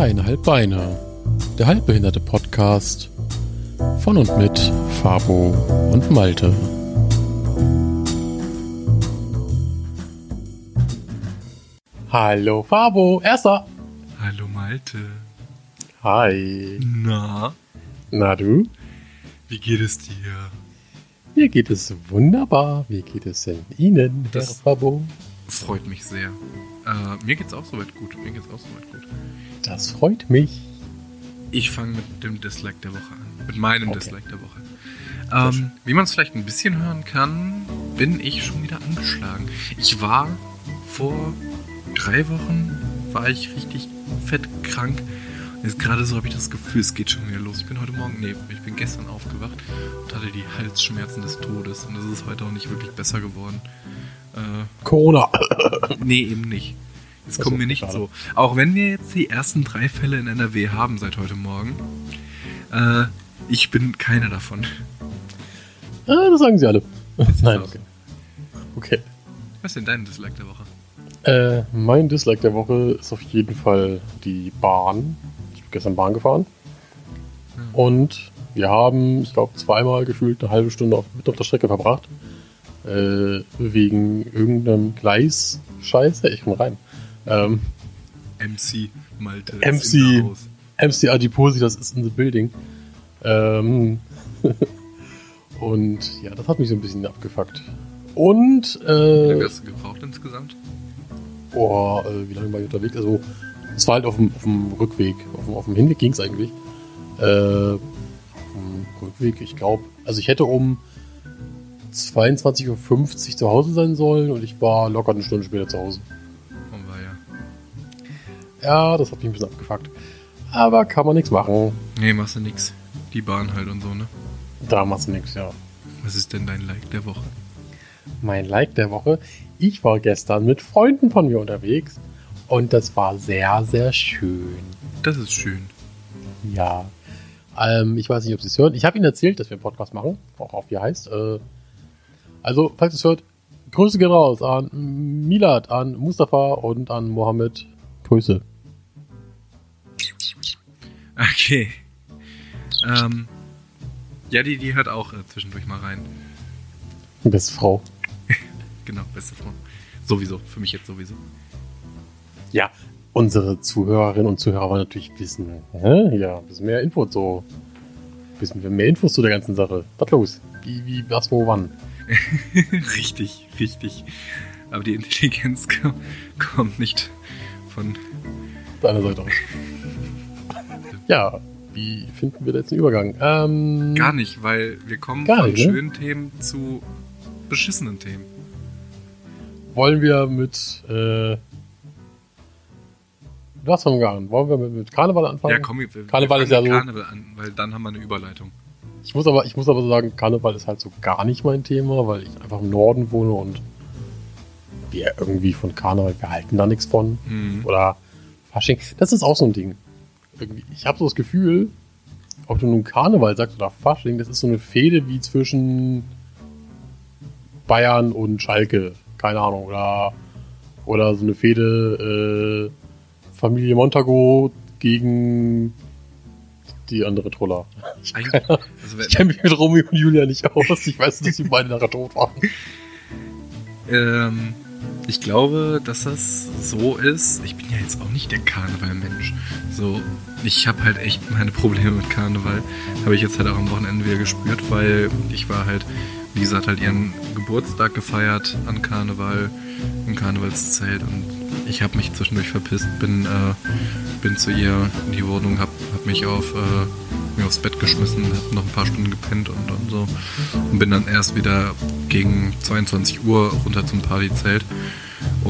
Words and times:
Dreieinhalb 0.00 0.42
Beine. 0.44 0.98
Der 1.58 1.66
halbbehinderte 1.66 2.20
Podcast 2.20 3.10
von 4.02 4.16
und 4.16 4.34
mit 4.38 4.58
Fabo 5.02 5.50
und 5.92 6.10
Malte. 6.10 6.54
Hallo 12.10 12.62
Fabo, 12.62 13.20
erster. 13.22 13.66
Hallo 14.20 14.48
Malte. 14.48 14.98
Hi. 16.02 16.78
Na, 16.82 17.52
Na 18.10 18.36
du? 18.36 18.64
wie 19.48 19.58
geht 19.58 19.80
es 19.80 19.98
dir? 19.98 20.50
Mir 21.34 21.48
geht 21.48 21.70
es 21.70 21.94
wunderbar. 22.08 22.84
Wie 22.88 23.02
geht 23.02 23.26
es 23.26 23.44
denn 23.44 23.64
Ihnen, 23.76 24.28
Herr 24.32 24.40
Das- 24.40 24.60
Fabo? 24.60 25.02
Freut 25.46 25.86
mich 25.86 26.04
sehr. 26.04 26.28
Äh, 26.86 27.24
mir 27.26 27.34
geht's 27.36 27.52
auch 27.52 27.64
soweit 27.64 27.94
gut. 27.96 28.16
Mir 28.22 28.30
geht's 28.30 28.46
auch 28.46 28.58
soweit 28.58 28.90
gut. 28.92 29.06
Das 29.62 29.90
freut 29.90 30.28
mich. 30.30 30.60
Ich 31.50 31.70
fange 31.70 31.96
mit 31.96 32.22
dem 32.22 32.40
Dislike 32.40 32.76
der 32.82 32.92
Woche 32.92 33.12
an. 33.12 33.46
Mit 33.46 33.56
meinem 33.56 33.88
Okay. 33.88 33.98
Dislike 33.98 34.28
der 34.28 34.40
Woche. 34.40 34.60
Ähm, 35.32 35.70
wie 35.84 35.94
man 35.94 36.04
es 36.04 36.12
vielleicht 36.12 36.34
ein 36.34 36.44
bisschen 36.44 36.82
hören 36.82 37.04
kann, 37.04 37.62
bin 37.96 38.20
ich 38.20 38.44
schon 38.44 38.62
wieder 38.62 38.78
angeschlagen. 38.82 39.48
Ich 39.78 40.00
war 40.00 40.28
vor 40.88 41.34
drei 41.94 42.28
Wochen, 42.28 42.76
war 43.12 43.28
ich 43.28 43.54
richtig 43.54 43.88
fett 44.26 44.48
krank. 44.64 45.00
Und 45.56 45.64
Jetzt 45.64 45.78
gerade 45.78 46.04
so 46.04 46.16
habe 46.16 46.26
ich 46.28 46.34
das 46.34 46.50
Gefühl, 46.50 46.80
es 46.80 46.94
geht 46.94 47.10
schon 47.10 47.28
wieder 47.28 47.38
los. 47.38 47.58
Ich 47.60 47.66
bin 47.66 47.80
heute 47.80 47.92
Morgen, 47.92 48.16
nee, 48.20 48.34
ich 48.50 48.60
bin 48.60 48.76
gestern 48.76 49.08
aufgewacht 49.08 49.58
und 50.02 50.14
hatte 50.14 50.28
die 50.32 50.44
Halsschmerzen 50.58 51.22
des 51.22 51.38
Todes. 51.38 51.84
Und 51.84 51.96
es 51.96 52.04
ist 52.06 52.26
heute 52.26 52.44
auch 52.44 52.50
nicht 52.52 52.70
wirklich 52.70 52.90
besser 52.92 53.20
geworden. 53.20 53.60
Äh, 54.34 54.64
Corona. 54.84 55.28
Nee, 56.02 56.22
eben 56.22 56.42
nicht. 56.42 56.74
Es 57.30 57.38
Ach 57.38 57.44
kommt 57.44 57.58
mir 57.58 57.66
nicht 57.66 57.80
schade. 57.80 57.92
so. 57.92 58.10
Auch 58.34 58.56
wenn 58.56 58.74
wir 58.74 58.88
jetzt 58.88 59.14
die 59.14 59.30
ersten 59.30 59.62
drei 59.62 59.88
Fälle 59.88 60.18
in 60.18 60.26
NRW 60.26 60.70
haben 60.70 60.98
seit 60.98 61.16
heute 61.16 61.36
Morgen, 61.36 61.76
äh, 62.72 63.04
ich 63.48 63.70
bin 63.70 63.96
keiner 63.98 64.28
davon. 64.28 64.66
Ah, 66.08 66.28
das 66.28 66.40
sagen 66.40 66.58
sie 66.58 66.66
alle. 66.66 66.82
Nein, 67.42 67.62
okay. 67.62 67.78
Okay. 68.76 68.98
Was 69.62 69.70
ist 69.70 69.76
denn 69.76 69.84
dein 69.84 70.04
Dislike 70.04 70.34
der 70.34 70.46
Woche? 70.48 70.64
Äh, 71.22 71.62
mein 71.72 72.08
Dislike 72.08 72.40
der 72.40 72.52
Woche 72.52 72.96
ist 72.98 73.12
auf 73.12 73.20
jeden 73.22 73.54
Fall 73.54 74.00
die 74.24 74.50
Bahn. 74.60 75.16
Ich 75.54 75.60
bin 75.60 75.70
gestern 75.70 75.94
Bahn 75.94 76.14
gefahren. 76.14 76.46
Ja. 77.56 77.62
Und 77.74 78.32
wir 78.54 78.70
haben, 78.70 79.22
ich 79.22 79.32
glaube, 79.34 79.54
zweimal 79.56 80.04
gefühlt 80.04 80.42
eine 80.42 80.50
halbe 80.50 80.70
Stunde 80.72 80.96
auf, 80.96 81.04
mit 81.14 81.28
auf 81.28 81.36
der 81.36 81.44
Strecke 81.44 81.68
verbracht. 81.68 82.08
Äh, 82.84 83.44
wegen 83.58 84.22
irgendeinem 84.32 84.94
Gleis. 84.96 85.60
Scheiße, 85.82 86.28
ich 86.30 86.42
komm 86.42 86.54
rein. 86.54 86.76
Ähm, 87.26 87.60
MC 88.38 88.90
Malte. 89.18 89.56
MC. 89.56 90.24
MC 90.82 91.08
Adiposi, 91.08 91.60
das 91.60 91.76
ist 91.76 91.96
in 91.96 92.04
the 92.04 92.10
building. 92.10 92.50
Ähm, 93.22 94.00
und 95.60 95.98
ja, 96.22 96.34
das 96.34 96.48
hat 96.48 96.58
mich 96.58 96.68
so 96.68 96.74
ein 96.74 96.80
bisschen 96.80 97.04
abgefuckt. 97.04 97.62
Und, 98.14 98.80
Wie 98.80 98.86
lange 98.86 99.42
äh, 99.42 99.44
hast 99.44 99.60
du 99.60 99.66
gebraucht 99.66 100.02
insgesamt? 100.02 100.56
oh, 101.54 102.00
äh, 102.04 102.28
wie 102.28 102.34
lange 102.34 102.52
war 102.52 102.60
ich 102.60 102.66
unterwegs? 102.66 102.96
Also, 102.96 103.20
es 103.76 103.86
war 103.86 103.94
halt 103.96 104.04
auf 104.04 104.16
dem, 104.16 104.32
auf 104.34 104.42
dem 104.42 104.72
Rückweg. 104.72 105.14
Auf 105.34 105.44
dem, 105.44 105.54
auf 105.54 105.64
dem 105.66 105.76
Hinweg 105.76 105.98
ging 105.98 106.12
es 106.12 106.20
eigentlich. 106.20 106.50
Äh, 107.18 107.74
auf 107.74 107.80
dem 108.54 108.86
Rückweg, 109.02 109.40
ich 109.40 109.56
glaube, 109.56 109.84
also 110.04 110.18
ich 110.18 110.28
hätte 110.28 110.44
um 110.44 110.78
22.50 111.92 112.68
Uhr 112.68 113.36
zu 113.36 113.48
Hause 113.48 113.72
sein 113.72 113.94
sollen 113.94 114.30
und 114.30 114.42
ich 114.42 114.60
war 114.60 114.88
locker 114.90 115.12
eine 115.12 115.22
Stunde 115.22 115.44
später 115.44 115.68
zu 115.68 115.78
Hause. 115.78 116.00
Ja. 118.62 118.96
Das 118.96 119.10
hat 119.10 119.18
mich 119.18 119.26
ein 119.26 119.32
bisschen 119.32 119.48
abgefuckt. 119.48 119.90
Aber 120.52 120.84
kann 120.84 121.06
man 121.06 121.14
nichts 121.14 121.30
machen. 121.30 121.72
Nee, 121.98 122.12
machst 122.12 122.36
du 122.36 122.40
nix. 122.40 122.72
Die 123.12 123.22
Bahn 123.22 123.54
halt 123.54 123.68
und 123.68 123.82
so, 123.82 123.94
ne? 123.94 124.06
Da 124.68 124.84
machst 124.84 125.08
du 125.08 125.12
nichts, 125.12 125.34
ja. 125.34 125.50
Was 126.02 126.16
ist 126.16 126.32
denn 126.32 126.46
dein 126.46 126.66
Like 126.66 126.90
der 126.90 127.04
Woche? 127.04 127.22
Mein 128.22 128.46
Like 128.46 128.74
der 128.74 128.90
Woche. 128.90 129.18
Ich 129.58 129.84
war 129.84 130.00
gestern 130.00 130.44
mit 130.44 130.62
Freunden 130.62 131.10
von 131.10 131.28
mir 131.28 131.38
unterwegs 131.38 132.00
und 132.48 132.72
das 132.72 132.96
war 132.96 133.18
sehr, 133.18 133.64
sehr 133.64 133.92
schön. 133.92 134.58
Das 135.02 135.16
ist 135.16 135.32
schön. 135.32 135.62
Ja. 136.52 136.84
Ähm, 137.58 137.98
ich 137.98 138.08
weiß 138.08 138.24
nicht, 138.24 138.34
ob 138.34 138.40
Sie 138.40 138.48
es 138.48 138.58
hören. 138.58 138.74
Ich 138.74 138.84
habe 138.84 138.96
Ihnen 138.96 139.04
erzählt, 139.04 139.38
dass 139.38 139.50
wir 139.50 139.56
einen 139.56 139.62
Podcast 139.62 139.94
machen, 139.94 140.18
auch 140.38 140.54
auf 140.54 140.70
wie 140.70 140.76
er 140.76 140.82
heißt. 140.82 141.08
Äh, 141.08 141.38
also, 142.42 142.72
falls 142.76 142.94
ihr 142.94 142.96
es 142.96 143.04
hört, 143.04 143.22
Grüße 143.70 143.98
gehen 143.98 144.10
raus 144.10 144.42
an 144.42 144.70
Milad, 145.28 145.70
an 145.70 145.94
Mustafa 145.94 146.54
und 146.54 146.90
an 146.90 147.08
Mohammed. 147.08 147.66
Grüße. 148.04 148.40
Okay. 151.20 151.68
Ähm, 152.88 153.28
ja, 154.30 154.42
die, 154.42 154.56
die 154.56 154.74
hört 154.74 154.88
auch 154.88 155.12
äh, 155.12 155.16
zwischendurch 155.28 155.66
mal 155.66 155.78
rein. 155.78 156.00
Beste 157.24 157.52
Frau. 157.52 157.82
Genau, 158.86 159.02
beste 159.14 159.34
Frau. 159.36 159.50
Sowieso, 160.04 160.38
für 160.38 160.58
mich 160.58 160.72
jetzt 160.72 160.86
sowieso. 160.86 161.14
Ja, 162.50 162.70
unsere 163.12 163.60
Zuhörerinnen 163.60 164.26
und 164.26 164.40
Zuhörer 164.40 164.68
wollen 164.68 164.80
natürlich 164.80 165.12
wissen, 165.18 165.46
hä? 165.72 166.16
ja, 166.16 166.38
ein 166.38 166.46
bisschen 166.46 166.66
mehr 166.66 166.80
Infos 166.80 167.12
so. 167.12 167.44
Ein 168.34 168.38
bisschen 168.40 168.74
mehr 168.76 168.86
Infos 168.86 169.12
zu 169.12 169.22
der 169.22 169.30
ganzen 169.30 169.54
Sache. 169.54 169.84
Was 169.98 170.10
los? 170.10 170.40
Wie, 170.64 170.84
wie, 170.86 171.04
was, 171.08 171.30
wo, 171.30 171.46
wann? 171.46 171.70
richtig, 172.96 173.46
richtig. 173.60 174.04
Aber 174.72 174.82
die 174.82 174.94
Intelligenz 174.94 175.68
ko- 175.68 175.92
kommt 176.56 176.78
nicht 176.80 177.10
von. 177.68 177.96
Deiner 178.80 179.02
Seite 179.02 179.20
aus. 179.22 179.28
Ja, 181.10 181.40
wie 181.74 182.06
finden 182.14 182.44
wir 182.46 182.52
da 182.52 182.60
jetzt 182.60 182.72
einen 182.72 182.80
Übergang? 182.80 183.14
Ähm, 183.20 183.94
Gar 183.94 184.12
nicht, 184.12 184.42
weil 184.42 184.78
wir 184.86 184.96
kommen 184.98 185.26
von 185.26 185.50
nicht, 185.50 185.66
ne? 185.66 185.72
schönen 185.72 185.92
Themen 185.92 186.32
zu 186.40 186.82
beschissenen 187.48 187.98
Themen. 187.98 188.24
Wollen 189.74 190.00
wir 190.02 190.26
mit, 190.26 190.82
äh, 190.88 191.36
was 193.64 193.84
haben 193.86 194.00
wir 194.00 194.08
an? 194.10 194.30
Wollen 194.30 194.48
wir 194.48 194.56
mit, 194.58 194.72
mit 194.72 194.92
Karneval 194.92 195.26
anfangen? 195.26 195.52
Ja, 195.54 195.60
komm, 195.60 195.80
wir, 195.80 195.88
Karneval 196.06 196.40
wir 196.40 196.44
ist 196.44 196.50
ja 196.50 196.62
so- 196.62 196.68
Karneval 196.68 197.04
an, 197.04 197.24
weil 197.36 197.50
dann 197.52 197.74
haben 197.74 197.82
wir 197.82 197.90
eine 197.90 197.98
Überleitung. 197.98 198.50
Ich 199.04 199.14
muss 199.14 199.26
aber, 199.26 199.44
ich 199.46 199.56
muss 199.56 199.68
aber 199.68 199.86
sagen, 199.88 200.14
Karneval 200.16 200.54
ist 200.54 200.66
halt 200.66 200.80
so 200.80 200.92
gar 201.00 201.24
nicht 201.24 201.44
mein 201.44 201.64
Thema, 201.64 202.06
weil 202.06 202.22
ich 202.22 202.30
einfach 202.42 202.60
im 202.60 202.70
Norden 202.70 203.10
wohne 203.12 203.32
und 203.32 203.60
wir 204.90 205.12
irgendwie 205.18 205.52
von 205.52 205.74
Karneval, 205.74 206.14
wir 206.18 206.30
halten 206.30 206.56
da 206.56 206.66
nichts 206.66 206.84
von. 206.86 207.18
Mhm. 207.26 207.62
Oder 207.64 207.96
Fasching. 208.52 208.78
Das 208.98 209.12
ist 209.12 209.22
auch 209.22 209.36
so 209.36 209.44
ein 209.46 209.52
Ding. 209.52 209.76
Ich 210.72 210.86
habe 210.86 210.98
so 210.98 211.04
das 211.04 211.14
Gefühl, 211.14 211.68
ob 212.46 212.58
du 212.58 212.66
nun 212.66 212.84
Karneval 212.84 213.36
sagst 213.36 213.56
oder 213.56 213.70
Fasching, 213.70 214.18
das 214.18 214.28
ist 214.28 214.40
so 214.40 214.46
eine 214.46 214.58
Fehde 214.58 215.06
wie 215.08 215.20
zwischen 215.20 216.04
Bayern 217.66 218.12
und 218.12 218.42
Schalke. 218.42 218.92
Keine 219.18 219.40
Ahnung. 219.40 219.64
Oder, 219.66 220.12
oder 220.86 221.14
so 221.14 221.22
eine 221.24 221.34
Fehde 221.34 222.70
äh, 222.70 223.36
Familie 223.36 223.74
Montago 223.74 224.50
gegen 224.78 225.72
die 226.90 227.04
andere 227.04 227.30
Troller. 227.30 227.66
Also, 228.82 228.98
Ich 228.98 229.14
kenne 229.14 229.28
mich 229.32 229.42
mit 229.42 229.56
Romeo 229.56 229.84
und 229.90 229.96
Julia 229.96 230.26
nicht 230.26 230.50
aus. 230.50 230.86
Ich 230.86 230.98
weiß, 230.98 231.20
dass 231.20 231.36
die 231.36 231.44
beide 231.44 231.68
nachher 231.68 231.90
tot 231.90 232.14
waren. 232.16 232.32
ähm, 233.90 234.54
ich 235.10 235.20
glaube, 235.20 235.82
dass 235.84 236.04
das 236.04 236.46
so 236.62 236.96
ist. 236.96 237.42
Ich 237.44 237.56
bin 237.56 237.68
ja 237.68 237.78
jetzt 237.78 238.00
auch 238.00 238.10
nicht 238.10 238.30
der 238.30 238.38
Karnevalmensch. 238.38 239.34
So, 239.72 240.00
ich 240.44 240.68
habe 240.68 240.84
halt 240.84 240.98
echt 240.98 241.32
meine 241.32 241.50
Probleme 241.50 241.90
mit 241.90 242.08
Karneval. 242.10 242.62
Habe 243.04 243.16
ich 243.16 243.20
jetzt 243.20 243.36
halt 243.36 243.48
auch 243.48 243.58
am 243.58 243.68
Wochenende 243.72 244.04
wieder 244.04 244.18
gespürt, 244.18 244.70
weil 244.70 245.10
ich 245.32 245.48
war 245.48 245.66
halt, 245.66 245.84
wie 246.34 246.40
gesagt, 246.40 246.68
halt 246.68 246.80
ihren 246.80 247.12
Geburtstag 247.34 247.92
gefeiert 247.92 248.56
an 248.66 248.82
Karneval, 248.82 249.50
im 250.06 250.14
Karnevalszelt 250.14 251.02
und 251.02 251.24
ich 251.66 251.82
habe 251.82 251.96
mich 251.96 252.12
zwischendurch 252.12 252.48
verpisst, 252.48 252.86
bin, 253.00 253.24
äh, 253.26 253.54
bin 254.22 254.36
zu 254.36 254.50
ihr 254.50 254.90
in 255.06 255.12
die 255.12 255.26
Wohnung, 255.26 255.58
hab, 255.58 255.68
hab 255.92 256.06
mich 256.06 256.26
auf, 256.26 256.54
äh, 256.54 257.42
aufs 257.42 257.58
Bett 257.58 257.80
geschmissen, 257.80 258.24
hab 258.24 258.52
noch 258.52 258.62
ein 258.62 258.72
paar 258.72 258.86
Stunden 258.86 259.10
gepennt 259.10 259.48
und, 259.48 259.70
und 259.70 259.90
so 259.90 260.06
und 260.70 260.78
bin 260.78 260.90
dann 260.90 261.08
erst 261.08 261.34
wieder 261.34 261.74
gegen 262.08 262.54
22 262.62 263.24
Uhr 263.24 263.50
runter 263.64 263.86
zum 263.86 264.02
Partyzelt, 264.02 264.64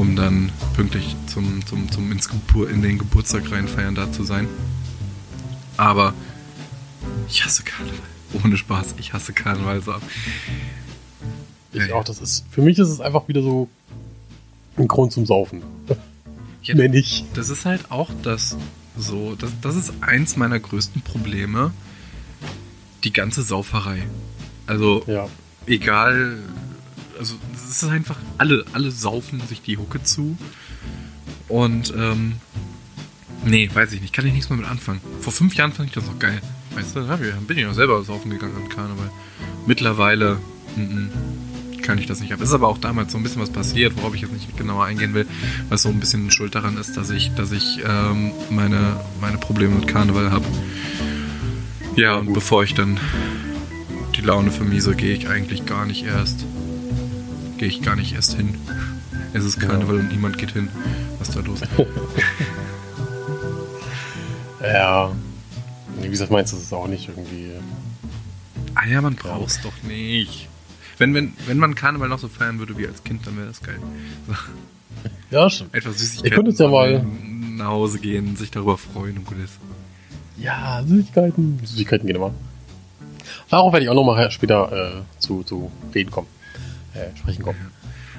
um 0.01 0.15
dann 0.15 0.51
pünktlich 0.73 1.15
zum, 1.27 1.63
zum, 1.67 1.91
zum 1.91 2.11
ins 2.11 2.27
Gebur 2.27 2.67
in 2.71 2.81
den 2.81 2.97
Geburtstag 2.97 3.51
reinfeiern 3.51 3.93
da 3.93 4.11
zu 4.11 4.23
sein. 4.23 4.47
Aber 5.77 6.15
ich 7.29 7.45
hasse 7.45 7.61
Karneval. 7.61 7.99
Ohne 8.43 8.57
Spaß, 8.57 8.95
ich 8.97 9.13
hasse 9.13 9.31
Karneval 9.31 9.81
so. 9.83 9.93
Ich 11.71 11.85
Ja, 11.85 11.93
auch, 11.95 12.03
das 12.03 12.19
ist, 12.19 12.45
für 12.49 12.63
mich 12.63 12.79
ist 12.79 12.87
es 12.89 12.99
einfach 12.99 13.27
wieder 13.27 13.43
so 13.43 13.69
ein 14.75 14.87
Grund 14.87 15.11
zum 15.13 15.25
Saufen. 15.25 15.61
Ja, 16.63 16.75
Mehr 16.75 16.89
nicht. 16.89 17.25
Das 17.33 17.49
ist 17.49 17.65
halt 17.65 17.89
auch 17.89 18.11
das 18.21 18.55
so, 18.95 19.33
das, 19.35 19.49
das 19.61 19.75
ist 19.75 19.93
eins 20.01 20.35
meiner 20.37 20.59
größten 20.59 21.01
Probleme. 21.01 21.73
Die 23.03 23.11
ganze 23.11 23.41
Sauferei. 23.41 24.03
Also, 24.67 25.03
Ja. 25.07 25.27
egal, 25.65 26.37
also 27.21 27.35
es 27.53 27.69
ist 27.69 27.83
einfach, 27.83 28.17
alle, 28.37 28.65
alle 28.73 28.91
saufen 28.91 29.41
sich 29.47 29.61
die 29.61 29.77
Hucke 29.77 30.03
zu. 30.03 30.37
Und 31.47 31.93
ähm, 31.95 32.33
Nee, 33.43 33.69
weiß 33.73 33.93
ich 33.93 34.01
nicht. 34.01 34.13
Kann 34.13 34.25
ich 34.25 34.33
nichts 34.33 34.49
mehr 34.49 34.57
mit 34.57 34.67
anfangen. 34.67 35.01
Vor 35.19 35.33
fünf 35.33 35.55
Jahren 35.55 35.73
fand 35.73 35.89
ich 35.89 35.95
das 35.95 36.05
noch 36.05 36.19
geil. 36.19 36.39
Weißt 36.75 36.95
du, 36.95 37.01
da 37.01 37.15
bin 37.15 37.57
ich 37.57 37.65
noch 37.65 37.73
selber 37.73 38.03
saufen 38.03 38.29
gegangen 38.29 38.55
an 38.55 38.69
Karneval. 38.69 39.09
Mittlerweile 39.65 40.37
m 40.77 41.09
-m, 41.75 41.81
kann 41.81 41.97
ich 41.97 42.05
das 42.05 42.21
nicht 42.21 42.31
ab. 42.33 42.41
Ist 42.41 42.53
aber 42.53 42.67
auch 42.67 42.77
damals 42.77 43.11
so 43.11 43.17
ein 43.17 43.23
bisschen 43.23 43.41
was 43.41 43.49
passiert, 43.49 43.97
worauf 43.97 44.13
ich 44.13 44.21
jetzt 44.21 44.31
nicht 44.31 44.55
genauer 44.57 44.85
eingehen 44.85 45.15
will, 45.15 45.25
was 45.69 45.81
so 45.81 45.89
ein 45.89 45.99
bisschen 45.99 46.29
schuld 46.29 46.53
daran 46.53 46.77
ist, 46.77 46.95
dass 46.97 47.09
ich, 47.09 47.31
dass 47.33 47.51
ich 47.51 47.79
ähm, 47.83 48.31
meine, 48.51 48.99
meine 49.19 49.39
Probleme 49.39 49.73
mit 49.73 49.87
Karneval 49.87 50.29
habe. 50.31 50.45
Ja, 51.95 52.17
und 52.17 52.33
bevor 52.33 52.63
ich 52.63 52.75
dann 52.75 52.99
die 54.15 54.21
Laune 54.21 54.51
vermiese, 54.51 54.95
gehe 54.95 55.15
ich 55.15 55.27
eigentlich 55.27 55.65
gar 55.65 55.87
nicht 55.87 56.05
erst. 56.05 56.45
Gehe 57.61 57.69
ich 57.69 57.83
gar 57.83 57.95
nicht 57.95 58.15
erst 58.15 58.37
hin. 58.37 58.55
Es 59.33 59.45
ist 59.45 59.59
Karneval 59.59 59.97
ja. 59.97 60.01
und 60.01 60.11
niemand 60.11 60.39
geht 60.39 60.49
hin. 60.49 60.67
Was 61.19 61.29
ist 61.29 61.37
da 61.37 61.41
los? 61.41 61.61
ja. 64.63 65.11
Wie 66.01 66.09
gesagt, 66.09 66.31
meinst 66.31 66.53
du 66.53 66.57
es 66.57 66.73
auch 66.73 66.87
nicht 66.87 67.09
irgendwie. 67.09 67.51
Ah 68.73 68.87
ja, 68.87 68.99
man 68.99 69.13
braucht 69.13 69.47
es 69.47 69.61
doch 69.61 69.83
nicht. 69.83 70.49
Wenn, 70.97 71.13
wenn, 71.13 71.33
wenn 71.45 71.59
man 71.59 71.75
Karneval 71.75 72.09
noch 72.09 72.17
so 72.17 72.29
feiern 72.29 72.57
würde 72.57 72.75
wie 72.79 72.87
als 72.87 73.03
Kind, 73.03 73.27
dann 73.27 73.37
wäre 73.37 73.49
das 73.49 73.61
geil. 73.61 73.77
So. 74.27 74.33
Ja, 75.29 75.47
schon. 75.47 75.71
Etwas 75.71 75.99
Süßigkeiten. 75.99 76.31
Ihr 76.31 76.35
könnt 76.35 76.47
es 76.47 76.57
ja 76.57 76.67
mal 76.67 77.05
nach 77.57 77.67
Hause 77.67 77.99
gehen, 77.99 78.37
sich 78.37 78.49
darüber 78.49 78.79
freuen 78.79 79.19
und 79.19 79.27
gut 79.27 79.37
ist. 79.37 79.59
Ja, 80.35 80.83
Süßigkeiten. 80.83 81.59
Süßigkeiten 81.63 82.07
gehen 82.07 82.15
immer. 82.15 82.33
Darauf 83.51 83.71
werde 83.71 83.85
ich 83.85 83.89
auch 83.91 83.93
nochmal 83.93 84.31
später 84.31 85.03
äh, 85.03 85.19
zu, 85.19 85.43
zu 85.43 85.71
reden 85.93 86.09
kommen. 86.09 86.40
Äh, 86.93 87.15
sprechen 87.17 87.43
kommen. 87.43 87.71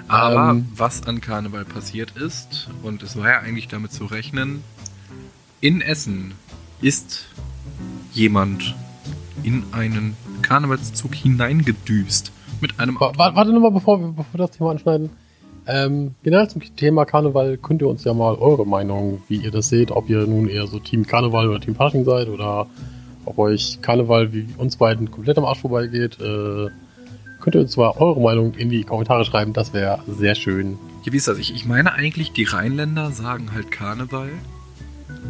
Aber 0.09 0.51
ähm, 0.51 0.69
was 0.75 1.07
an 1.07 1.21
Karneval 1.21 1.65
passiert 1.65 2.13
ist, 2.13 2.69
und 2.83 3.03
es 3.03 3.17
war 3.17 3.29
ja 3.29 3.39
eigentlich 3.41 3.69
damit 3.69 3.93
zu 3.93 4.07
rechnen, 4.07 4.63
in 5.61 5.81
Essen 5.81 6.35
ist 6.81 7.27
jemand 8.13 8.75
in 9.43 9.65
einen 9.73 10.17
Karnevalszug 10.43 11.15
hineingedüst. 11.15 12.33
Mit 12.61 12.79
einem 12.79 12.97
Auto. 12.99 13.19
Warte 13.19 13.53
nochmal, 13.53 13.73
bevor 13.73 14.01
wir, 14.01 14.09
bevor 14.09 14.35
wir 14.35 14.39
das 14.39 14.51
Thema 14.53 14.71
anschneiden. 14.71 15.11
Ähm, 15.67 16.15
generell 16.23 16.49
zum 16.49 16.61
Thema 16.77 17.05
Karneval 17.05 17.57
könnt 17.57 17.83
ihr 17.83 17.89
uns 17.89 18.05
ja 18.05 18.15
mal 18.15 18.35
eure 18.35 18.67
Meinung, 18.67 19.23
wie 19.29 19.37
ihr 19.37 19.53
das 19.53 19.69
seht, 19.69 19.93
ob 19.93 20.09
ihr 20.09 20.27
nun 20.27 20.49
eher 20.49 20.67
so 20.67 20.79
Team 20.81 21.07
Karneval 21.07 21.49
oder 21.49 21.61
Team 21.61 21.77
Fasching 21.77 22.05
seid 22.05 22.29
oder 22.29 22.67
ob 23.25 23.39
euch 23.39 23.79
Karneval 23.81 24.33
wie 24.33 24.49
uns 24.59 24.77
beiden 24.77 25.11
komplett 25.11 25.39
am 25.39 25.45
Arsch 25.45 25.61
vorbeigeht. 25.61 26.21
Äh, 26.21 26.69
könnt 27.43 27.57
ihr 27.57 27.61
uns 27.61 27.73
zwar 27.73 28.01
eure 28.01 28.21
Meinung 28.21 28.55
in 28.55 28.71
die 28.71 28.85
Kommentare 28.85 29.25
schreiben, 29.25 29.53
das 29.53 29.75
wäre 29.75 30.03
sehr 30.07 30.35
schön. 30.35 30.79
Ja, 31.03 31.13
wie 31.13 31.17
ist 31.17 31.29
das? 31.29 31.39
Ich, 31.39 31.55
ich 31.55 31.67
meine 31.67 31.93
eigentlich, 31.93 32.33
die 32.33 32.45
Rheinländer 32.45 33.11
sagen 33.11 33.53
halt 33.53 33.71
Karneval. 33.71 34.31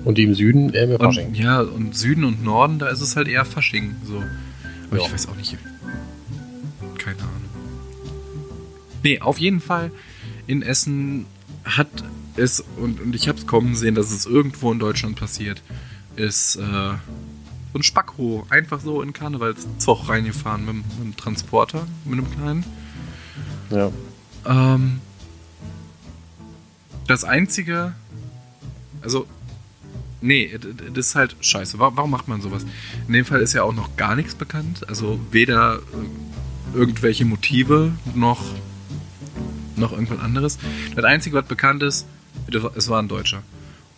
Und 0.04 0.18
die 0.18 0.24
im 0.24 0.34
Süden 0.34 0.72
eher 0.74 0.86
mehr 0.86 0.98
Fasching. 0.98 1.28
Und, 1.28 1.38
ja, 1.38 1.60
und 1.60 1.96
Süden 1.96 2.24
und 2.24 2.44
Norden, 2.44 2.78
da 2.78 2.88
ist 2.88 3.00
es 3.00 3.16
halt 3.16 3.28
eher 3.28 3.44
Fasching. 3.44 3.96
So. 4.04 4.22
Aber 4.90 4.98
ja. 4.98 5.06
ich 5.06 5.12
weiß 5.12 5.28
auch 5.28 5.36
nicht. 5.36 5.56
Keine 6.98 7.18
Ahnung. 7.18 7.32
Nee, 9.02 9.20
auf 9.20 9.38
jeden 9.38 9.60
Fall 9.60 9.90
in 10.46 10.62
Essen 10.62 11.26
hat 11.64 11.88
es, 12.36 12.62
und, 12.76 13.00
und 13.00 13.14
ich 13.14 13.28
habe 13.28 13.38
es 13.38 13.46
kommen 13.46 13.74
sehen, 13.74 13.94
dass 13.94 14.12
es 14.12 14.26
irgendwo 14.26 14.70
in 14.70 14.78
Deutschland 14.78 15.16
passiert, 15.16 15.62
ist 16.16 16.56
äh, 16.56 16.60
so 17.72 17.78
ein 17.78 17.82
Spacko 17.82 18.46
einfach 18.50 18.80
so 18.80 19.02
in 19.02 19.12
Karnevalszug 19.12 20.08
reingefahren 20.08 20.66
mit, 20.66 20.76
mit 20.76 20.84
einem 21.00 21.16
Transporter, 21.16 21.86
mit 22.04 22.18
einem 22.18 22.30
kleinen. 22.30 22.64
Ja. 23.70 23.90
Ähm, 24.44 25.00
das 27.06 27.24
einzige, 27.24 27.94
also, 29.00 29.26
nee, 30.20 30.56
das 30.92 31.06
ist 31.06 31.14
halt 31.14 31.36
scheiße. 31.40 31.78
Warum 31.78 32.10
macht 32.10 32.28
man 32.28 32.40
sowas? 32.40 32.64
In 33.06 33.14
dem 33.14 33.24
Fall 33.24 33.40
ist 33.40 33.54
ja 33.54 33.62
auch 33.62 33.74
noch 33.74 33.96
gar 33.96 34.16
nichts 34.16 34.34
bekannt. 34.34 34.88
Also 34.88 35.18
weder 35.30 35.76
äh, 35.76 36.76
irgendwelche 36.76 37.24
Motive 37.24 37.92
noch, 38.14 38.42
noch 39.76 39.92
irgendwas 39.92 40.20
anderes. 40.20 40.58
Das 40.94 41.04
Einzige, 41.04 41.36
was 41.36 41.46
bekannt 41.46 41.82
ist, 41.82 42.06
es 42.74 42.88
war 42.88 43.00
ein 43.00 43.08
Deutscher. 43.08 43.42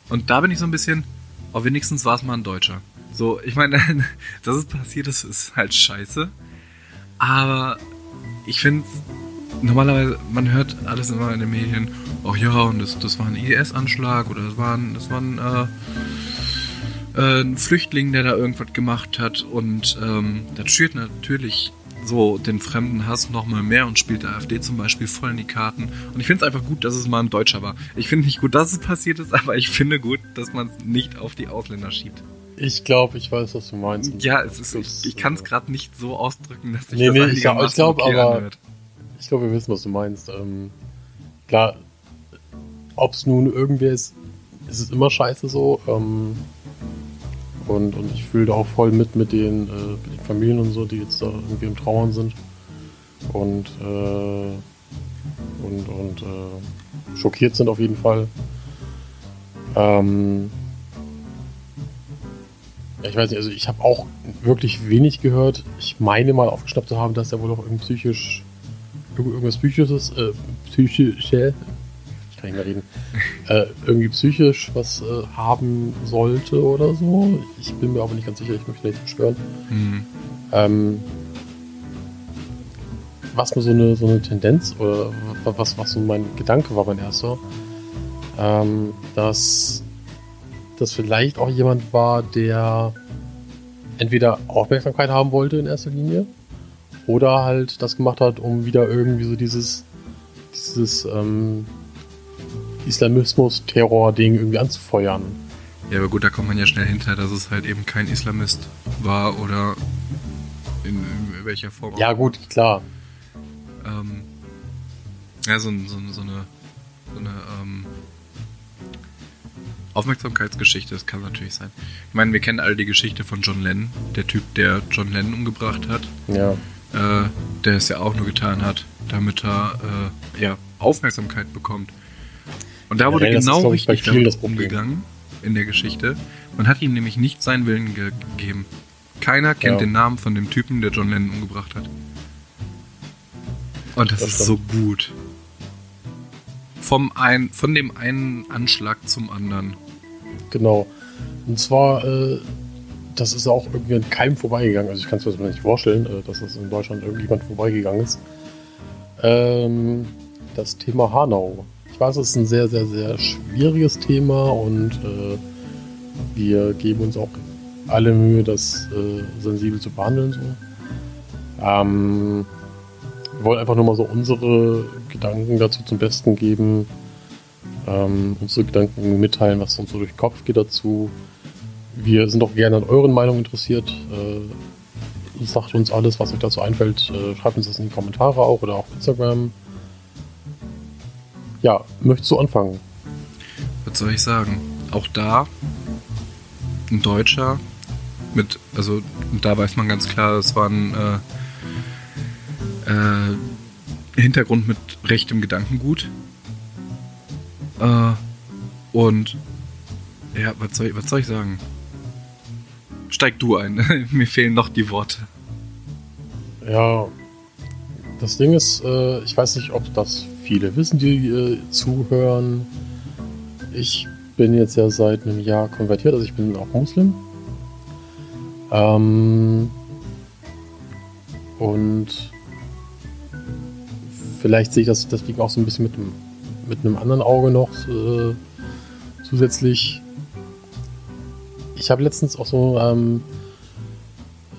Und 0.09 0.31
da 0.31 0.41
bin 0.41 0.51
ich 0.51 0.59
so 0.59 0.65
ein 0.65 0.71
bisschen, 0.71 1.05
oh, 1.53 1.65
wenigstens 1.65 2.05
war 2.05 2.15
es 2.15 2.23
mal 2.23 2.35
ein 2.35 2.43
Deutscher. 2.43 2.81
So, 3.15 3.41
ich 3.45 3.55
meine, 3.55 3.79
dass 4.43 4.57
es 4.57 4.65
passiert 4.65 5.07
ist, 5.07 5.25
ist 5.25 5.55
halt 5.55 5.73
scheiße. 5.73 6.29
Aber 7.19 7.79
ich 8.45 8.61
finde, 8.61 8.85
normalerweise, 9.63 10.19
man 10.33 10.51
hört 10.51 10.77
alles 10.85 11.11
immer 11.11 11.33
in 11.33 11.41
den 11.41 11.51
Medien, 11.51 11.89
oh 12.25 12.35
ja, 12.35 12.63
und 12.63 12.81
das, 12.81 12.99
das 12.99 13.19
war 13.21 13.27
ein 13.27 13.37
IS-Anschlag 13.37 14.29
oder 14.31 14.43
das 14.43 14.57
war 14.57 14.77
ein, 14.77 14.95
das 14.95 15.11
war 15.11 15.21
ein, 15.21 15.39
äh, 15.39 17.21
äh, 17.21 17.43
ein 17.43 17.57
Flüchtling, 17.57 18.13
der 18.13 18.25
da 18.25 18.35
irgendwas 18.35 18.73
gemacht 18.73 19.21
hat. 19.21 19.43
Und 19.43 19.97
ähm, 20.03 20.43
das 20.57 20.71
schürt 20.73 20.97
natürlich 20.97 21.73
so 22.05 22.37
den 22.37 22.59
fremden 22.59 23.07
Hass 23.07 23.31
nochmal 23.31 23.63
mehr 23.63 23.87
und 23.87 23.99
spielt 23.99 24.25
der 24.25 24.35
AfD 24.37 24.61
zum 24.61 24.77
Beispiel 24.77 25.07
voll 25.07 25.31
in 25.31 25.37
die 25.37 25.45
Karten. 25.45 25.85
Und 26.13 26.21
ich 26.21 26.27
finde 26.27 26.45
es 26.45 26.53
einfach 26.53 26.67
gut, 26.67 26.85
dass 26.85 26.97
es 26.97 27.07
mal 27.07 27.21
ein 27.21 27.31
Deutscher 27.31 27.63
war. 27.63 27.77
Ich 27.95 28.09
finde 28.09 28.27
nicht 28.27 28.41
gut, 28.41 28.57
dass 28.57 28.73
es 28.73 28.81
passiert 28.81 29.21
ist, 29.21 29.33
aber 29.41 29.57
ich 29.57 29.71
finde 29.71 30.01
gut, 30.01 30.19
dass 30.35 30.53
man 30.53 30.67
es 30.67 30.85
nicht 30.85 31.17
auf 31.17 31.37
die 31.37 31.47
Ausländer 31.47 31.93
schiebt. 31.93 32.25
Ich 32.57 32.85
glaube, 32.85 33.19
ich 33.19 33.31
weiß, 33.31 33.55
was 33.55 33.71
du 33.71 33.77
meinst. 33.77 34.23
Ja, 34.23 34.43
es 34.43 34.61
ist, 34.61 34.75
ich, 34.75 35.07
ich 35.07 35.17
kann 35.17 35.35
es 35.35 35.45
gerade 35.45 35.71
nicht 35.73 35.97
so 35.97 36.17
ausdrücken, 36.17 36.73
dass 36.73 36.93
ich 36.93 36.99
nee, 36.99 37.07
das 37.07 37.15
nee, 37.15 37.25
ich, 37.27 37.37
ich 37.39 37.75
glaube 37.75 38.05
aber, 38.05 38.43
wird. 38.43 38.59
ich 39.21 39.29
glaube, 39.29 39.47
wir 39.47 39.53
wissen, 39.53 39.73
was 39.73 39.83
du 39.83 39.89
meinst. 39.89 40.29
Ähm, 40.29 40.71
klar, 41.49 41.77
ob 42.97 43.13
es 43.15 43.27
nun 43.27 43.53
irgendwer 43.53 43.93
ist, 43.93 44.15
ist 44.69 44.81
es 44.81 44.91
immer 44.91 45.11
scheiße 45.11 45.49
so. 45.49 45.81
Ähm, 45.89 46.37
und, 47.67 47.97
und 47.97 48.13
ich 48.15 48.25
fühle 48.25 48.47
da 48.47 48.53
auch 48.53 48.67
voll 48.67 48.93
mit 48.93 49.17
mit 49.17 49.33
den, 49.33 49.69
äh, 49.69 49.73
mit 49.73 50.07
den, 50.07 50.25
Familien 50.27 50.59
und 50.61 50.73
so, 50.73 50.85
die 50.85 50.99
jetzt 50.99 51.21
da 51.23 51.27
irgendwie 51.27 51.67
im 51.67 51.77
Trauern 51.77 52.13
sind. 52.13 52.35
Und, 53.33 53.67
äh, 53.81 54.53
und, 55.63 55.89
und 55.89 56.23
äh, 56.23 57.17
schockiert 57.17 57.57
sind 57.57 57.69
auf 57.69 57.79
jeden 57.79 57.97
Fall. 57.97 58.29
Ähm, 59.75 60.51
ich 63.09 63.17
weiß 63.17 63.31
nicht, 63.31 63.39
also 63.39 63.51
ich 63.51 63.69
habe 63.69 63.83
auch 63.83 64.07
wirklich 64.43 64.89
wenig 64.89 65.21
gehört. 65.21 65.63
Ich 65.79 65.97
meine 66.01 66.33
mal 66.33 66.49
aufgeschnappt 66.49 66.89
zu 66.89 66.99
haben, 66.99 67.15
dass 67.15 67.33
er 67.33 67.41
wohl 67.41 67.51
auch 67.51 67.59
irgendwie 67.59 67.85
psychisch 67.85 68.43
irgendwas 69.17 69.59
psychisches, 69.59 70.11
äh, 70.11 70.33
psychische, 70.71 71.55
ich 72.31 72.37
kann 72.37 72.51
nicht 72.51 72.57
mehr 72.57 72.67
reden, 72.67 72.83
äh, 73.49 73.67
irgendwie 73.87 74.09
psychisch 74.09 74.71
was 74.75 75.03
äh, 75.03 75.27
haben 75.37 75.95
sollte 76.05 76.63
oder 76.63 76.95
so. 76.95 77.43
Ich 77.61 77.73
bin 77.75 77.93
mir 77.93 78.03
aber 78.03 78.15
nicht 78.15 78.27
ganz 78.27 78.39
sicher, 78.39 78.55
ich 78.55 78.67
möchte 78.67 78.89
nicht 78.89 79.03
beschwören. 79.03 79.37
Mhm. 79.71 80.07
Ähm, 80.53 81.01
was 83.35 83.57
mir 83.57 83.63
so 83.63 83.71
eine, 83.71 83.97
so 83.97 84.07
eine 84.07 84.23
Tendenz 84.23 84.77
oder 84.79 85.13
was, 85.45 85.77
was 85.77 85.93
so 85.93 86.01
mein 86.01 86.25
Gedanke 86.37 86.75
war, 86.77 86.85
mein 86.85 86.99
erster, 86.99 87.37
ähm, 88.39 88.93
dass 89.17 89.83
das 90.79 90.93
vielleicht 90.93 91.39
auch 91.39 91.49
jemand 91.49 91.93
war, 91.93 92.23
der 92.23 92.93
entweder 93.99 94.39
Aufmerksamkeit 94.49 95.11
haben 95.11 95.33
wollte 95.33 95.57
in 95.57 95.67
erster 95.67 95.91
Linie 95.91 96.27
oder 97.07 97.45
halt 97.45 97.83
das 97.83 97.97
gemacht 97.97 98.21
hat, 98.21 98.41
um 98.41 98.65
wieder 98.65 98.89
irgendwie 98.89 99.25
so 99.25 99.37
dieses, 99.37 99.85
dieses 100.55 101.05
ähm, 101.05 101.67
Islamismus-Terror-Ding 102.87 104.35
irgendwie 104.35 104.59
anzufeuern. 104.59 105.23
Ja, 105.91 105.99
aber 105.99 106.09
gut, 106.09 106.25
da 106.25 106.31
kommt 106.31 106.49
man 106.49 106.59
ja 106.59 106.67
schnell 106.67 106.87
hinter, 106.87 107.15
dass 107.15 107.31
es 107.31 107.51
halt 107.51 107.67
eben 107.67 107.85
kein 107.85 108.09
Islamist 108.09 108.61
war 109.03 109.39
oder 109.41 109.75
in, 110.85 110.97
in 110.97 111.45
welcher 111.45 111.71
Form. 111.71 111.95
Ja, 111.99 112.13
gut, 112.13 112.39
klar. 112.49 112.83
Ähm, 113.85 114.23
ja, 115.47 115.59
so, 115.59 115.71
so, 115.87 115.99
so 116.11 116.23
eine, 116.23 116.45
so 117.13 117.21
eine 117.21 117.31
ähm, 117.61 117.85
Aufmerksamkeitsgeschichte, 119.95 120.95
das 120.95 121.07
kann 121.07 121.23
natürlich 121.23 121.55
sein. 121.55 121.71
Ich 122.09 122.15
meine, 122.15 122.33
wir 122.33 122.41
kennen 122.41 122.61
alle 122.61 122.77
die 122.77 122.85
Geschichte 122.85 123.25
von 123.25 123.41
John 123.41 123.63
Lennon, 123.63 123.91
der 124.17 124.27
Typ, 124.27 124.43
der 124.55 124.83
John 124.91 125.13
Lennon 125.13 125.35
umgebracht 125.35 125.89
hat. 125.89 126.03
Ja. 126.29 126.57
Äh, 126.95 127.29
der 127.65 127.77
es 127.77 127.89
ja 127.89 127.99
auch 127.99 128.15
nur 128.15 128.25
getan 128.25 128.63
hat, 128.63 128.85
damit 129.09 129.43
er 129.43 130.13
äh, 130.39 130.43
ja, 130.43 130.59
Aufmerksamkeit 130.79 131.53
bekommt. 131.53 131.91
Und 132.89 133.01
da 133.01 133.13
wurde 133.13 133.29
ja, 133.29 133.41
genau 133.41 133.73
ist, 133.73 133.89
richtig 133.89 134.03
damit 134.05 134.39
umgegangen 134.43 135.03
in 135.43 135.55
der 135.55 135.65
Geschichte. 135.65 136.17
Man 136.57 136.69
hat 136.69 136.83
ihm 136.83 136.93
nämlich 136.93 137.17
nicht 137.17 137.43
seinen 137.43 137.67
Willen 137.67 137.95
gegeben. 137.95 138.65
Keiner 139.21 139.57
kennt 139.57 139.81
ja. 139.81 139.87
den 139.87 139.93
Namen 139.93 140.19
von 140.19 140.37
dem 140.37 140.51
Typen, 140.51 140.81
der 140.81 140.93
John 140.93 141.11
Lennon 141.11 141.31
umgebracht 141.31 141.75
hat. 141.75 141.89
Und 143.97 144.13
das, 144.13 144.21
das 144.21 144.29
ist 144.29 144.47
so 144.47 144.57
gut. 144.57 145.13
Vom 146.81 147.11
ein, 147.17 147.51
von 147.51 147.75
dem 147.75 147.97
einen 147.97 148.49
Anschlag 148.53 149.09
zum 149.09 149.31
anderen. 149.31 149.77
Genau. 150.55 150.87
Und 151.49 151.59
zwar, 151.59 152.05
äh, 152.05 152.39
das 153.17 153.35
ist 153.35 153.49
auch 153.49 153.67
irgendwie 153.73 153.97
an 153.97 154.09
keinem 154.09 154.37
vorbeigegangen. 154.37 154.89
Also 154.89 155.03
ich 155.03 155.11
kann 155.11 155.19
es 155.19 155.39
mir 155.39 155.49
nicht 155.49 155.59
vorstellen, 155.59 156.07
äh, 156.07 156.23
dass 156.25 156.41
das 156.41 156.55
in 156.55 156.71
Deutschland 156.71 157.03
irgendjemand 157.03 157.43
vorbeigegangen 157.43 158.03
ist. 158.03 158.21
Ähm, 159.21 160.07
das 160.55 160.79
Thema 160.79 161.13
Hanau. 161.13 161.65
Ich 161.93 161.99
weiß, 161.99 162.17
es 162.19 162.31
ist 162.31 162.37
ein 162.37 162.47
sehr, 162.47 162.69
sehr, 162.69 162.87
sehr 162.87 163.19
schwieriges 163.19 163.99
Thema 163.99 164.45
und 164.53 164.93
äh, 164.93 165.39
wir 166.37 166.73
geben 166.75 167.01
uns 167.01 167.17
auch 167.17 167.29
alle 167.89 168.13
Mühe, 168.13 168.45
das 168.45 168.89
äh, 168.93 169.43
sensibel 169.43 169.81
zu 169.81 169.91
behandeln. 169.91 170.33
So. 170.33 171.67
Ähm, 171.67 172.47
wir 173.39 173.45
wollen 173.45 173.59
einfach 173.59 173.75
nur 173.75 173.85
mal 173.85 173.97
so 173.97 174.05
unsere 174.05 174.85
Gedanken 175.09 175.59
dazu 175.59 175.83
zum 175.83 175.99
Besten 175.99 176.37
geben, 176.37 176.87
ähm, 177.87 178.37
unsere 178.41 178.65
Gedanken 178.65 179.21
mitteilen, 179.21 179.61
was 179.61 179.79
uns 179.79 179.91
so 179.91 179.99
durch 179.99 180.11
den 180.11 180.17
Kopf 180.17 180.45
geht 180.45 180.57
dazu. 180.57 181.11
Wir 181.97 182.29
sind 182.29 182.43
auch 182.43 182.55
gerne 182.55 182.77
an 182.77 182.85
euren 182.85 183.13
Meinungen 183.13 183.39
interessiert. 183.39 183.89
Äh, 183.89 185.45
sagt 185.45 185.75
uns 185.75 185.93
alles, 185.93 186.21
was 186.21 186.33
euch 186.33 186.39
dazu 186.39 186.61
einfällt. 186.61 187.11
Äh, 187.11 187.37
schreibt 187.37 187.57
uns 187.57 187.67
das 187.67 187.79
in 187.79 187.89
die 187.89 187.95
Kommentare 187.95 188.41
auch 188.41 188.63
oder 188.63 188.77
auf 188.77 188.87
Instagram. 188.95 189.53
Ja, 191.63 191.85
möchtest 192.01 192.31
du 192.31 192.39
anfangen? 192.39 192.81
Was 193.85 193.99
soll 193.99 194.13
ich 194.13 194.23
sagen? 194.23 194.61
Auch 194.91 195.07
da 195.09 195.47
ein 196.91 197.03
Deutscher 197.03 197.59
mit, 198.35 198.59
also 198.77 199.01
da 199.41 199.57
weiß 199.57 199.77
man 199.77 199.89
ganz 199.89 200.09
klar, 200.09 200.37
das 200.37 200.55
war 200.57 200.69
ein 200.69 200.95
äh, 202.87 202.91
äh, 202.91 204.21
Hintergrund 204.21 204.69
mit 204.69 204.79
rechtem 205.05 205.41
Gedankengut. 205.41 206.09
Äh, 207.85 208.13
und 208.97 209.37
ja, 210.35 210.53
was 210.59 210.77
soll, 210.77 210.87
ich, 210.87 210.97
was 210.97 211.09
soll 211.09 211.21
ich 211.21 211.27
sagen? 211.27 211.59
Steig 213.09 213.39
du 213.39 213.57
ein. 213.57 214.09
Mir 214.11 214.27
fehlen 214.27 214.55
noch 214.55 214.69
die 214.69 214.91
Worte. 214.91 215.19
Ja, 216.69 217.07
das 218.21 218.39
Ding 218.39 218.55
ist, 218.55 218.83
äh, 218.85 219.23
ich 219.23 219.37
weiß 219.37 219.57
nicht, 219.57 219.71
ob 219.71 219.93
das 219.95 220.27
viele 220.45 220.75
wissen, 220.77 220.99
die 220.99 221.29
äh, 221.29 221.59
zuhören. 221.71 222.67
Ich 223.73 224.07
bin 224.37 224.55
jetzt 224.55 224.77
ja 224.77 224.89
seit 224.91 225.25
einem 225.25 225.41
Jahr 225.41 225.69
konvertiert, 225.69 226.15
also 226.15 226.25
ich 226.25 226.33
bin 226.33 226.57
auch 226.57 226.67
Muslim. 226.73 227.15
Ähm, 228.73 229.71
und 231.59 232.07
vielleicht 234.41 234.73
sehe 234.73 234.83
ich 234.83 234.87
das 234.87 235.07
deswegen 235.07 235.41
auch 235.41 235.51
so 235.51 235.61
ein 235.61 235.65
bisschen 235.65 235.85
mit 235.85 235.95
einem, 235.95 236.13
mit 236.69 236.81
einem 236.85 236.97
anderen 236.97 237.23
Auge 237.23 237.51
noch 237.51 237.71
äh, 237.89 238.35
zusätzlich. 239.29 240.01
Ich 241.77 241.91
habe 241.91 242.03
letztens 242.03 242.37
auch 242.37 242.47
so 242.47 242.79
ähm, 242.79 243.23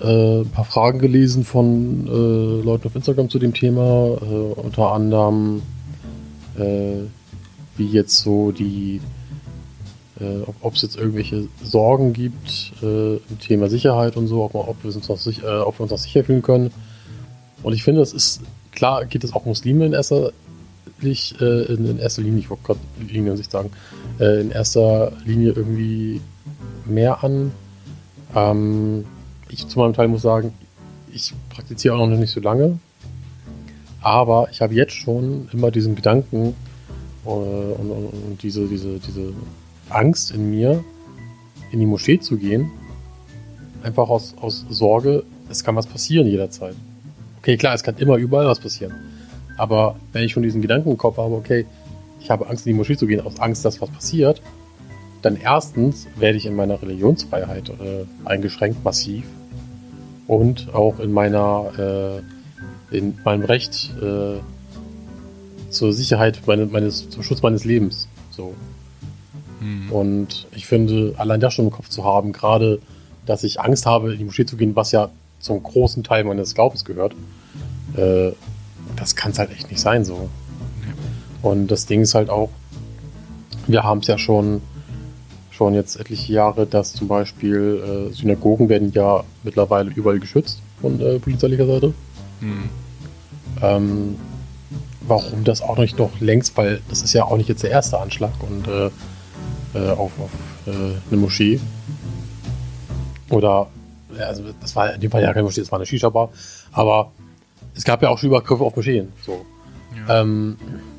äh, 0.00 0.40
ein 0.40 0.50
paar 0.50 0.64
Fragen 0.64 0.98
gelesen 0.98 1.44
von 1.44 2.06
äh, 2.06 2.64
Leuten 2.64 2.86
auf 2.86 2.94
Instagram 2.94 3.30
zu 3.30 3.38
dem 3.38 3.54
Thema, 3.54 4.18
äh, 4.20 4.60
unter 4.60 4.92
anderem 4.92 5.62
äh, 6.58 7.02
wie 7.76 7.86
jetzt 7.86 8.20
so 8.20 8.52
die 8.52 9.00
äh, 10.20 10.42
ob 10.62 10.74
es 10.74 10.82
jetzt 10.82 10.96
irgendwelche 10.96 11.48
Sorgen 11.62 12.14
gibt 12.14 12.72
im 12.80 13.38
Thema 13.38 13.68
Sicherheit 13.68 14.16
und 14.16 14.28
so, 14.28 14.44
ob, 14.44 14.54
ob, 14.54 14.82
wir 14.82 14.94
uns 14.94 15.08
noch 15.08 15.66
ob 15.66 15.78
wir 15.78 15.80
uns 15.82 15.90
noch 15.90 15.98
sicher 15.98 16.24
fühlen 16.24 16.40
können. 16.40 16.70
Und 17.62 17.74
ich 17.74 17.82
finde, 17.82 18.00
es 18.00 18.14
ist 18.14 18.40
klar, 18.72 19.04
geht 19.04 19.24
es 19.24 19.34
auch 19.34 19.44
Muslime 19.44 19.86
in 19.86 19.92
erster, 19.92 20.32
äh, 21.02 21.72
in, 21.72 21.86
in, 21.86 21.98
erster 21.98 22.22
Linie, 22.22 22.40
ich 22.40 22.50
wollte 22.50 22.64
gerade 22.64 22.80
Linie 23.08 23.32
an 23.32 23.36
sich 23.36 23.48
sagen, 23.48 23.70
äh, 24.18 24.40
in 24.40 24.50
erster 24.50 25.12
Linie 25.24 25.52
irgendwie 25.52 26.20
mehr 26.84 27.22
an. 27.22 27.52
Ähm, 28.34 29.04
ich 29.48 29.66
zu 29.66 29.78
meinem 29.78 29.92
Teil 29.92 30.08
muss 30.08 30.22
sagen, 30.22 30.52
ich 31.12 31.34
praktiziere 31.50 31.94
auch 31.94 32.06
noch 32.06 32.18
nicht 32.18 32.32
so 32.32 32.40
lange, 32.40 32.78
aber 34.00 34.48
ich 34.50 34.60
habe 34.60 34.74
jetzt 34.74 34.94
schon 34.94 35.48
immer 35.52 35.70
diesen 35.70 35.94
Gedanken 35.94 36.54
äh, 37.24 37.28
und, 37.28 37.90
und, 37.90 38.06
und 38.06 38.42
diese, 38.42 38.66
diese, 38.66 38.98
diese 38.98 39.32
Angst 39.88 40.30
in 40.30 40.50
mir, 40.50 40.84
in 41.72 41.80
die 41.80 41.86
Moschee 41.86 42.18
zu 42.18 42.36
gehen. 42.36 42.70
Einfach 43.82 44.08
aus, 44.08 44.34
aus 44.40 44.64
Sorge, 44.68 45.24
es 45.48 45.62
kann 45.62 45.76
was 45.76 45.86
passieren 45.86 46.26
jederzeit. 46.26 46.74
Okay, 47.38 47.56
klar, 47.56 47.74
es 47.74 47.82
kann 47.82 47.96
immer 47.98 48.16
überall 48.16 48.46
was 48.46 48.58
passieren. 48.58 48.92
Aber 49.56 49.96
wenn 50.12 50.24
ich 50.24 50.32
schon 50.32 50.42
diesen 50.42 50.62
Gedanken 50.62 50.90
im 50.90 50.98
Kopf 50.98 51.16
habe, 51.16 51.34
okay, 51.34 51.66
ich 52.20 52.30
habe 52.30 52.48
Angst 52.48 52.66
in 52.66 52.72
die 52.72 52.76
Moschee 52.78 52.96
zu 52.96 53.06
gehen, 53.06 53.20
aus 53.20 53.38
Angst, 53.38 53.64
dass 53.64 53.80
was 53.80 53.90
passiert, 53.90 54.42
dann 55.22 55.36
erstens 55.36 56.06
werde 56.16 56.38
ich 56.38 56.46
in 56.46 56.54
meiner 56.54 56.80
Religionsfreiheit 56.80 57.70
äh, 57.70 58.04
eingeschränkt, 58.24 58.84
massiv. 58.84 59.24
Und 60.26 60.74
auch 60.74 60.98
in 60.98 61.12
meiner, 61.12 62.22
äh, 62.90 62.96
in 62.96 63.18
meinem 63.24 63.44
Recht 63.44 63.92
äh, 64.02 64.38
zur 65.70 65.92
Sicherheit 65.92 66.42
meine, 66.46 66.66
meines, 66.66 67.08
zum 67.10 67.22
Schutz 67.22 67.42
meines 67.42 67.64
Lebens. 67.64 68.08
So. 68.30 68.54
Mhm. 69.60 69.92
Und 69.92 70.46
ich 70.54 70.66
finde, 70.66 71.14
allein 71.16 71.40
das 71.40 71.54
schon 71.54 71.66
im 71.66 71.70
Kopf 71.70 71.88
zu 71.88 72.04
haben, 72.04 72.32
gerade, 72.32 72.80
dass 73.24 73.44
ich 73.44 73.60
Angst 73.60 73.86
habe, 73.86 74.12
in 74.12 74.18
die 74.18 74.24
Moschee 74.24 74.46
zu 74.46 74.56
gehen, 74.56 74.76
was 74.76 74.92
ja 74.92 75.10
zum 75.38 75.62
großen 75.62 76.02
Teil 76.02 76.24
meines 76.24 76.54
Glaubens 76.54 76.84
gehört, 76.84 77.14
äh, 77.96 78.32
das 78.94 79.16
kann 79.16 79.32
es 79.32 79.38
halt 79.38 79.50
echt 79.50 79.70
nicht 79.70 79.80
sein 79.80 80.04
so. 80.04 80.28
Und 81.42 81.68
das 81.68 81.86
Ding 81.86 82.02
ist 82.02 82.14
halt 82.14 82.30
auch, 82.30 82.50
wir 83.66 83.82
haben 83.82 84.00
es 84.00 84.06
ja 84.06 84.18
schon, 84.18 84.62
schon 85.50 85.74
jetzt 85.74 85.98
etliche 85.98 86.32
Jahre, 86.32 86.66
dass 86.66 86.92
zum 86.92 87.08
Beispiel 87.08 88.10
äh, 88.10 88.14
Synagogen 88.14 88.68
werden 88.68 88.92
ja 88.92 89.24
mittlerweile 89.42 89.90
überall 89.90 90.18
geschützt 90.18 90.60
von 90.80 91.00
äh, 91.00 91.18
polizeilicher 91.18 91.66
Seite. 91.66 91.94
Mhm. 92.40 92.68
Ähm, 93.62 94.16
warum 95.08 95.44
das 95.44 95.62
auch 95.62 95.78
nicht 95.78 95.98
noch 95.98 96.20
längst, 96.20 96.56
weil 96.56 96.80
das 96.88 97.02
ist 97.02 97.12
ja 97.12 97.24
auch 97.24 97.36
nicht 97.36 97.48
jetzt 97.48 97.62
der 97.62 97.70
erste 97.70 97.98
Anschlag 97.98 98.32
und 98.42 98.66
äh, 98.68 98.90
äh, 99.74 99.90
auf, 99.90 100.12
auf 100.18 100.30
äh, 100.66 100.70
eine 100.70 101.20
Moschee. 101.20 101.60
Oder, 103.30 103.68
also 104.18 104.42
das 104.60 104.74
war 104.76 104.94
in 104.94 105.00
dem 105.00 105.10
Fall 105.10 105.22
ja 105.22 105.32
keine 105.32 105.44
Moschee, 105.44 105.60
das 105.60 105.70
war 105.70 105.78
eine 105.78 105.86
Shisha-Bar. 105.86 106.30
Aber 106.72 107.12
es 107.76 107.84
gab 107.84 108.02
ja 108.02 108.08
auch 108.08 108.18
schon 108.18 108.28
Übergriffe 108.28 108.64
auf 108.64 108.74
Moscheen. 108.74 109.12
So. 109.24 109.44
Ja. 110.08 110.22
Ähm, 110.22 110.56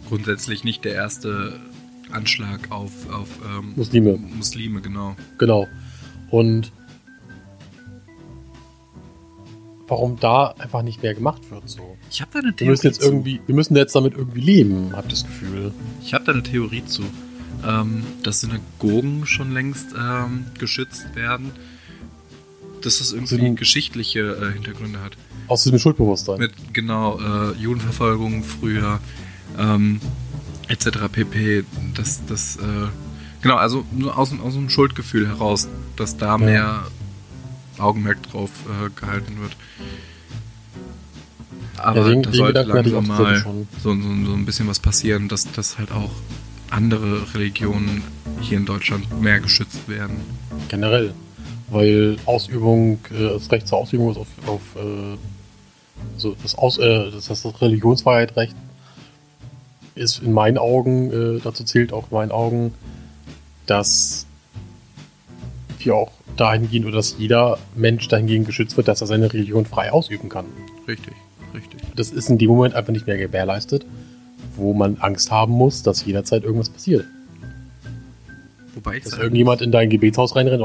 Grundsätzlich 0.07 0.63
nicht 0.63 0.85
der 0.85 0.93
erste 0.93 1.59
Anschlag 2.11 2.71
auf, 2.71 2.91
auf 3.11 3.27
ähm, 3.45 3.73
Muslime. 3.75 4.17
Muslime, 4.17 4.81
genau. 4.81 5.15
Genau. 5.37 5.67
Und 6.29 6.71
warum 9.87 10.17
da 10.19 10.53
einfach 10.59 10.81
nicht 10.81 11.03
mehr 11.03 11.13
gemacht 11.13 11.49
wird. 11.51 11.67
So. 11.69 11.97
Ich 12.09 12.21
habe 12.21 12.31
da 12.33 12.39
eine 12.39 12.55
Theorie. 12.55 12.59
Wir 12.59 12.71
müssen 12.71 12.87
jetzt 12.87 13.01
zu. 13.01 13.07
irgendwie, 13.07 13.41
wir 13.45 13.55
müssen 13.55 13.75
jetzt 13.75 13.95
damit 13.95 14.15
irgendwie 14.15 14.41
leben, 14.41 14.95
habe 14.95 15.07
das 15.09 15.25
Gefühl. 15.25 15.73
Ich 16.01 16.13
habe 16.13 16.23
da 16.23 16.31
eine 16.31 16.43
Theorie 16.43 16.85
zu 16.85 17.03
ähm, 17.65 18.03
dass 18.23 18.41
Synagogen 18.41 19.25
schon 19.25 19.53
längst 19.53 19.87
ähm, 19.97 20.45
geschützt 20.57 21.15
werden, 21.15 21.51
dass 22.81 22.99
das 22.99 23.11
irgendwie 23.11 23.35
Sind 23.35 23.55
geschichtliche 23.55 24.19
äh, 24.19 24.53
Hintergründe 24.53 24.99
hat. 25.01 25.17
Aus 25.47 25.63
diesem 25.63 25.79
Schuldbewusstsein. 25.79 26.39
Mit, 26.39 26.51
genau, 26.73 27.19
äh, 27.19 27.53
Judenverfolgung 27.57 28.43
früher, 28.43 28.99
ähm, 29.57 29.99
etc. 30.67 30.89
pp. 31.11 31.63
Das, 31.95 32.25
das, 32.25 32.57
äh, 32.57 32.61
genau, 33.41 33.55
also 33.55 33.85
nur 33.91 34.17
aus, 34.17 34.33
aus 34.39 34.55
einem 34.55 34.69
Schuldgefühl 34.69 35.27
heraus, 35.27 35.67
dass 35.95 36.17
da 36.17 36.27
ja. 36.27 36.37
mehr 36.37 36.87
Augenmerk 37.77 38.21
drauf 38.23 38.49
äh, 38.65 38.89
gehalten 38.99 39.39
wird. 39.41 39.55
Aber 41.77 42.01
ja, 42.01 42.09
den, 42.09 42.23
da 42.23 42.33
sollte 42.33 42.63
langsam 42.63 43.07
mal 43.07 43.37
so, 43.43 43.65
so, 43.83 43.89
so, 43.93 44.33
ein 44.33 44.45
bisschen 44.45 44.67
was 44.67 44.79
passieren, 44.79 45.27
dass 45.27 45.51
das 45.51 45.77
halt 45.77 45.91
auch 45.91 46.11
andere 46.69 47.33
Religionen 47.33 48.03
hier 48.41 48.57
in 48.57 48.65
Deutschland 48.65 49.21
mehr 49.21 49.39
geschützt 49.39 49.87
werden. 49.87 50.17
Generell. 50.69 51.13
Weil 51.69 52.17
Ausübung, 52.25 52.99
äh, 53.11 53.29
das 53.33 53.51
Recht 53.51 53.67
zur 53.67 53.79
Ausübung 53.79 54.11
ist 54.11 54.17
auf, 54.17 54.27
auf 54.47 54.61
äh, 54.75 55.17
also 56.15 56.35
das, 56.41 56.55
Aus, 56.55 56.77
äh, 56.77 57.11
das, 57.11 57.29
heißt 57.29 57.45
das 57.45 57.61
Religionsfreiheitsrecht 57.61 58.55
ist 59.95 60.21
in 60.21 60.31
meinen 60.31 60.59
Augen, 60.59 61.11
äh, 61.11 61.39
dazu 61.43 61.63
zählt 61.63 61.91
auch 61.91 62.11
in 62.11 62.17
meinen 62.17 62.31
Augen, 62.31 62.71
dass 63.65 64.27
wir 65.79 65.95
auch 65.95 66.11
dahingehend 66.35 66.85
oder 66.85 66.97
dass 66.97 67.15
jeder 67.17 67.57
Mensch 67.75 68.07
dahingehend 68.07 68.45
geschützt 68.45 68.77
wird, 68.77 68.87
dass 68.87 69.01
er 69.01 69.07
seine 69.07 69.33
Religion 69.33 69.65
frei 69.65 69.91
ausüben 69.91 70.29
kann. 70.29 70.45
Richtig, 70.87 71.15
richtig. 71.55 71.81
Das 71.95 72.11
ist 72.11 72.29
in 72.29 72.37
dem 72.37 72.49
Moment 72.49 72.75
einfach 72.75 72.93
nicht 72.93 73.07
mehr 73.07 73.17
gewährleistet 73.17 73.87
wo 74.57 74.73
man 74.73 74.97
Angst 74.97 75.31
haben 75.31 75.53
muss, 75.53 75.83
dass 75.83 76.05
jederzeit 76.05 76.43
irgendwas 76.43 76.69
passiert. 76.69 77.05
Wobei 78.75 78.99
dass 78.99 79.13
irgendjemand 79.13 79.61
in 79.61 79.71
dein 79.71 79.89
Gebetshaus 79.89 80.35
reinrennt, 80.35 80.63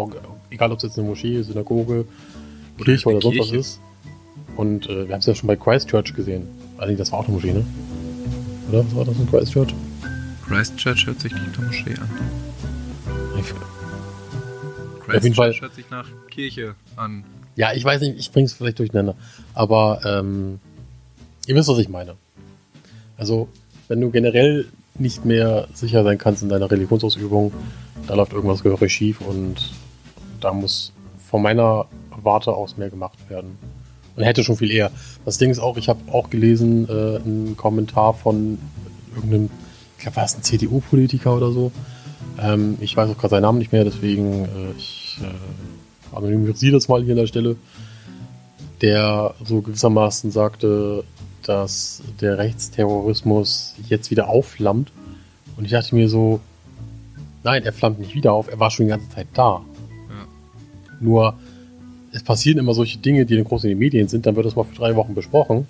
egal 0.53 0.71
ob 0.73 0.79
es 0.79 0.85
jetzt 0.85 0.99
eine 0.99 1.09
Moschee, 1.09 1.43
Synagoge, 1.43 2.07
oder 2.77 2.85
Kirche 2.85 3.09
oder 3.09 3.21
sonst 3.21 3.35
Kirche. 3.35 3.59
was 3.59 3.67
ist. 3.67 3.81
Und 4.57 4.89
äh, 4.89 5.09
wir 5.09 5.15
haben 5.15 5.21
es 5.21 5.27
ja 5.27 5.35
schon 5.35 5.47
bei 5.47 5.57
Christchurch 5.57 6.15
gesehen. 6.15 6.47
Also 6.77 6.95
das 6.95 7.13
war 7.13 7.21
auch 7.21 7.25
eine 7.25 7.35
Moschee, 7.35 7.53
ne? 7.53 7.65
Oder? 8.69 8.85
Was 8.85 8.95
war 8.95 9.05
das 9.05 9.19
in 9.19 9.29
Christchurch? 9.29 9.75
Christchurch 10.47 11.07
hört 11.07 11.21
sich 11.21 11.33
nicht 11.33 11.59
nach 11.59 11.67
Moschee 11.67 11.95
an. 11.95 12.09
Christchurch 15.07 15.61
hört 15.61 15.75
sich 15.75 15.91
nach 15.91 16.09
Kirche 16.31 16.75
an. 16.97 17.25
Ja, 17.57 17.73
ich 17.73 17.85
weiß 17.85 18.01
nicht, 18.03 18.19
ich 18.19 18.33
bring's 18.33 18.53
vielleicht 18.53 18.79
durcheinander. 18.79 19.15
Aber 19.55 20.01
ähm, 20.05 20.59
ihr 21.47 21.55
wisst, 21.55 21.69
was 21.69 21.79
ich 21.79 21.89
meine. 21.89 22.17
Also 23.17 23.49
wenn 23.89 24.01
du 24.01 24.11
generell 24.11 24.67
nicht 24.95 25.25
mehr 25.25 25.69
sicher 25.75 26.05
sein 26.05 26.19
kannst 26.19 26.43
in 26.43 26.49
deiner 26.49 26.71
Religionsausübung, 26.71 27.53
da 28.07 28.15
läuft 28.15 28.33
irgendwas 28.33 28.63
gehörig 28.63 28.93
schief 28.93 29.21
und 29.21 29.71
da 30.45 30.53
muss 30.53 30.93
von 31.31 31.43
meiner 31.43 31.87
Warte 32.23 32.53
aus 32.53 32.77
mehr 32.77 32.91
gemacht 32.91 33.19
werden. 33.29 33.59
Und 34.15 34.25
hätte 34.25 34.45
schon 34.45 34.57
viel 34.57 34.71
eher. 34.71 34.91
Das 35.25 35.39
Ding 35.39 35.51
ist 35.51 35.59
auch, 35.59 35.79
ich 35.79 35.89
habe 35.89 36.01
auch 36.13 36.29
gelesen, 36.29 36.87
äh, 36.89 37.17
einen 37.17 37.57
Kommentar 37.57 38.13
von 38.13 38.59
irgendeinem, 39.15 39.49
ich 39.97 40.03
glaube, 40.03 40.17
war 40.17 40.25
es 40.25 40.37
ein 40.37 40.43
CDU-Politiker 40.43 41.35
oder 41.35 41.51
so. 41.51 41.73
Ähm, 42.39 42.77
ich 42.81 42.95
weiß 42.97 43.09
auch 43.11 43.17
gerade 43.17 43.31
seinen 43.31 43.43
Namen 43.43 43.59
nicht 43.59 43.73
mehr, 43.73 43.85
deswegen 43.85 44.45
äh, 44.45 44.49
ich 44.77 45.19
äh, 45.23 46.17
anonymisiere 46.17 46.75
das 46.75 46.89
mal 46.89 47.03
hier 47.03 47.13
an 47.13 47.21
der 47.21 47.27
Stelle. 47.27 47.57
Der 48.83 49.35
so 49.45 49.63
gewissermaßen 49.63 50.31
sagte, 50.31 51.05
dass 51.43 52.03
der 52.21 52.37
Rechtsterrorismus 52.37 53.75
jetzt 53.89 54.11
wieder 54.11 54.29
aufflammt. 54.29 54.93
Und 55.57 55.65
ich 55.65 55.71
dachte 55.71 55.95
mir 55.95 56.09
so, 56.09 56.41
nein, 57.45 57.63
er 57.63 57.73
flammt 57.73 57.99
nicht 57.99 58.15
wieder 58.15 58.33
auf, 58.33 58.49
er 58.49 58.61
war 58.61 58.71
schon 58.71 58.87
die 58.87 58.91
ganze 58.91 59.09
Zeit 59.11 59.29
da. 59.35 59.63
Nur, 61.03 61.39
es 62.13 62.23
passieren 62.23 62.59
immer 62.59 62.75
solche 62.75 62.99
Dinge, 62.99 63.27
die 63.27 63.37
dann 63.37 63.45
groß 63.45 63.65
in 63.65 63.71
den 63.71 63.79
Medien 63.79 64.09
sind, 64.09 64.27
dann 64.27 64.37
wird 64.37 64.47
das 64.47 64.57
mal 64.57 64.65
für 64.65 64.75
drei 64.75 64.97
Wochen 64.97 65.15
besprochen. 65.15 65.67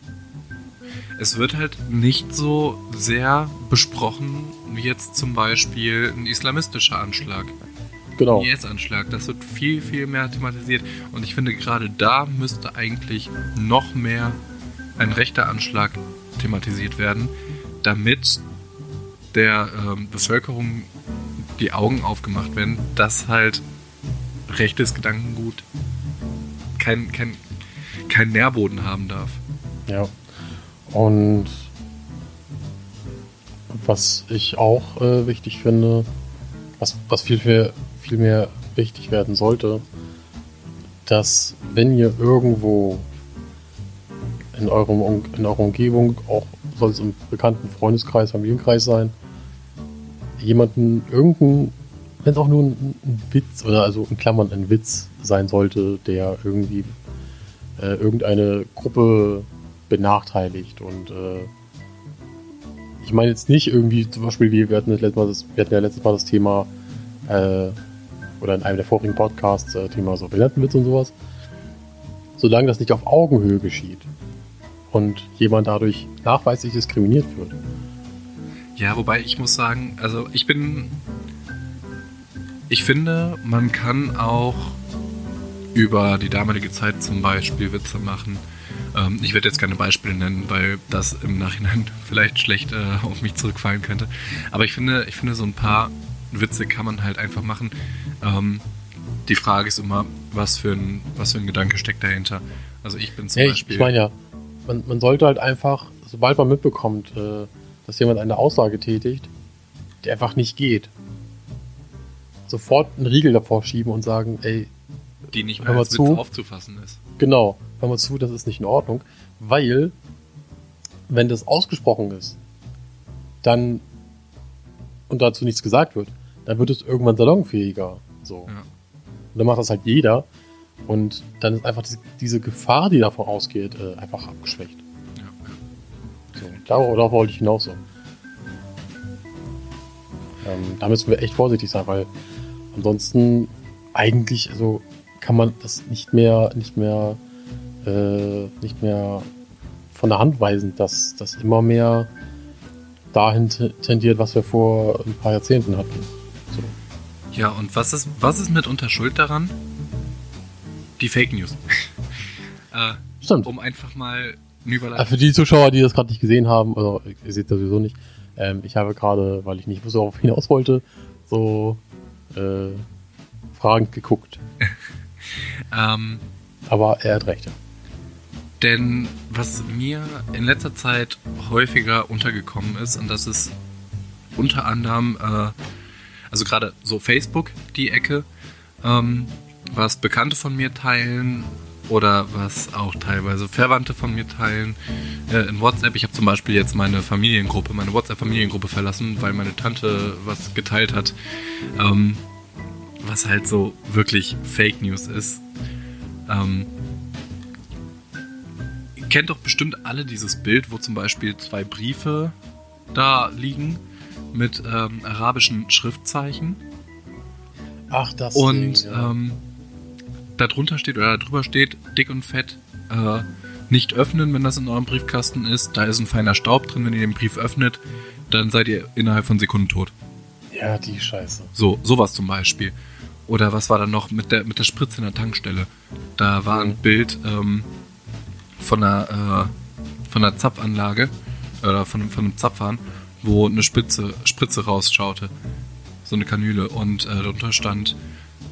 Es 1.20 1.38
wird 1.38 1.56
halt 1.56 1.76
nicht 1.90 2.34
so 2.34 2.76
sehr 2.96 3.48
besprochen 3.70 4.44
wie 4.74 4.82
jetzt 4.82 5.14
zum 5.16 5.34
Beispiel 5.34 6.12
ein 6.16 6.26
islamistischer 6.26 6.98
Anschlag. 6.98 7.46
Genau. 8.18 8.40
Ein 8.40 8.48
IS-Anschlag. 8.48 9.10
Das 9.10 9.26
wird 9.26 9.42
viel, 9.42 9.80
viel 9.80 10.06
mehr 10.06 10.30
thematisiert. 10.30 10.82
Und 11.12 11.24
ich 11.24 11.34
finde, 11.34 11.54
gerade 11.54 11.90
da 11.90 12.26
müsste 12.26 12.74
eigentlich 12.76 13.30
noch 13.58 13.94
mehr 13.94 14.32
ein 14.98 15.12
rechter 15.12 15.48
Anschlag 15.48 15.92
thematisiert 16.40 16.98
werden, 16.98 17.28
damit 17.82 18.40
der 19.34 19.68
ähm, 19.86 20.08
Bevölkerung 20.10 20.82
die 21.60 21.72
Augen 21.72 22.02
aufgemacht 22.02 22.56
werden, 22.56 22.78
dass 22.94 23.28
halt 23.28 23.62
rechtes 24.58 24.94
Gedankengut 24.94 25.62
kein, 26.78 27.12
kein, 27.12 27.36
kein 28.08 28.30
Nährboden 28.30 28.84
haben 28.84 29.08
darf. 29.08 29.30
Ja. 29.86 30.08
Und 30.92 31.46
was 33.86 34.24
ich 34.28 34.58
auch 34.58 35.00
äh, 35.00 35.26
wichtig 35.26 35.62
finde, 35.62 36.04
was, 36.78 36.96
was 37.08 37.22
viel, 37.22 37.38
viel, 37.38 37.72
viel 38.00 38.18
mehr 38.18 38.48
wichtig 38.74 39.10
werden 39.10 39.34
sollte, 39.34 39.80
dass 41.06 41.54
wenn 41.72 41.96
ihr 41.96 42.12
irgendwo 42.18 42.98
in, 44.58 44.68
eurem, 44.68 45.22
in 45.36 45.46
eurer 45.46 45.60
Umgebung, 45.60 46.16
auch 46.28 46.46
soll 46.78 46.90
es 46.90 46.98
im 46.98 47.14
bekannten 47.30 47.68
Freundeskreis, 47.68 48.32
Familienkreis 48.32 48.84
sein, 48.84 49.10
jemanden 50.38 51.04
irgendein, 51.10 51.72
wenn 52.24 52.32
es 52.32 52.38
auch 52.38 52.48
nur 52.48 52.62
ein, 52.62 52.94
ein, 53.04 53.22
Witz 53.30 53.64
oder 53.64 53.82
also 53.82 54.06
in 54.08 54.16
Klammern 54.16 54.50
ein 54.52 54.70
Witz 54.70 55.08
sein 55.22 55.48
sollte, 55.48 55.98
der 56.06 56.38
irgendwie 56.44 56.84
äh, 57.80 57.94
irgendeine 57.94 58.64
Gruppe 58.74 59.44
benachteiligt 59.88 60.80
und 60.80 61.10
äh, 61.10 61.40
ich 63.04 63.12
meine 63.12 63.30
jetzt 63.30 63.48
nicht 63.48 63.68
irgendwie 63.68 64.08
zum 64.08 64.24
Beispiel, 64.24 64.52
wie 64.52 64.68
wir 64.68 64.76
hatten, 64.76 64.90
das 64.90 65.00
letzte 65.00 65.18
Mal 65.18 65.28
das, 65.28 65.44
wir 65.54 65.64
hatten 65.64 65.74
ja 65.74 65.80
letztes 65.80 66.04
Mal 66.04 66.12
das 66.12 66.24
Thema 66.24 66.66
äh, 67.28 67.68
oder 68.40 68.54
in 68.54 68.62
einem 68.62 68.76
der 68.76 68.86
vorigen 68.86 69.14
Podcasts 69.14 69.74
äh, 69.74 69.88
Thema 69.88 70.16
so 70.16 70.28
Behindertenwitz 70.28 70.74
und 70.74 70.84
sowas. 70.84 71.12
Solange 72.36 72.68
das 72.68 72.80
nicht 72.80 72.90
auf 72.90 73.06
Augenhöhe 73.06 73.58
geschieht, 73.58 73.98
und 74.92 75.26
jemand 75.38 75.66
dadurch 75.66 76.06
nachweislich 76.24 76.72
diskriminiert 76.72 77.24
wird. 77.36 77.52
Ja, 78.76 78.96
wobei 78.96 79.20
ich 79.20 79.38
muss 79.38 79.54
sagen, 79.54 79.96
also 80.00 80.28
ich 80.32 80.46
bin. 80.46 80.90
Ich 82.72 82.84
finde, 82.84 83.36
man 83.44 83.70
kann 83.70 84.16
auch 84.16 84.54
über 85.74 86.16
die 86.16 86.30
damalige 86.30 86.70
Zeit 86.70 87.02
zum 87.02 87.20
Beispiel 87.20 87.70
Witze 87.70 87.98
machen. 87.98 88.38
Ähm, 88.96 89.20
ich 89.22 89.34
werde 89.34 89.46
jetzt 89.46 89.58
keine 89.58 89.74
Beispiele 89.74 90.14
nennen, 90.14 90.44
weil 90.48 90.78
das 90.88 91.14
im 91.22 91.36
Nachhinein 91.36 91.84
vielleicht 92.08 92.38
schlecht 92.38 92.72
äh, 92.72 92.76
auf 93.02 93.20
mich 93.20 93.34
zurückfallen 93.34 93.82
könnte. 93.82 94.08
Aber 94.52 94.64
ich 94.64 94.72
finde, 94.72 95.04
ich 95.06 95.16
finde, 95.16 95.34
so 95.34 95.44
ein 95.44 95.52
paar 95.52 95.90
Witze 96.30 96.64
kann 96.64 96.86
man 96.86 97.04
halt 97.04 97.18
einfach 97.18 97.42
machen. 97.42 97.72
Ähm, 98.24 98.62
die 99.28 99.34
Frage 99.34 99.68
ist 99.68 99.78
immer, 99.78 100.06
was 100.32 100.56
für 100.56 100.72
ein, 100.72 101.02
was 101.18 101.32
für 101.32 101.40
ein 101.40 101.46
Gedanke 101.46 101.76
steckt 101.76 102.02
dahinter. 102.02 102.40
Also 102.82 102.96
ich 102.96 103.14
bin 103.14 103.28
zum 103.28 103.42
ja, 103.42 103.48
Beispiel. 103.50 103.74
Ich 103.74 103.80
meine 103.80 103.98
ja, 103.98 104.10
man, 104.66 104.82
man 104.86 104.98
sollte 104.98 105.26
halt 105.26 105.38
einfach, 105.38 105.90
sobald 106.06 106.38
man 106.38 106.48
mitbekommt, 106.48 107.12
äh, 107.18 107.46
dass 107.86 107.98
jemand 107.98 108.18
eine 108.18 108.38
Aussage 108.38 108.80
tätigt, 108.80 109.28
die 110.06 110.10
einfach 110.10 110.36
nicht 110.36 110.56
geht, 110.56 110.88
sofort 112.52 112.86
einen 112.96 113.06
Riegel 113.06 113.32
davor 113.32 113.64
schieben 113.64 113.92
und 113.92 114.02
sagen, 114.02 114.38
ey, 114.42 114.68
die 115.34 115.42
nicht 115.42 115.64
mehr 115.64 115.74
als 115.74 115.88
zu, 115.88 116.06
Witz 116.06 116.18
aufzufassen 116.18 116.78
ist. 116.84 116.98
Genau, 117.18 117.56
hör 117.80 117.88
mal 117.88 117.98
zu, 117.98 118.18
das 118.18 118.30
ist 118.30 118.46
nicht 118.46 118.60
in 118.60 118.66
Ordnung, 118.66 119.00
weil 119.40 119.90
wenn 121.08 121.28
das 121.28 121.46
ausgesprochen 121.48 122.10
ist, 122.12 122.36
dann 123.42 123.80
und 125.08 125.20
dazu 125.20 125.44
nichts 125.44 125.62
gesagt 125.62 125.96
wird, 125.96 126.08
dann 126.44 126.58
wird 126.58 126.70
es 126.70 126.82
irgendwann 126.82 127.16
salonfähiger. 127.16 127.98
So. 128.22 128.46
Ja. 128.48 128.60
Und 128.60 129.38
dann 129.38 129.46
macht 129.46 129.58
das 129.58 129.70
halt 129.70 129.80
jeder 129.84 130.24
und 130.86 131.22
dann 131.40 131.54
ist 131.54 131.64
einfach 131.64 131.82
diese, 132.20 132.40
Gefahr, 132.40 132.90
die 132.90 132.98
davon 132.98 133.26
ausgeht, 133.26 133.76
äh, 133.80 133.98
einfach 133.98 134.26
abgeschwächt. 134.28 134.76
Ja. 135.18 135.24
So, 136.40 136.46
darauf, 136.66 136.96
darauf 136.96 137.12
wollte 137.12 137.32
ich 137.32 137.38
hinaus 137.38 137.64
so. 137.64 137.72
Ähm, 140.46 140.76
da 140.80 140.88
müssen 140.88 141.08
wir 141.10 141.22
echt 141.22 141.34
vorsichtig 141.34 141.70
sein, 141.70 141.86
weil 141.86 142.06
ansonsten 142.74 143.48
eigentlich, 143.94 144.50
also 144.50 144.80
kann 145.20 145.36
man 145.36 145.52
das 145.62 145.82
nicht 145.88 146.12
mehr, 146.12 146.50
nicht 146.54 146.76
mehr, 146.76 147.16
äh, 147.86 148.46
nicht 148.60 148.82
mehr 148.82 149.22
von 149.92 150.10
der 150.10 150.18
Hand 150.18 150.40
weisen, 150.40 150.74
dass 150.76 151.14
das 151.16 151.34
immer 151.34 151.62
mehr 151.62 152.08
dahin 153.12 153.48
tendiert, 153.82 154.18
was 154.18 154.34
wir 154.34 154.42
vor 154.42 155.04
ein 155.06 155.14
paar 155.14 155.32
Jahrzehnten 155.32 155.76
hatten. 155.76 156.00
So. 156.56 156.62
Ja, 157.38 157.50
und 157.50 157.74
was 157.76 157.92
ist, 157.92 158.08
was 158.20 158.40
ist 158.40 158.50
mitunter 158.50 158.88
schuld 158.88 159.18
daran? 159.18 159.50
die 161.02 161.08
Fake 161.08 161.32
News. 161.32 161.56
äh, 162.72 162.94
Stimmt. 163.20 163.46
Um 163.46 163.58
einfach 163.58 163.94
mal 163.94 164.34
eine 164.64 164.74
Überleitung. 164.74 165.06
Für 165.06 165.16
die 165.16 165.32
Zuschauer, 165.32 165.70
die 165.70 165.82
das 165.82 165.92
gerade 165.92 166.08
nicht 166.08 166.20
gesehen 166.20 166.48
haben, 166.48 166.76
also 166.76 167.02
ihr 167.24 167.32
seht 167.32 167.50
das 167.50 167.58
sowieso 167.58 167.78
nicht, 167.78 167.96
ähm, 168.36 168.62
ich 168.64 168.76
habe 168.76 168.94
gerade, 168.94 169.44
weil 169.44 169.58
ich 169.58 169.66
nicht 169.66 169.84
wusste, 169.84 169.98
worauf 169.98 170.16
ich 170.16 170.22
hinaus 170.22 170.48
wollte, 170.48 170.80
so 171.26 171.76
äh, 172.36 172.70
fragend 173.58 173.92
geguckt. 173.92 174.38
ähm, 175.76 176.18
Aber 176.68 177.00
er 177.02 177.16
hat 177.16 177.26
recht. 177.26 177.50
Denn 178.62 179.08
was 179.30 179.62
mir 179.64 180.04
in 180.32 180.44
letzter 180.44 180.74
Zeit 180.74 181.18
häufiger 181.50 182.10
untergekommen 182.10 182.76
ist, 182.76 182.96
und 182.96 183.08
das 183.08 183.26
ist 183.26 183.50
unter 184.36 184.66
anderem, 184.66 185.18
äh, 185.20 185.50
also 186.30 186.44
gerade 186.44 186.72
so 186.84 186.98
Facebook, 187.00 187.50
die 187.76 187.90
Ecke, 187.90 188.24
ähm, 188.84 189.26
was 189.74 189.96
Bekannte 189.96 190.36
von 190.36 190.54
mir 190.54 190.72
teilen 190.72 191.44
oder 191.88 192.26
was 192.32 192.74
auch 192.74 192.94
teilweise 192.94 193.48
Verwandte 193.48 193.94
von 193.94 194.14
mir 194.14 194.26
teilen 194.26 194.76
äh, 195.32 195.48
in 195.48 195.60
WhatsApp. 195.60 195.96
Ich 195.96 196.04
habe 196.04 196.12
zum 196.12 196.24
Beispiel 196.24 196.54
jetzt 196.54 196.74
meine 196.74 197.02
Familiengruppe, 197.02 197.74
meine 197.74 197.92
WhatsApp-Familiengruppe 197.92 198.68
verlassen, 198.68 199.16
weil 199.20 199.32
meine 199.32 199.54
Tante 199.56 200.16
was 200.24 200.54
geteilt 200.54 200.94
hat, 200.94 201.14
ähm, 201.78 202.16
was 203.06 203.28
halt 203.28 203.46
so 203.46 203.74
wirklich 203.92 204.36
Fake 204.44 204.80
News 204.80 205.06
ist. 205.06 205.40
Ähm, 206.30 206.66
ihr 208.96 209.06
kennt 209.06 209.30
doch 209.30 209.38
bestimmt 209.38 209.84
alle 209.84 210.04
dieses 210.04 210.42
Bild, 210.42 210.70
wo 210.70 210.78
zum 210.78 210.94
Beispiel 210.94 211.36
zwei 211.36 211.64
Briefe 211.64 212.32
da 212.94 213.28
liegen 213.28 213.78
mit 214.32 214.62
ähm, 214.66 215.00
arabischen 215.04 215.70
Schriftzeichen. 215.70 216.56
Ach, 217.90 218.12
das. 218.14 218.34
Und 218.34 218.84
Ding, 218.84 218.90
ja. 218.90 219.10
ähm, 219.10 219.32
darunter 220.36 220.78
steht 220.78 220.96
oder 220.96 221.18
darüber 221.18 221.44
steht, 221.44 221.76
dick 221.96 222.10
und 222.10 222.24
fett, 222.24 222.58
äh, 222.90 223.22
nicht 223.70 223.94
öffnen, 223.94 224.34
wenn 224.34 224.44
das 224.44 224.58
in 224.58 224.68
eurem 224.68 224.84
Briefkasten 224.84 225.46
ist. 225.46 225.76
Da 225.76 225.84
ist 225.84 225.98
ein 225.98 226.06
feiner 226.06 226.34
Staub 226.34 226.68
drin. 226.68 226.84
Wenn 226.84 226.92
ihr 226.92 227.00
den 227.00 227.14
Brief 227.14 227.38
öffnet, 227.38 227.80
dann 228.30 228.50
seid 228.50 228.68
ihr 228.68 228.88
innerhalb 228.94 229.24
von 229.24 229.38
Sekunden 229.38 229.68
tot. 229.68 229.92
Ja, 230.52 230.78
die 230.78 231.00
Scheiße. 231.00 231.44
So, 231.52 231.80
sowas 231.82 232.12
zum 232.12 232.26
Beispiel. 232.26 232.72
Oder 233.26 233.52
was 233.52 233.70
war 233.70 233.78
da 233.78 233.86
noch 233.86 234.10
mit 234.10 234.30
der, 234.30 234.44
mit 234.44 234.58
der 234.58 234.64
Spritze 234.64 234.98
in 234.98 235.04
der 235.04 235.14
Tankstelle? 235.14 235.66
Da 236.16 236.44
war 236.44 236.60
ein 236.60 236.70
mhm. 236.70 236.76
Bild 236.76 237.18
ähm, 237.24 237.64
von 238.60 238.82
einer, 238.82 239.48
äh, 239.48 240.10
von 240.10 240.24
einer 240.24 240.36
Zapfanlage 240.36 241.08
oder 241.62 241.86
von, 241.86 242.10
von 242.10 242.24
einem 242.26 242.36
Zapfhahn, 242.36 242.78
wo 243.22 243.46
eine 243.46 243.62
Spitze, 243.62 244.12
Spritze 244.24 244.64
rausschaute. 244.66 245.30
So 246.04 246.16
eine 246.16 246.26
Kanüle. 246.26 246.68
Und 246.68 247.06
äh, 247.06 247.08
darunter 247.08 247.52
stand 247.52 247.96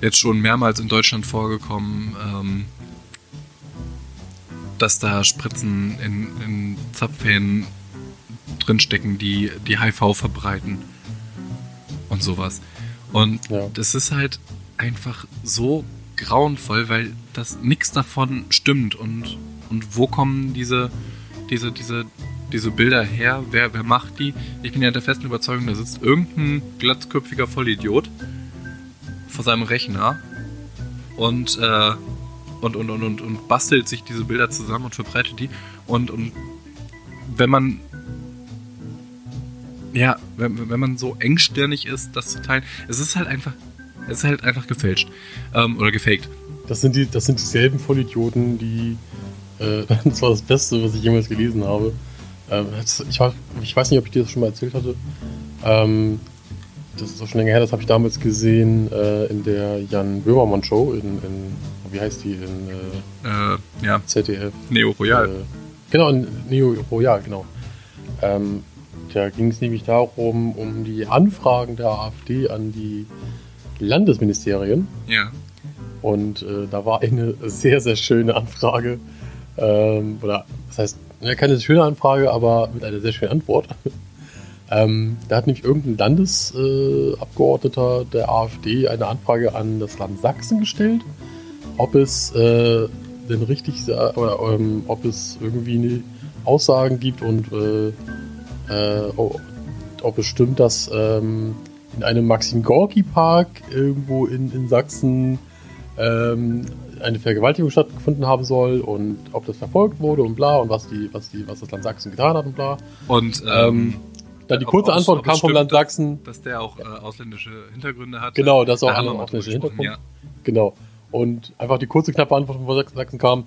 jetzt 0.01 0.19
schon 0.19 0.41
mehrmals 0.41 0.81
in 0.81 0.89
Deutschland 0.89 1.27
vorgekommen, 1.27 2.17
ähm, 2.25 2.65
dass 4.79 4.99
da 4.99 5.25
Spritzen 5.25 5.99
in, 6.01 6.29
in 6.45 6.77
Zapfhähnen 6.93 7.67
drinstecken, 8.61 9.19
die, 9.19 9.51
die 9.67 9.79
HIV 9.79 10.15
verbreiten 10.15 10.79
und 12.09 12.23
sowas. 12.23 12.61
Und 13.13 13.49
Ja. 13.51 13.69
das 13.75 13.95
ist 13.95 14.13
halt 14.13 14.41
einfach 14.79 15.27
so 15.45 15.85
grauenvoll, 16.17 16.89
weil 16.89 17.13
das 17.33 17.59
nichts 17.63 17.93
davon 17.93 18.45
stimmt. 18.51 18.95
Und, 18.95 19.37
und 19.69 19.97
wo 19.97 20.07
kommen 20.07 20.55
diese, 20.55 20.91
diese, 21.51 21.73
diese, 21.73 22.07
diese 22.53 22.71
Bilder 22.71 23.03
her? 23.03 23.43
Wer, 23.51 23.75
wer 23.75 23.83
macht 23.83 24.19
die? 24.19 24.33
Ich 24.63 24.73
bin 24.73 24.83
ja 24.83 24.91
der 24.91 25.03
festen 25.03 25.27
Überzeugung, 25.27 25.67
da 25.67 25.75
sitzt 25.75 26.03
irgendein 26.03 26.63
glatzköpfiger 26.79 27.47
Vollidiot 27.47 28.09
vor 29.31 29.45
seinem 29.45 29.62
Rechner 29.62 30.19
und, 31.16 31.59
äh, 31.59 31.90
und, 32.61 32.77
und, 32.77 32.90
und, 32.90 33.03
und, 33.03 33.21
und 33.21 33.49
bastelt 33.49 33.88
sich 33.88 34.03
diese 34.03 34.25
Bilder 34.25 34.51
zusammen 34.51 34.87
und 34.87 34.95
verbreitet 34.95 35.40
die. 35.40 35.49
Und, 35.87 36.11
und 36.11 36.33
wenn 37.37 37.51
man 37.51 37.81
ja, 39.93 40.16
wenn, 40.37 40.71
wenn 40.71 40.81
man 40.81 40.99
so 40.99 41.16
engstirnig 41.19 41.87
ist, 41.87 42.11
das 42.14 42.29
zu 42.29 42.43
teilen, 42.43 42.62
es 42.88 43.01
ist 43.01 43.16
halt 43.16 43.29
einfach, 43.29 43.53
es 44.09 44.19
ist 44.19 44.25
halt 44.25 44.45
einfach 44.45 44.66
gefälscht. 44.66 45.09
Ähm, 45.55 45.79
oder 45.79 45.90
gefaked. 45.90 46.29
Das 46.69 46.81
sind, 46.81 46.95
die, 46.95 47.07
das 47.07 47.27
sind 47.27 47.38
dieselben 47.38 47.79
Vollidioten, 47.79 48.59
die. 48.59 48.97
Äh, 49.59 49.85
das 50.05 50.23
war 50.23 50.31
das 50.31 50.43
Beste, 50.43 50.83
was 50.83 50.95
ich 50.95 51.03
jemals 51.03 51.29
gelesen 51.29 51.64
habe. 51.64 51.93
Ähm, 52.51 52.66
ich, 53.09 53.21
ich 53.62 53.77
weiß 53.77 53.90
nicht, 53.90 53.99
ob 53.99 54.07
ich 54.07 54.12
dir 54.12 54.23
das 54.23 54.31
schon 54.31 54.40
mal 54.40 54.49
erzählt 54.49 54.75
hatte. 54.75 54.95
Ähm, 55.64 56.21
das 56.98 57.11
ist 57.11 57.18
so 57.18 57.26
schon 57.26 57.38
länger 57.40 57.53
her, 57.53 57.61
das 57.61 57.72
habe 57.72 57.83
ich 57.83 57.88
damals 57.88 58.20
gesehen 58.20 58.90
äh, 58.92 59.26
in 59.26 59.44
der 59.44 59.81
Jan 59.83 60.22
Böhmermann 60.22 60.62
Show 60.62 60.92
in, 60.92 61.18
in 61.22 61.57
wie 61.92 62.00
heißt 62.00 62.24
die, 62.24 62.33
in 62.33 62.68
äh, 62.68 63.55
Äh, 63.55 63.59
ja, 63.87 64.00
ZDF. 64.07 64.53
Neo 64.70 64.90
Royal. 64.98 65.26
Äh, 65.29 65.31
genau, 65.90 66.09
in 66.11 66.26
Neo 66.48 66.76
Royal, 66.90 67.20
genau. 67.22 67.44
Ähm, 68.22 68.62
da 69.12 69.29
ging 69.31 69.48
es 69.48 69.61
nämlich 69.61 69.83
darum, 69.85 70.53
um 70.53 70.85
die 70.85 71.07
Anfragen 71.07 71.76
der 71.76 71.88
AfD 71.88 72.48
an 72.48 72.72
die 72.72 73.07
Landesministerien. 73.79 74.87
ja. 75.07 75.31
Und 76.03 76.40
äh, 76.40 76.66
da 76.70 76.87
war 76.87 77.03
eine 77.03 77.35
sehr, 77.42 77.83
sehr 77.83 77.94
schöne 77.94 78.35
Anfrage. 78.35 78.98
Ähm, 79.59 80.18
oder 80.22 80.46
das 80.68 80.79
heißt, 80.79 80.96
keine 81.37 81.61
schöne 81.61 81.83
Anfrage, 81.83 82.31
aber 82.33 82.70
mit 82.72 82.83
einer 82.85 83.00
sehr 83.00 83.12
schönen 83.12 83.33
Antwort. 83.33 83.66
Ähm, 84.71 85.17
da 85.29 85.37
hat 85.37 85.47
nämlich 85.47 85.65
irgendein 85.65 85.97
Landesabgeordneter 85.97 88.03
äh, 88.03 88.05
der 88.05 88.29
AfD 88.31 88.89
eine 88.89 89.07
Anfrage 89.07 89.55
an 89.55 89.81
das 89.81 89.99
Land 89.99 90.21
Sachsen 90.21 90.61
gestellt, 90.61 91.01
ob 91.77 91.95
es 91.95 92.35
äh, 92.35 92.89
denn 93.29 93.43
richtig 93.43 93.89
oder 93.89 94.39
ähm, 94.53 94.85
ob 94.87 95.05
es 95.05 95.39
irgendwie 95.41 95.79
eine 95.79 96.03
Aussagen 96.45 97.01
gibt 97.01 97.23
und 97.23 97.53
äh, 97.53 97.93
äh, 98.73 99.11
ob 99.17 100.19
es 100.19 100.27
stimmt, 100.27 100.61
dass 100.61 100.91
ähm, 100.93 101.57
in 101.97 102.05
einem 102.05 102.27
Maxim 102.27 102.63
Gorki 102.63 103.03
Park 103.03 103.49
irgendwo 103.71 104.27
in, 104.27 104.53
in 104.53 104.69
Sachsen 104.69 105.39
ähm, 105.99 106.67
eine 107.03 107.19
Vergewaltigung 107.19 107.71
stattgefunden 107.71 108.27
haben 108.27 108.45
soll 108.45 108.81
und 108.81 109.19
ob 109.33 109.47
das 109.47 109.57
verfolgt 109.57 110.01
wurde 110.01 110.23
und 110.23 110.37
bla 110.37 110.59
und 110.59 110.69
was 110.69 110.89
die, 110.89 111.09
was 111.13 111.31
die, 111.31 111.47
was 111.49 111.61
das 111.61 111.71
Land 111.71 111.85
Sachsen 111.85 112.11
getan 112.11 112.37
hat 112.37 112.47
und 112.47 112.55
bla. 112.55 112.77
Und 113.09 113.43
Dann 114.51 114.61
die 114.61 114.67
kurze 114.67 114.93
Antwort 114.93 115.21
es 115.21 115.25
kam 115.27 115.37
vom 115.39 115.53
Land 115.53 115.73
dass- 115.73 115.79
Sachsen. 115.79 116.23
dass 116.25 116.43
der 116.43 116.61
auch 116.61 116.79
äh, 116.79 116.83
ausländische 116.83 117.51
Hintergründe 117.73 118.21
hat. 118.21 118.35
Genau, 118.35 118.65
das 118.65 118.83
auch 118.83 118.89
Da 118.89 118.95
andere 118.97 119.19
ausländische 119.23 119.53
gesprochen, 119.59 119.77
Hintergrund. 119.79 120.45
Genau. 120.45 120.77
Und 121.11 121.53
einfach 121.59 121.79
die 121.79 121.87
kurze, 121.87 122.13
knappe 122.13 122.35
Antwort 122.37 122.59
von 122.65 122.77
Sach- 122.77 122.95
Sachsen 122.95 123.19
kam, 123.19 123.45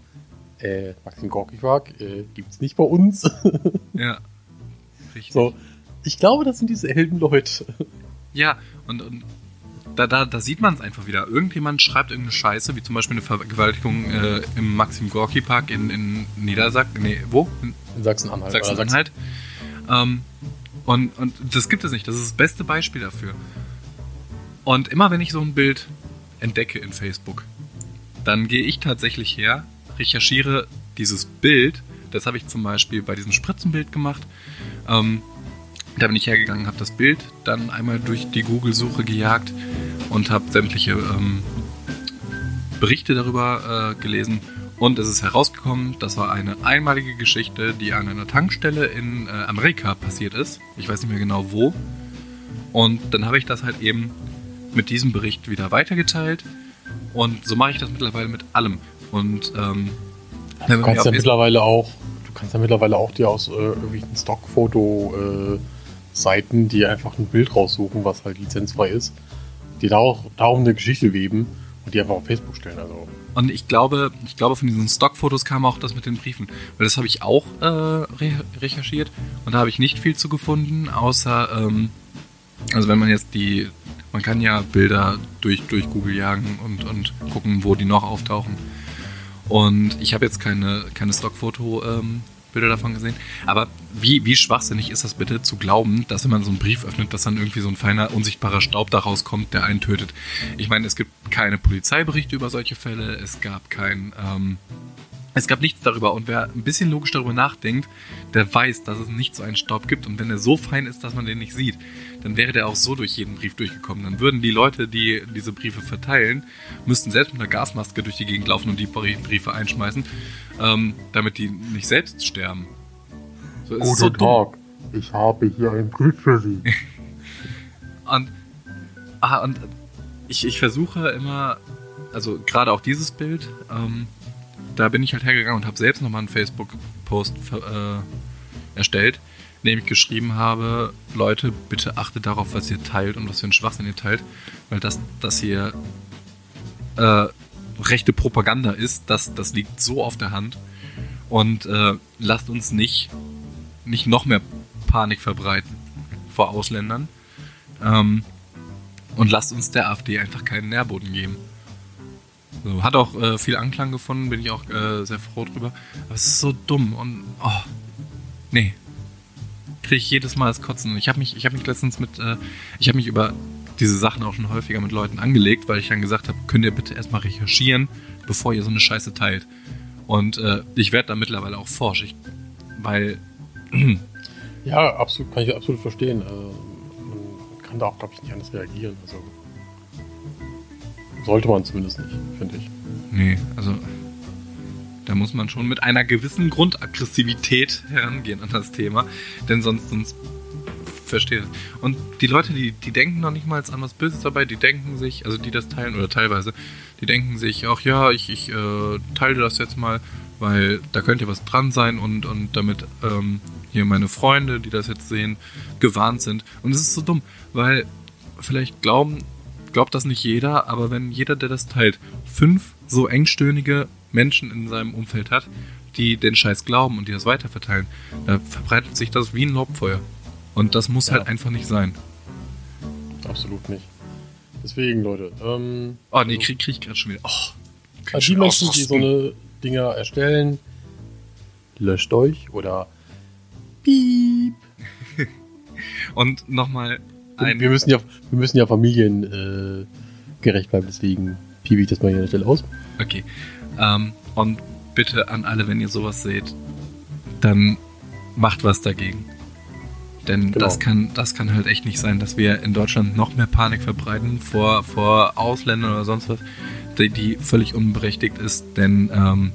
äh, 0.60 0.94
Maxim 1.06 1.30
Gorki 1.30 1.58
Park 1.58 2.00
äh, 2.02 2.24
gibt's 2.34 2.60
nicht 2.62 2.76
bei 2.76 2.84
uns. 2.84 3.24
Ja. 3.24 3.52
ja. 4.06 4.18
Richtig. 5.16 5.34
so. 5.34 5.54
Ich 6.04 6.18
glaube, 6.18 6.44
das 6.44 6.58
sind 6.60 6.70
diese 6.70 6.90
Helden 6.90 7.20
Leute. 7.20 7.66
Ja, 8.34 8.58
und, 8.88 9.02
und 9.02 9.24
da, 9.96 10.08
da, 10.08 10.26
da 10.26 10.40
sieht 10.42 10.60
man 10.60 10.74
es 10.74 10.82
einfach 10.82 11.06
wieder. 11.08 11.28
Irgendjemand 11.28 11.82
schreibt 11.82 12.12
irgendeine 12.12 12.32
Scheiße, 12.34 12.76
wie 12.76 12.82
zum 12.84 12.96
Beispiel 12.96 13.14
eine 13.16 13.22
Vergewaltigung 13.22 14.06
äh, 14.12 14.42
im 14.58 14.76
Maxim 14.76 15.10
Gorki 15.10 15.40
Park 15.42 15.70
in, 15.70 15.90
in 15.90 16.26
Niedersachsen. 16.36 17.02
Nee, 17.04 17.22
wo? 17.30 17.48
In 17.62 17.74
In 17.96 18.04
Sachsen-Anhalt. 18.04 18.52
Sachsen-Anhalt. 18.52 19.12
Ähm, 19.90 20.22
und, 20.86 21.18
und 21.18 21.34
das 21.56 21.70
gibt 21.70 21.84
es 21.84 21.92
nicht. 21.92 22.08
Das 22.08 22.16
ist 22.16 22.24
das 22.24 22.34
beste 22.34 22.64
Beispiel 22.64 23.02
dafür. 23.02 23.34
Und 24.64 24.88
immer 24.90 25.12
wenn 25.12 25.22
ich 25.22 25.32
so 25.32 25.42
ein 25.42 25.54
Bild 25.54 25.88
entdecke 26.40 26.80
in 26.80 26.94
Facebook, 26.94 27.44
dann 28.24 28.48
gehe 28.48 28.64
ich 28.64 28.80
tatsächlich 28.80 29.38
her, 29.38 29.66
recherchiere 29.98 30.68
dieses 30.98 31.26
Bild. 31.26 31.84
Das 32.12 32.26
habe 32.26 32.38
ich 32.38 32.48
zum 32.48 32.64
Beispiel 32.64 33.02
bei 33.02 33.16
diesem 33.16 33.32
Spritzenbild 33.32 33.92
gemacht. 33.92 34.26
Ähm, 34.88 35.22
da 35.98 36.08
bin 36.08 36.16
ich 36.16 36.28
hergegangen, 36.28 36.68
habe 36.68 36.78
das 36.78 36.92
Bild 36.92 37.20
dann 37.44 37.70
einmal 37.70 38.00
durch 38.00 38.30
die 38.32 38.44
Google-Suche 38.44 39.04
gejagt 39.04 39.54
und 40.10 40.32
habe 40.32 40.52
sämtliche 40.52 40.92
ähm, 40.92 41.44
Berichte 42.80 43.14
darüber 43.14 43.96
äh, 43.98 44.02
gelesen. 44.02 44.42
Und 44.84 45.00
es 45.00 45.08
ist 45.08 45.24
herausgekommen, 45.24 45.96
das 46.00 46.18
war 46.18 46.30
eine 46.30 46.58
einmalige 46.66 47.16
Geschichte, 47.16 47.74
die 47.74 47.94
an 47.94 48.10
einer 48.10 48.28
Tankstelle 48.28 48.88
in 48.88 49.28
äh, 49.28 49.30
Amerika 49.30 49.96
passiert 49.96 50.34
ist. 50.34 50.60
Ich 50.76 50.90
weiß 50.90 51.04
nicht 51.04 51.10
mehr 51.10 51.20
genau 51.20 51.54
wo. 51.54 51.74
Und 52.74 53.00
dann 53.14 53.26
habe 53.26 53.38
ich 53.38 53.46
das 53.46 53.64
halt 53.64 53.80
eben 53.80 54.12
mit 54.74 54.90
diesem 54.90 55.14
Bericht 55.14 55.50
wieder 55.50 55.72
weitergeteilt. 55.72 56.44
Und 57.14 57.48
so 57.48 57.56
mache 57.56 57.72
ich 57.72 57.78
das 57.78 57.92
mittlerweile 57.92 58.28
mit 58.28 58.44
allem. 58.52 58.80
Und 59.14 59.54
ähm, 59.56 59.92
Du 60.68 60.82
kannst 60.82 61.06
ja 61.06 61.12
mittlerweile 61.12 61.62
auch, 61.62 61.90
du 62.28 62.34
kannst 62.34 62.54
ja 62.54 62.60
mittlerweile 62.60 62.98
auch 62.98 63.12
dir 63.12 63.30
aus 63.30 63.48
äh, 63.48 63.54
irgendwelchen 63.54 64.14
Stockfoto 64.18 65.60
äh, 66.18 66.40
die 66.52 66.86
einfach 66.86 67.18
ein 67.18 67.28
Bild 67.28 67.56
raussuchen, 67.56 68.04
was 68.04 68.26
halt 68.26 68.38
lizenzfrei 68.38 68.90
ist, 68.90 69.14
die 69.82 69.88
da 69.88 69.96
auch 69.96 70.26
darum 70.36 70.60
eine 70.60 70.74
Geschichte 70.74 71.14
weben 71.14 71.48
und 71.86 71.94
die 71.94 72.02
einfach 72.02 72.16
auf 72.16 72.26
Facebook 72.26 72.58
stellen. 72.58 72.80
Also 72.80 73.08
Und 73.34 73.50
ich 73.50 73.68
glaube, 73.68 74.12
ich 74.26 74.36
glaube, 74.36 74.56
von 74.56 74.68
diesen 74.68 74.88
Stockfotos 74.88 75.46
kam 75.46 75.66
auch 75.66 75.78
das 75.78 75.96
mit 75.96 76.06
den 76.06 76.18
Briefen. 76.18 76.48
Weil 76.78 76.86
das 76.86 76.98
habe 76.98 77.08
ich 77.08 77.22
auch 77.22 77.46
äh, 77.62 77.66
re 77.66 78.44
recherchiert 78.62 79.12
und 79.46 79.54
da 79.54 79.60
habe 79.60 79.70
ich 79.70 79.80
nicht 79.80 80.00
viel 80.00 80.16
zu 80.16 80.30
gefunden, 80.30 80.90
außer, 80.90 81.50
ähm, 81.58 81.90
also 82.74 82.88
wenn 82.88 83.00
man 83.00 83.10
jetzt 83.10 83.34
die, 83.34 83.70
man 84.12 84.22
kann 84.22 84.42
ja 84.42 84.62
Bilder 84.62 85.18
durch, 85.42 85.62
durch 85.64 85.90
Google 85.90 86.16
jagen 86.16 86.60
und, 86.64 86.84
und 86.84 87.14
gucken, 87.32 87.64
wo 87.64 87.76
die 87.76 87.86
noch 87.86 88.04
auftauchen. 88.04 88.56
Und 89.50 89.98
ich 90.00 90.14
habe 90.14 90.26
jetzt 90.26 90.40
keine, 90.40 90.86
keine 90.94 91.12
Stockfoto-Bilder 91.14 92.04
davon 92.62 92.94
gesehen. 92.94 93.16
Aber 93.46 93.68
wie, 93.94 94.26
wie 94.26 94.36
schwachsinnig 94.36 94.90
ist 94.90 95.04
das 95.04 95.14
bitte 95.14 95.42
zu 95.42 95.58
glauben, 95.58 96.06
dass 96.08 96.24
wenn 96.24 96.32
man 96.32 96.44
so 96.44 96.50
einen 96.50 96.60
Brief 96.60 96.86
öffnet, 96.86 97.14
dass 97.14 97.24
dann 97.24 97.38
irgendwie 97.38 97.62
so 97.62 97.70
ein 97.70 97.76
feiner, 97.76 98.14
unsichtbarer 98.14 98.62
Staub 98.62 98.90
da 98.90 99.00
rauskommt, 99.00 99.54
der 99.54 99.64
einen 99.64 99.82
tötet? 99.82 100.14
Ich 100.58 100.70
meine, 100.70 100.88
es 100.88 100.96
gibt 100.96 101.12
keine 101.32 101.58
Polizeiberichte 101.58 102.36
über 102.36 102.50
solche 102.50 102.76
Fälle, 102.76 103.16
es 103.16 103.42
gab 103.42 103.70
kein, 103.70 104.14
ähm, 104.24 104.58
es 105.34 105.48
gab 105.48 105.62
nichts 105.62 105.82
darüber. 105.82 106.14
Und 106.14 106.28
wer 106.28 106.44
ein 106.44 106.64
bisschen 106.64 106.92
logisch 106.92 107.12
darüber 107.12 107.34
nachdenkt, 107.34 107.90
der 108.34 108.52
weiß, 108.52 108.84
dass 108.84 109.00
es 109.00 109.08
nicht 109.08 109.36
so 109.36 109.44
einen 109.44 109.56
Staub 109.56 109.88
gibt. 109.88 110.06
Und 110.06 110.20
wenn 110.20 110.30
er 110.30 110.38
so 110.38 110.58
fein 110.58 110.86
ist, 110.86 111.04
dass 111.04 111.16
man 111.16 111.26
den 111.26 111.40
nicht 111.40 111.54
sieht, 111.54 111.78
dann 112.24 112.38
wäre 112.38 112.54
der 112.54 112.68
auch 112.68 112.76
so 112.76 112.96
durch 112.96 113.18
jeden 113.18 113.36
Brief 113.36 113.56
durchgekommen. 113.56 114.04
Dann 114.06 114.20
würden 114.20 114.42
die 114.42 114.52
Leute, 114.52 114.88
die 114.88 115.22
diese 115.36 115.52
Briefe 115.52 115.82
verteilen, 115.82 116.44
müssten 116.86 117.12
selbst 117.12 117.34
mit 117.34 117.42
einer 117.42 117.50
Gasmaske 117.50 118.02
durch 118.02 118.16
die 118.16 118.26
Gegend 118.26 118.48
laufen 118.48 118.70
und 118.70 118.80
die 118.80 118.86
Briefe 118.86 119.54
einschmeißen, 119.54 120.06
ähm, 120.62 120.94
damit 121.12 121.38
die 121.38 121.50
nicht 121.50 121.88
selbst 121.88 122.26
sterben. 122.26 122.68
So, 123.68 123.76
ist 123.76 123.98
so 123.98 124.10
dumm. 124.10 124.54
ich 124.94 125.12
habe 125.14 125.48
hier 125.48 125.72
einen 125.72 125.90
Brief 125.90 126.20
für 126.20 126.40
Sie. 126.40 126.62
Und, 128.06 128.30
ah, 129.22 129.38
und 129.38 129.58
ich, 130.28 130.46
ich 130.46 130.60
versuche 130.60 131.08
immer, 131.12 131.56
also 132.12 132.38
gerade 132.46 132.70
auch 132.74 132.82
dieses 132.82 133.12
Bild, 133.12 133.48
ähm, 133.72 134.08
da 134.76 134.90
bin 134.90 135.04
ich 135.04 135.14
halt 135.14 135.24
hergegangen 135.24 135.62
und 135.62 135.66
habe 135.66 135.78
selbst 135.78 136.02
nochmal 136.02 136.20
einen 136.20 136.28
Facebook-Post 136.28 137.36
äh, 137.54 138.78
erstellt, 138.78 139.22
in 139.64 139.70
dem 139.70 139.80
ich 139.80 139.86
geschrieben 139.86 140.36
habe, 140.36 140.94
Leute, 141.14 141.52
bitte 141.70 141.98
achtet 141.98 142.26
darauf, 142.26 142.54
was 142.54 142.70
ihr 142.70 142.84
teilt 142.84 143.16
und 143.18 143.30
was 143.30 143.40
für 143.40 143.46
einen 143.46 143.54
Schwachsinn 143.54 143.86
ihr 143.86 143.96
teilt, 143.96 144.22
weil 144.70 144.80
das, 144.80 145.00
das 145.22 145.40
hier 145.40 145.74
äh, 146.98 147.28
rechte 147.82 148.14
Propaganda 148.14 148.72
ist, 148.72 149.04
das, 149.08 149.34
das 149.34 149.54
liegt 149.54 149.80
so 149.80 150.04
auf 150.04 150.18
der 150.18 150.32
Hand 150.32 150.58
und 151.30 151.66
äh, 151.66 151.94
lasst 152.20 152.50
uns 152.50 152.72
nicht, 152.72 153.10
nicht 153.86 154.06
noch 154.06 154.26
mehr 154.26 154.42
Panik 154.88 155.22
verbreiten 155.22 155.76
vor 156.34 156.50
Ausländern. 156.50 157.08
Ähm, 157.82 158.24
und 159.16 159.32
lasst 159.32 159.52
uns 159.52 159.72
der 159.72 159.90
AfD 159.90 160.20
einfach 160.20 160.44
keinen 160.44 160.70
Nährboden 160.70 161.14
geben. 161.14 161.38
So, 162.64 162.84
hat 162.84 162.96
auch 162.96 163.20
äh, 163.20 163.38
viel 163.38 163.56
Anklang 163.56 163.92
gefunden, 163.92 164.30
bin 164.30 164.40
ich 164.40 164.52
auch 164.52 164.68
äh, 164.70 165.06
sehr 165.06 165.20
froh 165.20 165.46
drüber. 165.46 165.72
Aber 166.06 166.16
es 166.16 166.26
ist 166.26 166.40
so 166.40 166.52
dumm 166.52 166.94
und 166.94 167.24
oh, 167.44 167.62
nee. 168.52 168.74
Kriege 169.84 169.98
ich 169.98 170.10
jedes 170.10 170.36
Mal 170.36 170.48
das 170.48 170.62
Kotzen. 170.62 170.98
Ich 170.98 171.08
habe 171.08 171.20
mich, 171.20 171.36
ich 171.38 171.46
habe 171.46 171.56
mich 171.56 171.66
letztens 171.66 172.00
mit, 172.00 172.18
äh, 172.20 172.36
ich 172.80 172.88
habe 172.88 172.98
mich 172.98 173.08
über 173.08 173.34
diese 173.80 173.98
Sachen 173.98 174.24
auch 174.24 174.34
schon 174.34 174.50
häufiger 174.50 174.82
mit 174.82 174.92
Leuten 174.92 175.20
angelegt, 175.20 175.68
weil 175.68 175.80
ich 175.80 175.90
dann 175.90 176.02
gesagt 176.02 176.28
habe, 176.28 176.38
könnt 176.48 176.66
ihr 176.66 176.72
bitte 176.72 176.94
erstmal 176.94 177.22
recherchieren, 177.22 177.88
bevor 178.28 178.54
ihr 178.54 178.64
so 178.64 178.70
eine 178.70 178.80
Scheiße 178.80 179.14
teilt. 179.14 179.46
Und 180.08 180.38
äh, 180.38 180.64
ich 180.76 180.92
werde 180.92 181.08
da 181.10 181.16
mittlerweile 181.16 181.58
auch 181.58 181.68
forsch, 181.68 182.04
ich, 182.04 182.16
weil 182.82 183.20
Ja, 184.66 184.96
absolut, 184.96 185.34
kann 185.34 185.44
ich 185.44 185.56
absolut 185.56 185.82
verstehen. 185.82 186.22
Äh, 186.22 186.26
man 186.26 187.62
kann 187.62 187.80
da 187.80 187.88
auch, 187.88 188.00
glaube 188.00 188.14
ich, 188.16 188.24
nicht 188.24 188.34
anders 188.34 188.54
reagieren. 188.54 188.96
Also 189.06 189.18
sollte 191.26 191.48
man 191.48 191.66
zumindest 191.66 192.00
nicht, 192.00 192.12
finde 192.38 192.58
ich. 192.58 192.70
Nee, 193.12 193.38
also 193.56 193.76
da 195.06 195.16
muss 195.16 195.34
man 195.34 195.50
schon 195.50 195.68
mit 195.68 195.84
einer 195.84 196.04
gewissen 196.04 196.50
Grundaggressivität 196.50 197.84
herangehen 197.90 198.42
an 198.42 198.50
das 198.52 198.72
Thema, 198.72 199.06
denn 199.50 199.62
sonst, 199.62 199.90
sonst 199.90 200.16
versteht 201.06 201.44
es. 201.44 201.50
Und 201.82 201.98
die 202.22 202.28
Leute, 202.28 202.54
die, 202.54 202.72
die 202.72 202.92
denken 202.92 203.20
noch 203.20 203.32
nicht 203.32 203.46
mal 203.46 203.64
an 203.72 203.82
was 203.82 203.94
Böses 203.94 204.22
dabei, 204.22 204.46
die 204.46 204.56
denken 204.56 204.98
sich, 204.98 205.26
also 205.26 205.38
die 205.38 205.52
das 205.52 205.70
teilen 205.70 205.96
oder 205.96 206.10
teilweise, 206.10 206.54
die 207.02 207.06
denken 207.06 207.38
sich 207.38 207.68
auch, 207.68 207.82
ja, 207.82 208.12
ich, 208.12 208.30
ich 208.30 208.50
äh, 208.50 209.00
teile 209.14 209.36
das 209.36 209.58
jetzt 209.60 209.78
mal, 209.78 210.00
weil 210.40 210.80
da 210.92 211.02
könnte 211.02 211.28
was 211.28 211.46
dran 211.46 211.72
sein 211.72 212.00
und, 212.00 212.26
und 212.26 212.56
damit 212.56 212.86
ähm, 213.04 213.42
hier 213.72 213.86
meine 213.86 214.08
Freunde, 214.08 214.60
die 214.60 214.70
das 214.70 214.88
jetzt 214.88 215.08
sehen, 215.08 215.38
gewarnt 215.80 216.22
sind. 216.22 216.44
Und 216.64 216.72
es 216.74 216.82
ist 216.82 216.94
so 216.94 217.02
dumm, 217.02 217.22
weil 217.54 217.86
vielleicht 218.40 218.82
glauben, 218.82 219.20
glaubt 219.72 219.94
das 219.96 220.06
nicht 220.06 220.24
jeder, 220.24 220.68
aber 220.68 220.92
wenn 220.92 221.12
jeder, 221.12 221.36
der 221.36 221.50
das 221.50 221.68
teilt, 221.68 222.00
fünf 222.26 222.74
so 222.88 223.08
engstöhnige 223.08 223.88
Menschen 224.14 224.52
in 224.52 224.70
seinem 224.70 224.94
Umfeld 224.94 225.32
hat, 225.32 225.48
die 225.98 226.18
den 226.18 226.36
Scheiß 226.36 226.66
glauben 226.66 226.98
und 226.98 227.08
die 227.08 227.12
das 227.12 227.26
weiterverteilen, 227.26 227.88
da 228.26 228.40
verbreitet 228.40 228.96
sich 228.96 229.12
das 229.12 229.34
wie 229.34 229.46
ein 229.46 229.54
Lobfeuer. 229.54 230.00
Und 230.56 230.76
das 230.76 230.88
muss 230.88 231.08
ja. 231.08 231.14
halt 231.14 231.28
einfach 231.28 231.50
nicht 231.50 231.68
sein. 231.68 231.94
Absolut 233.28 233.68
nicht. 233.70 233.84
Deswegen, 234.64 235.04
Leute. 235.04 235.32
Ähm, 235.44 235.98
oh, 236.12 236.24
nee, 236.26 236.38
krieg, 236.38 236.60
krieg 236.60 236.76
ich 236.76 236.82
gerade 236.82 236.96
schon 236.96 237.12
wieder. 237.14 237.22
Oh, 237.24 237.52
also 238.14 238.34
die 238.34 238.40
Menschen, 238.40 238.72
die 238.72 238.84
so 238.84 238.96
eine 238.96 239.34
Dinger 239.64 239.90
erstellen, 239.90 240.60
löscht 241.80 242.14
euch 242.14 242.52
oder 242.54 242.88
piep. 243.84 244.54
und 246.16 246.48
nochmal 246.50 247.00
ein. 247.38 247.60
Wir 247.60 247.70
müssen 247.70 247.90
ja, 247.90 248.00
wir 248.30 248.40
müssen 248.40 248.58
ja 248.58 248.66
familiengerecht 248.66 249.88
äh, 250.44 250.70
bleiben, 250.70 250.86
deswegen 250.88 251.38
piep 251.64 251.80
ich 251.80 251.88
das 251.88 252.02
mal 252.02 252.10
hier 252.10 252.18
an 252.18 252.24
der 252.24 252.28
Stelle 252.28 252.46
aus. 252.46 252.64
Okay. 253.02 253.24
Ähm, 253.80 254.14
und 254.36 254.60
bitte 254.96 255.30
an 255.30 255.46
alle, 255.46 255.68
wenn 255.68 255.82
ihr 255.82 255.90
sowas 255.90 256.24
seht, 256.24 256.54
dann 257.42 257.78
macht 258.36 258.64
was 258.64 258.82
dagegen. 258.82 259.26
Denn 260.28 260.52
genau. 260.52 260.66
das, 260.66 260.80
kann, 260.80 261.12
das 261.14 261.36
kann 261.36 261.54
halt 261.54 261.68
echt 261.68 261.86
nicht 261.86 262.00
sein, 262.00 262.20
dass 262.20 262.38
wir 262.38 262.64
in 262.64 262.74
Deutschland 262.74 263.18
noch 263.18 263.36
mehr 263.36 263.48
Panik 263.48 263.82
verbreiten 263.82 264.40
vor, 264.40 264.84
vor 264.84 265.38
Ausländern 265.38 265.92
oder 265.92 266.06
sonst 266.06 266.30
was, 266.30 266.40
die, 266.98 267.10
die 267.10 267.36
völlig 267.36 267.76
unberechtigt 267.76 268.38
ist. 268.38 268.78
Denn 268.78 269.10
ähm, 269.14 269.52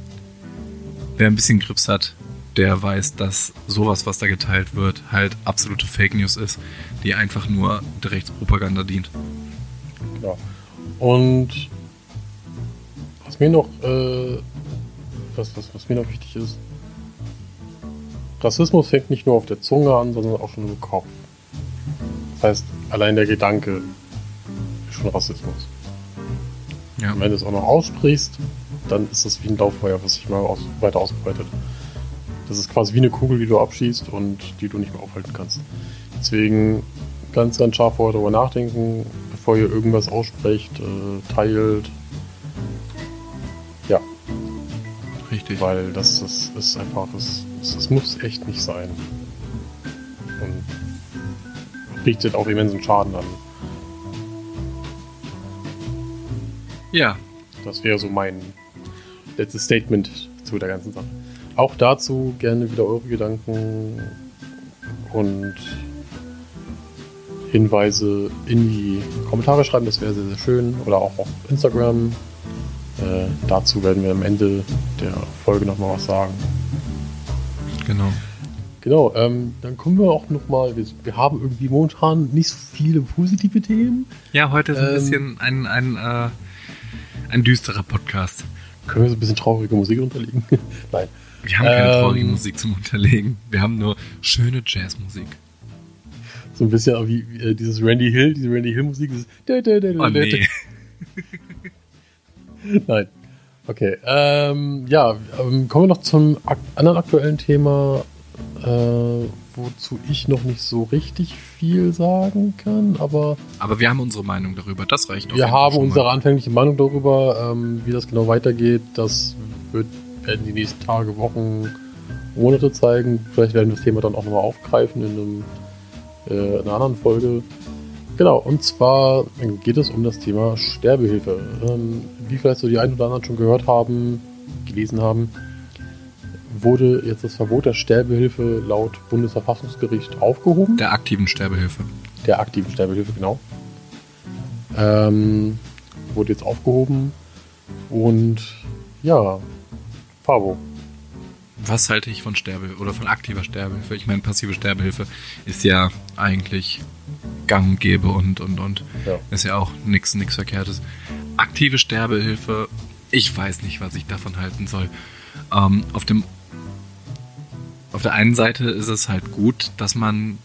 wer 1.17 1.27
ein 1.27 1.35
bisschen 1.35 1.59
Grips 1.61 1.89
hat, 1.89 2.15
der 2.57 2.83
weiß, 2.83 3.15
dass 3.15 3.55
sowas, 3.67 4.05
was 4.05 4.19
da 4.19 4.27
geteilt 4.27 4.75
wird, 4.75 5.03
halt 5.11 5.37
absolute 5.45 5.87
Fake 5.87 6.15
News 6.15 6.37
ist, 6.37 6.59
die 7.03 7.15
einfach 7.15 7.49
nur 7.49 7.83
der 8.03 8.11
Rechtspropaganda 8.11 8.83
dient. 8.83 9.11
Genau. 10.21 10.37
Und 10.99 11.71
was 13.39 13.41
mir 13.41 13.51
noch, 13.51 13.69
äh, 13.83 14.39
was, 15.37 15.57
was, 15.57 15.73
was 15.73 15.89
mir 15.89 15.95
noch 15.95 16.09
wichtig 16.09 16.35
ist, 16.35 16.59
Rassismus 18.41 18.89
fängt 18.89 19.11
nicht 19.11 19.27
nur 19.27 19.37
auf 19.37 19.47
der 19.47 19.61
Zunge 19.61 19.95
an, 19.95 20.13
sondern 20.13 20.41
auch 20.41 20.49
schon 20.49 20.67
im 20.67 20.81
Kopf. 20.81 21.07
Das 22.35 22.51
heißt, 22.51 22.65
allein 22.91 23.15
der 23.15 23.27
Gedanke 23.27 23.83
ist 24.89 24.95
schon 24.97 25.11
Rassismus. 25.11 25.55
Ja. 27.01 27.13
Und 27.13 27.21
wenn 27.21 27.31
du 27.31 27.37
es 27.37 27.45
auch 27.45 27.53
noch 27.53 27.63
aussprichst, 27.63 28.39
dann 28.89 29.09
ist 29.11 29.25
das 29.25 29.43
wie 29.45 29.49
ein 29.49 29.57
Lauffeuer, 29.57 30.01
was 30.03 30.15
sich 30.15 30.29
mal 30.29 30.41
aus, 30.41 30.59
weiter 30.81 30.99
ausbreitet. 30.99 31.47
Das 32.49 32.59
ist 32.59 32.71
quasi 32.71 32.95
wie 32.95 32.99
eine 32.99 33.11
Kugel, 33.11 33.39
die 33.39 33.47
du 33.47 33.61
abschießt 33.61 34.09
und 34.09 34.39
die 34.61 34.69
du 34.69 34.79
nicht 34.79 34.93
mehr 34.93 35.03
aufhalten 35.03 35.33
kannst. 35.33 35.61
Deswegen 36.19 36.83
ganz, 37.33 37.59
ganz 37.59 37.77
scharf 37.77 37.97
vorher 37.97 38.15
darüber 38.15 38.31
nachdenken, 38.33 39.07
bevor 39.31 39.57
ihr 39.57 39.71
irgendwas 39.71 40.09
aussprecht, 40.09 40.73
äh, 40.81 41.35
teilt. 41.35 41.89
Richtig. 45.39 45.61
Weil 45.61 45.93
das, 45.93 46.21
das 46.21 46.51
ist 46.55 46.77
einfach, 46.77 47.07
das 47.15 47.45
das, 47.61 47.75
das 47.75 47.91
muss 47.91 48.23
echt 48.23 48.47
nicht 48.47 48.61
sein. 48.61 48.91
Und 50.41 52.07
richtet 52.07 52.35
auch 52.35 52.47
immensen 52.47 52.83
Schaden 52.83 53.15
an. 53.15 53.25
Ja. 56.93 57.17
Das 57.65 57.83
wäre 57.85 57.99
so 57.99 58.09
mein 58.09 58.41
letztes 59.37 59.65
Statement 59.65 60.11
zu 60.45 60.59
der 60.59 60.69
ganzen 60.69 60.93
Sache. 60.93 61.05
Auch 61.57 61.75
dazu 61.75 62.35
gerne 62.39 62.71
wieder 62.71 62.85
eure 62.85 63.01
Gedanken 63.01 64.01
und 65.13 65.55
Hinweise 67.51 68.31
in 68.47 68.69
die 68.69 69.03
Kommentare 69.29 69.65
schreiben, 69.65 69.87
das 69.87 70.01
wäre 70.01 70.13
sehr, 70.13 70.25
sehr 70.25 70.39
schön. 70.39 70.77
Oder 70.87 70.99
auch 70.99 71.19
auf 71.19 71.29
Instagram. 71.49 72.13
Äh, 73.01 73.27
dazu 73.47 73.83
werden 73.83 74.03
wir 74.03 74.11
am 74.11 74.23
Ende 74.23 74.65
der 75.01 75.13
Folge 75.45 75.67
nochmal 75.67 75.95
was 75.95 76.07
sagen. 76.07 76.33
Genau. 77.87 78.13
Genau, 78.81 79.13
ähm, 79.17 79.55
dann 79.61 79.77
kommen 79.77 79.99
wir 79.99 80.11
auch 80.11 80.31
nochmal, 80.31 80.77
wir, 80.77 80.87
wir 81.05 81.17
haben 81.17 81.41
irgendwie 81.43 81.69
momentan 81.69 82.31
nicht 82.33 82.49
so 82.49 82.57
viele 82.73 83.01
positive 83.01 83.61
Themen. 83.61 84.07
Ja, 84.33 84.51
heute 84.51 84.73
ist 84.73 84.79
ein 84.79 84.89
ähm, 84.89 84.95
bisschen 84.95 85.41
ein, 85.41 85.67
ein, 85.67 85.97
äh, 85.97 86.29
ein 87.31 87.45
düsterer 87.45 87.83
Podcast. 87.83 88.45
Können 88.87 89.05
wir 89.05 89.11
so 89.11 89.17
ein 89.17 89.21
bisschen 89.21 89.37
traurige 89.37 89.75
Musik 89.75 90.01
unterlegen? 90.01 90.43
Nein. 90.93 91.09
Wir 91.43 91.59
haben 91.59 91.67
keine 91.67 91.87
ähm, 91.87 92.01
traurige 92.01 92.25
Musik 92.27 92.59
zum 92.59 92.75
Unterlegen. 92.75 93.37
Wir 93.51 93.61
haben 93.61 93.79
nur 93.79 93.97
schöne 94.21 94.63
Jazzmusik. 94.65 95.27
So 96.55 96.65
ein 96.65 96.71
bisschen 96.71 97.07
wie, 97.07 97.25
wie 97.31 97.43
äh, 97.43 97.55
dieses 97.55 97.83
Randy 97.83 98.11
Hill, 98.11 98.35
diese 98.35 98.51
Randy 98.51 98.73
Hill 98.73 98.83
Musik. 98.83 99.11
Dieses 99.11 99.27
oh, 99.49 100.09
nee. 100.09 100.49
Nein. 102.87 103.09
Okay, 103.67 103.99
ähm, 104.07 104.87
ja, 104.89 105.17
ähm, 105.39 105.69
kommen 105.69 105.85
wir 105.85 105.89
noch 105.89 106.01
zum 106.01 106.39
ak 106.47 106.57
anderen 106.75 106.97
aktuellen 106.97 107.37
Thema, 107.37 108.03
äh, 108.63 109.29
wozu 109.55 109.99
ich 110.11 110.27
noch 110.27 110.43
nicht 110.43 110.63
so 110.63 110.85
richtig 110.85 111.35
viel 111.35 111.93
sagen 111.93 112.55
kann, 112.57 112.97
aber. 112.99 113.37
Aber 113.59 113.79
wir 113.79 113.91
haben 113.91 114.01
unsere 114.01 114.25
Meinung 114.25 114.55
darüber, 114.57 114.87
das 114.87 115.11
reicht. 115.11 115.35
Wir 115.37 115.51
haben 115.51 115.77
unsere 115.77 116.07
mal. 116.07 116.13
anfängliche 116.13 116.49
Meinung 116.49 116.79
darüber, 116.79 117.53
ähm, 117.53 117.83
wie 117.85 117.93
das 117.93 118.09
genau 118.09 118.27
weitergeht. 118.27 118.81
Das 118.95 119.37
wird, 119.73 119.87
werden 120.23 120.47
die 120.47 120.55
nächsten 120.55 120.83
Tage, 120.87 121.19
Wochen, 121.19 121.69
Monate 122.37 122.73
zeigen. 122.73 123.27
Vielleicht 123.35 123.53
werden 123.53 123.69
wir 123.69 123.77
das 123.77 123.85
Thema 123.85 124.01
dann 124.01 124.15
auch 124.15 124.25
nochmal 124.25 124.45
aufgreifen 124.45 125.03
in, 125.03 125.11
einem, 125.11 125.45
äh, 126.31 126.55
in 126.57 126.61
einer 126.63 126.73
anderen 126.73 126.97
Folge. 126.97 127.43
Genau, 128.17 128.39
und 128.39 128.65
zwar 128.65 129.27
geht 129.63 129.77
es 129.77 129.91
um 129.91 130.03
das 130.03 130.19
Thema 130.19 130.57
Sterbehilfe. 130.57 131.39
Ähm, 131.69 132.03
wie 132.29 132.39
vielleicht 132.39 132.61
so 132.61 132.69
die 132.69 132.79
einen 132.79 132.95
oder 132.95 133.07
anderen 133.07 133.25
schon 133.25 133.37
gehört 133.37 133.67
haben, 133.67 134.21
gelesen 134.67 135.01
haben, 135.01 135.31
wurde 136.61 137.03
jetzt 137.05 137.25
das 137.25 137.37
Verbot 137.37 137.67
der 137.67 137.75
Sterbehilfe 137.75 138.63
laut 138.67 138.99
Bundesverfassungsgericht 139.11 140.21
aufgehoben. 140.21 140.77
Der 140.77 140.93
aktiven 140.93 141.27
Sterbehilfe. 141.27 141.85
Der 142.27 142.41
aktiven 142.41 142.71
Sterbehilfe, 142.73 143.13
genau. 143.13 143.39
Ähm, 144.77 145.59
wurde 146.15 146.33
jetzt 146.33 146.43
aufgehoben. 146.43 147.13
Und 147.91 148.43
ja, 149.03 149.39
Fabo. 150.25 150.59
Was 151.65 151.91
halte 151.91 152.11
ich 152.11 152.23
von 152.23 152.37
Sterbehilfe 152.37 152.81
oder 152.81 152.95
von 152.95 153.07
aktiver 153.07 153.45
Sterbehilfe? 153.45 153.95
Ich 153.95 154.07
meine, 154.07 154.21
passive 154.23 154.55
Sterbehilfe 154.55 155.07
ist 155.45 155.65
ja 155.65 155.91
eigentlich 156.17 156.81
gang 157.47 157.69
und 157.69 157.81
gäbe 157.81 158.09
und, 158.09 158.41
und, 158.41 158.61
und. 158.61 158.85
Ja. 159.07 159.19
Ist 159.31 159.45
ja 159.45 159.57
auch 159.57 159.71
nichts 159.85 160.15
nix 160.15 160.37
Verkehrtes. 160.37 160.83
Aktive 161.39 161.79
Sterbehilfe, 161.79 162.69
ich 163.11 163.35
weiß 163.35 163.63
nicht, 163.63 163.81
was 163.81 163.95
ich 163.95 164.07
davon 164.07 164.37
halten 164.37 164.67
soll. 164.67 164.91
Ähm, 165.53 165.85
auf, 165.93 166.05
dem, 166.05 166.25
auf 167.93 168.03
der 168.03 168.13
einen 168.13 168.35
Seite 168.35 168.69
ist 168.69 168.89
es 168.89 169.09
halt 169.09 169.33
gut, 169.33 169.71
dass 169.77 169.95
man 169.95 170.39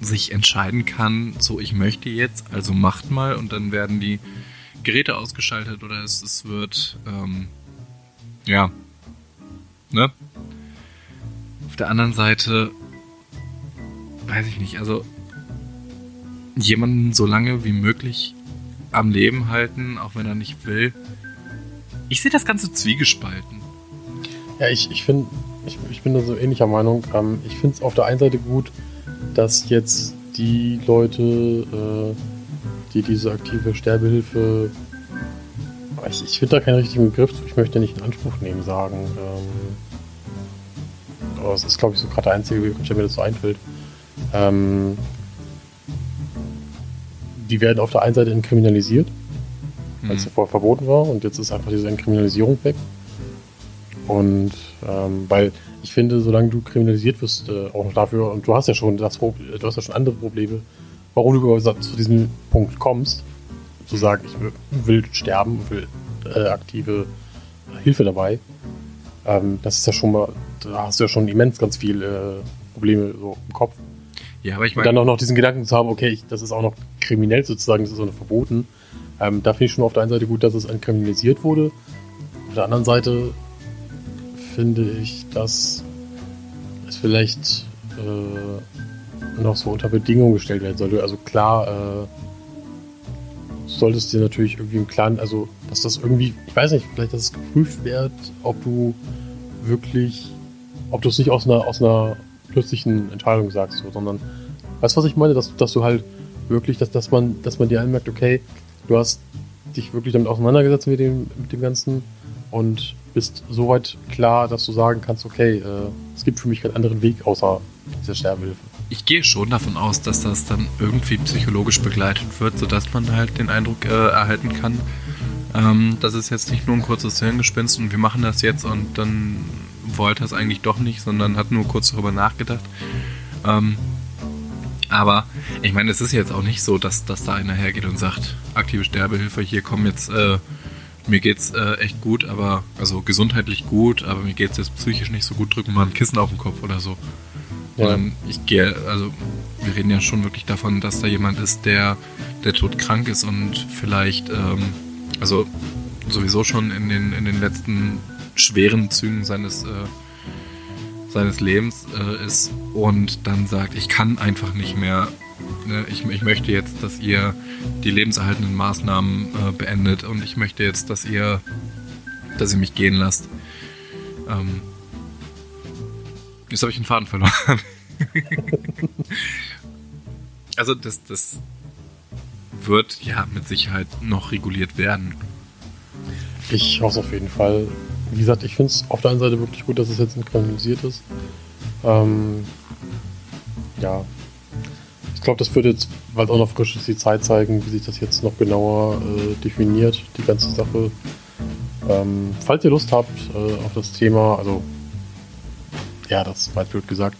sich 0.00 0.32
entscheiden 0.32 0.86
kann, 0.86 1.34
so 1.38 1.60
ich 1.60 1.72
möchte 1.72 2.08
jetzt, 2.08 2.52
also 2.52 2.72
macht 2.72 3.10
mal 3.10 3.34
und 3.36 3.52
dann 3.52 3.70
werden 3.70 4.00
die 4.00 4.18
Geräte 4.82 5.16
ausgeschaltet 5.16 5.82
oder 5.82 6.02
es, 6.02 6.22
es 6.22 6.46
wird, 6.46 6.98
ähm, 7.06 7.48
ja, 8.46 8.70
ne? 9.90 10.10
Auf 11.68 11.76
der 11.76 11.90
anderen 11.90 12.14
Seite, 12.14 12.70
weiß 14.26 14.46
ich 14.46 14.58
nicht, 14.58 14.78
also 14.78 15.04
jemanden 16.56 17.12
so 17.12 17.26
lange 17.26 17.64
wie 17.64 17.72
möglich 17.72 18.34
am 18.92 19.10
Leben 19.10 19.48
halten, 19.48 19.98
auch 19.98 20.14
wenn 20.14 20.26
er 20.26 20.34
nicht 20.34 20.66
will. 20.66 20.92
Ich 22.08 22.22
sehe 22.22 22.30
das 22.30 22.44
Ganze 22.44 22.72
zwiegespalten. 22.72 23.60
Ja, 24.58 24.68
ich, 24.68 24.90
ich 24.90 25.04
finde, 25.04 25.26
ich, 25.66 25.78
ich 25.90 26.02
bin 26.02 26.14
da 26.14 26.20
so 26.20 26.36
ähnlicher 26.36 26.66
Meinung. 26.66 27.04
Ähm, 27.14 27.38
ich 27.46 27.56
finde 27.56 27.76
es 27.76 27.82
auf 27.82 27.94
der 27.94 28.04
einen 28.04 28.18
Seite 28.18 28.38
gut, 28.38 28.72
dass 29.34 29.68
jetzt 29.68 30.14
die 30.36 30.80
Leute, 30.86 31.22
äh, 31.22 32.14
die 32.92 33.02
diese 33.02 33.32
aktive 33.32 33.74
Sterbehilfe, 33.74 34.70
ich, 36.08 36.24
ich 36.24 36.38
finde 36.38 36.56
da 36.56 36.60
keinen 36.60 36.76
richtigen 36.76 37.10
Begriff, 37.10 37.32
ich 37.46 37.56
möchte 37.56 37.78
nicht 37.78 37.98
in 37.98 38.02
Anspruch 38.02 38.40
nehmen, 38.40 38.62
sagen. 38.62 38.96
Ähm, 38.96 39.46
aber 41.38 41.54
es 41.54 41.64
ist, 41.64 41.78
glaube 41.78 41.94
ich, 41.94 42.00
so 42.00 42.08
gerade 42.08 42.22
der 42.22 42.32
einzige 42.34 42.60
Begriff, 42.60 42.86
der 42.86 42.96
mir 42.96 43.02
das 43.04 43.14
so 43.14 43.22
einfällt. 43.22 43.56
Ähm, 44.32 44.98
die 47.50 47.60
werden 47.60 47.78
auf 47.80 47.90
der 47.90 48.02
einen 48.02 48.14
Seite 48.14 48.30
entkriminalisiert, 48.30 49.08
weil 50.02 50.16
es 50.16 50.22
Mhm. 50.22 50.28
ja 50.28 50.32
vorher 50.34 50.50
verboten 50.50 50.86
war 50.86 51.02
und 51.08 51.24
jetzt 51.24 51.38
ist 51.38 51.52
einfach 51.52 51.70
diese 51.70 51.88
Entkriminalisierung 51.88 52.58
weg. 52.62 52.76
Und 54.06 54.52
ähm, 54.88 55.26
weil 55.28 55.52
ich 55.82 55.92
finde, 55.92 56.20
solange 56.20 56.48
du 56.48 56.60
kriminalisiert 56.60 57.20
wirst, 57.22 57.48
äh, 57.48 57.68
auch 57.72 57.84
noch 57.84 57.92
dafür, 57.92 58.32
und 58.32 58.46
du 58.46 58.54
hast 58.54 58.68
ja 58.68 58.74
schon 58.74 58.96
das 58.96 59.18
du 59.18 59.34
hast 59.62 59.76
ja 59.76 59.82
schon 59.82 59.94
andere 59.94 60.14
Probleme, 60.14 60.60
warum 61.14 61.34
du 61.34 61.40
überhaupt 61.40 61.82
zu 61.84 61.96
diesem 61.96 62.28
Punkt 62.50 62.78
kommst, 62.78 63.22
zu 63.86 63.96
sagen, 63.96 64.24
ich 64.26 64.40
will- 64.40 64.52
will 64.86 65.04
sterben, 65.12 65.60
will 65.68 65.86
äh, 66.34 66.48
aktive 66.48 67.06
Hilfe 67.82 68.04
dabei, 68.04 68.38
ähm, 69.26 69.58
das 69.62 69.78
ist 69.78 69.86
ja 69.86 69.92
schon 69.92 70.12
mal, 70.12 70.28
da 70.60 70.86
hast 70.86 71.00
du 71.00 71.04
ja 71.04 71.08
schon 71.08 71.28
immens 71.28 71.58
ganz 71.58 71.76
viel 71.76 72.02
äh, 72.02 72.08
Probleme 72.74 73.12
so 73.18 73.36
im 73.48 73.52
Kopf. 73.52 73.74
Ja, 74.42 74.56
aber 74.56 74.66
ich 74.66 74.76
Und 74.76 74.86
dann 74.86 74.94
meine, 74.94 75.02
auch 75.02 75.12
noch 75.12 75.18
diesen 75.18 75.36
Gedanken 75.36 75.64
zu 75.64 75.76
haben, 75.76 75.88
okay, 75.88 76.08
ich, 76.08 76.26
das 76.26 76.40
ist 76.40 76.52
auch 76.52 76.62
noch 76.62 76.74
kriminell 77.00 77.44
sozusagen, 77.44 77.84
das 77.84 77.92
ist 77.92 78.00
auch 78.00 78.06
noch 78.06 78.14
verboten. 78.14 78.66
Ähm, 79.20 79.42
da 79.42 79.52
finde 79.52 79.66
ich 79.66 79.72
schon 79.72 79.84
auf 79.84 79.92
der 79.92 80.02
einen 80.02 80.10
Seite 80.10 80.26
gut, 80.26 80.42
dass 80.42 80.54
es 80.54 80.64
entkriminalisiert 80.64 81.44
wurde. 81.44 81.70
Auf 82.48 82.54
der 82.54 82.64
anderen 82.64 82.84
Seite 82.84 83.34
finde 84.54 84.90
ich, 85.02 85.26
dass 85.34 85.84
es 86.88 86.96
vielleicht 86.96 87.66
äh, 87.98 89.42
noch 89.42 89.56
so 89.56 89.70
unter 89.70 89.90
Bedingungen 89.90 90.32
gestellt 90.32 90.62
werden 90.62 90.78
sollte. 90.78 91.02
Also 91.02 91.16
klar, 91.16 91.68
äh, 91.68 92.06
du 93.64 93.68
solltest 93.68 94.12
dir 94.12 94.20
natürlich 94.20 94.56
irgendwie 94.56 94.78
im 94.78 94.86
Klaren, 94.86 95.20
also 95.20 95.48
dass 95.68 95.82
das 95.82 95.98
irgendwie, 95.98 96.34
ich 96.46 96.56
weiß 96.56 96.72
nicht, 96.72 96.86
vielleicht, 96.94 97.12
dass 97.12 97.20
es 97.20 97.32
geprüft 97.32 97.84
wird, 97.84 98.12
ob 98.42 98.62
du 98.64 98.94
wirklich, 99.64 100.32
ob 100.90 101.02
du 101.02 101.10
es 101.10 101.18
nicht 101.18 101.30
aus 101.30 101.46
einer, 101.46 101.66
aus 101.66 101.82
einer 101.82 102.16
plötzlichen 102.50 103.12
Entscheidung 103.12 103.50
sagst, 103.50 103.78
so, 103.78 103.90
sondern 103.90 104.20
weißt 104.80 104.96
du, 104.96 105.00
was 105.00 105.06
ich 105.06 105.16
meine? 105.16 105.34
Dass, 105.34 105.54
dass 105.56 105.72
du 105.72 105.84
halt 105.84 106.04
wirklich, 106.48 106.78
dass, 106.78 106.90
dass 106.90 107.10
man, 107.10 107.42
dass 107.42 107.58
man 107.58 107.68
dir 107.68 107.80
anmerkt, 107.80 108.08
okay, 108.08 108.40
du 108.88 108.98
hast 108.98 109.20
dich 109.76 109.92
wirklich 109.94 110.12
damit 110.12 110.28
auseinandergesetzt 110.28 110.86
mit 110.86 111.00
dem, 111.00 111.30
mit 111.38 111.52
dem 111.52 111.60
Ganzen 111.60 112.02
und 112.50 112.94
bist 113.14 113.44
soweit 113.50 113.96
klar, 114.10 114.48
dass 114.48 114.66
du 114.66 114.72
sagen 114.72 115.00
kannst, 115.00 115.24
okay, 115.24 115.58
äh, 115.58 115.64
es 116.16 116.24
gibt 116.24 116.40
für 116.40 116.48
mich 116.48 116.60
keinen 116.60 116.76
anderen 116.76 117.02
Weg 117.02 117.26
außer 117.26 117.60
dieser 118.02 118.14
Sterbehilfe. 118.14 118.58
ich 118.88 119.04
gehe 119.04 119.24
schon 119.24 119.50
davon 119.50 119.76
aus, 119.76 120.00
dass 120.00 120.22
das 120.22 120.44
dann 120.44 120.68
irgendwie 120.78 121.18
psychologisch 121.18 121.80
begleitet 121.80 122.40
wird, 122.40 122.58
sodass 122.58 122.92
man 122.92 123.10
halt 123.12 123.38
den 123.38 123.48
Eindruck 123.48 123.84
äh, 123.84 124.08
erhalten 124.08 124.52
kann, 124.52 124.78
ähm, 125.54 125.96
das 126.00 126.14
ist 126.14 126.30
jetzt 126.30 126.50
nicht 126.50 126.66
nur 126.66 126.76
ein 126.76 126.82
kurzes 126.82 127.18
Hirngespinst 127.20 127.78
und 127.78 127.90
wir 127.90 127.98
machen 127.98 128.22
das 128.22 128.42
jetzt 128.42 128.64
und 128.64 128.98
dann 128.98 129.44
wollte 129.84 130.24
es 130.24 130.32
eigentlich 130.32 130.60
doch 130.60 130.78
nicht, 130.78 131.00
sondern 131.00 131.36
hat 131.36 131.50
nur 131.50 131.66
kurz 131.66 131.90
darüber 131.90 132.12
nachgedacht. 132.12 132.64
Ähm, 133.44 133.76
aber 134.90 135.26
ich 135.62 135.72
meine, 135.72 135.90
es 135.90 136.00
ist 136.00 136.12
jetzt 136.12 136.32
auch 136.32 136.42
nicht 136.42 136.62
so, 136.62 136.76
dass, 136.76 137.04
dass 137.04 137.24
da 137.24 137.34
einer 137.34 137.54
hergeht 137.54 137.84
und 137.84 137.98
sagt, 137.98 138.34
aktive 138.54 138.84
Sterbehilfe, 138.84 139.40
hier 139.40 139.62
kommen 139.62 139.86
jetzt, 139.86 140.10
äh, 140.10 140.38
mir 141.06 141.20
geht's 141.20 141.50
äh, 141.50 141.74
echt 141.74 142.00
gut, 142.00 142.24
aber, 142.24 142.64
also 142.78 143.00
gesundheitlich 143.00 143.66
gut, 143.66 144.02
aber 144.02 144.20
mir 144.22 144.34
geht's 144.34 144.58
jetzt 144.58 144.74
psychisch 144.76 145.10
nicht 145.10 145.24
so 145.24 145.34
gut, 145.34 145.54
drücken 145.54 145.72
mal 145.72 145.86
ein 145.86 145.94
Kissen 145.94 146.18
auf 146.18 146.30
den 146.30 146.38
Kopf 146.38 146.62
oder 146.62 146.80
so. 146.80 146.98
Ja. 147.76 147.86
Sondern 147.86 148.12
ich 148.28 148.44
gehe, 148.46 148.74
also 148.88 149.12
wir 149.62 149.76
reden 149.76 149.90
ja 149.90 150.00
schon 150.00 150.24
wirklich 150.24 150.44
davon, 150.44 150.80
dass 150.80 151.00
da 151.00 151.06
jemand 151.06 151.38
ist, 151.38 151.64
der, 151.66 151.96
der 152.44 152.52
todkrank 152.52 153.08
ist 153.08 153.22
und 153.24 153.66
vielleicht, 153.72 154.28
ähm, 154.28 154.70
also 155.20 155.46
sowieso 156.08 156.42
schon 156.42 156.72
in 156.72 156.88
den, 156.88 157.12
in 157.12 157.24
den 157.24 157.40
letzten 157.40 157.98
schweren 158.40 158.90
Zügen 158.90 159.24
seines, 159.24 159.64
äh, 159.64 159.68
seines 161.08 161.40
Lebens 161.40 161.86
äh, 161.96 162.24
ist 162.24 162.50
und 162.74 163.26
dann 163.26 163.46
sagt, 163.46 163.74
ich 163.74 163.88
kann 163.88 164.18
einfach 164.18 164.54
nicht 164.54 164.76
mehr, 164.76 165.08
ne, 165.66 165.84
ich, 165.88 166.04
ich 166.04 166.22
möchte 166.22 166.52
jetzt, 166.52 166.82
dass 166.82 166.98
ihr 167.00 167.34
die 167.84 167.90
lebenserhaltenden 167.90 168.54
Maßnahmen 168.54 169.26
äh, 169.26 169.52
beendet 169.52 170.04
und 170.04 170.22
ich 170.22 170.36
möchte 170.36 170.62
jetzt, 170.62 170.90
dass 170.90 171.04
ihr, 171.04 171.40
dass 172.38 172.52
ihr 172.52 172.58
mich 172.58 172.74
gehen 172.74 172.94
lasst. 172.94 173.28
Ähm, 174.28 174.62
jetzt 176.50 176.62
habe 176.62 176.70
ich 176.70 176.76
den 176.76 176.86
Faden 176.86 177.06
verloren. 177.06 177.32
also 180.56 180.74
das, 180.74 181.02
das 181.04 181.38
wird 182.64 183.02
ja 183.02 183.26
mit 183.32 183.46
Sicherheit 183.48 183.86
noch 184.02 184.32
reguliert 184.32 184.78
werden. 184.78 185.14
Ich 186.50 186.80
hoffe 186.80 187.00
auf 187.00 187.12
jeden 187.12 187.28
Fall. 187.28 187.68
Wie 188.10 188.18
gesagt, 188.18 188.42
ich 188.42 188.56
finde 188.56 188.70
es 188.72 188.84
auf 188.88 189.00
der 189.00 189.12
einen 189.12 189.20
Seite 189.20 189.38
wirklich 189.38 189.64
gut, 189.66 189.78
dass 189.78 189.88
es 189.88 189.98
jetzt 189.98 190.16
entkriminalisiert 190.16 190.82
ist. 190.84 191.02
Ähm, 191.84 192.44
ja. 193.80 194.04
Ich 195.14 195.20
glaube, 195.22 195.38
das 195.38 195.54
wird 195.54 195.66
jetzt, 195.66 195.88
weil 196.14 196.24
es 196.24 196.30
auch 196.30 196.38
noch 196.38 196.48
frisch 196.48 196.76
ist, 196.76 196.88
die 196.88 196.96
Zeit 196.96 197.24
zeigen, 197.24 197.64
wie 197.64 197.70
sich 197.70 197.84
das 197.84 198.00
jetzt 198.00 198.24
noch 198.24 198.36
genauer 198.38 199.00
äh, 199.02 199.34
definiert, 199.44 200.02
die 200.16 200.22
ganze 200.22 200.50
Sache. 200.50 200.90
Ähm, 201.88 202.34
falls 202.40 202.64
ihr 202.64 202.70
Lust 202.70 202.90
habt 202.92 203.10
äh, 203.34 203.64
auf 203.64 203.74
das 203.74 203.92
Thema, 203.92 204.36
also 204.36 204.62
ja, 206.08 206.24
das 206.24 206.54
war 206.54 206.64
blöd 206.64 206.88
gesagt, 206.88 207.16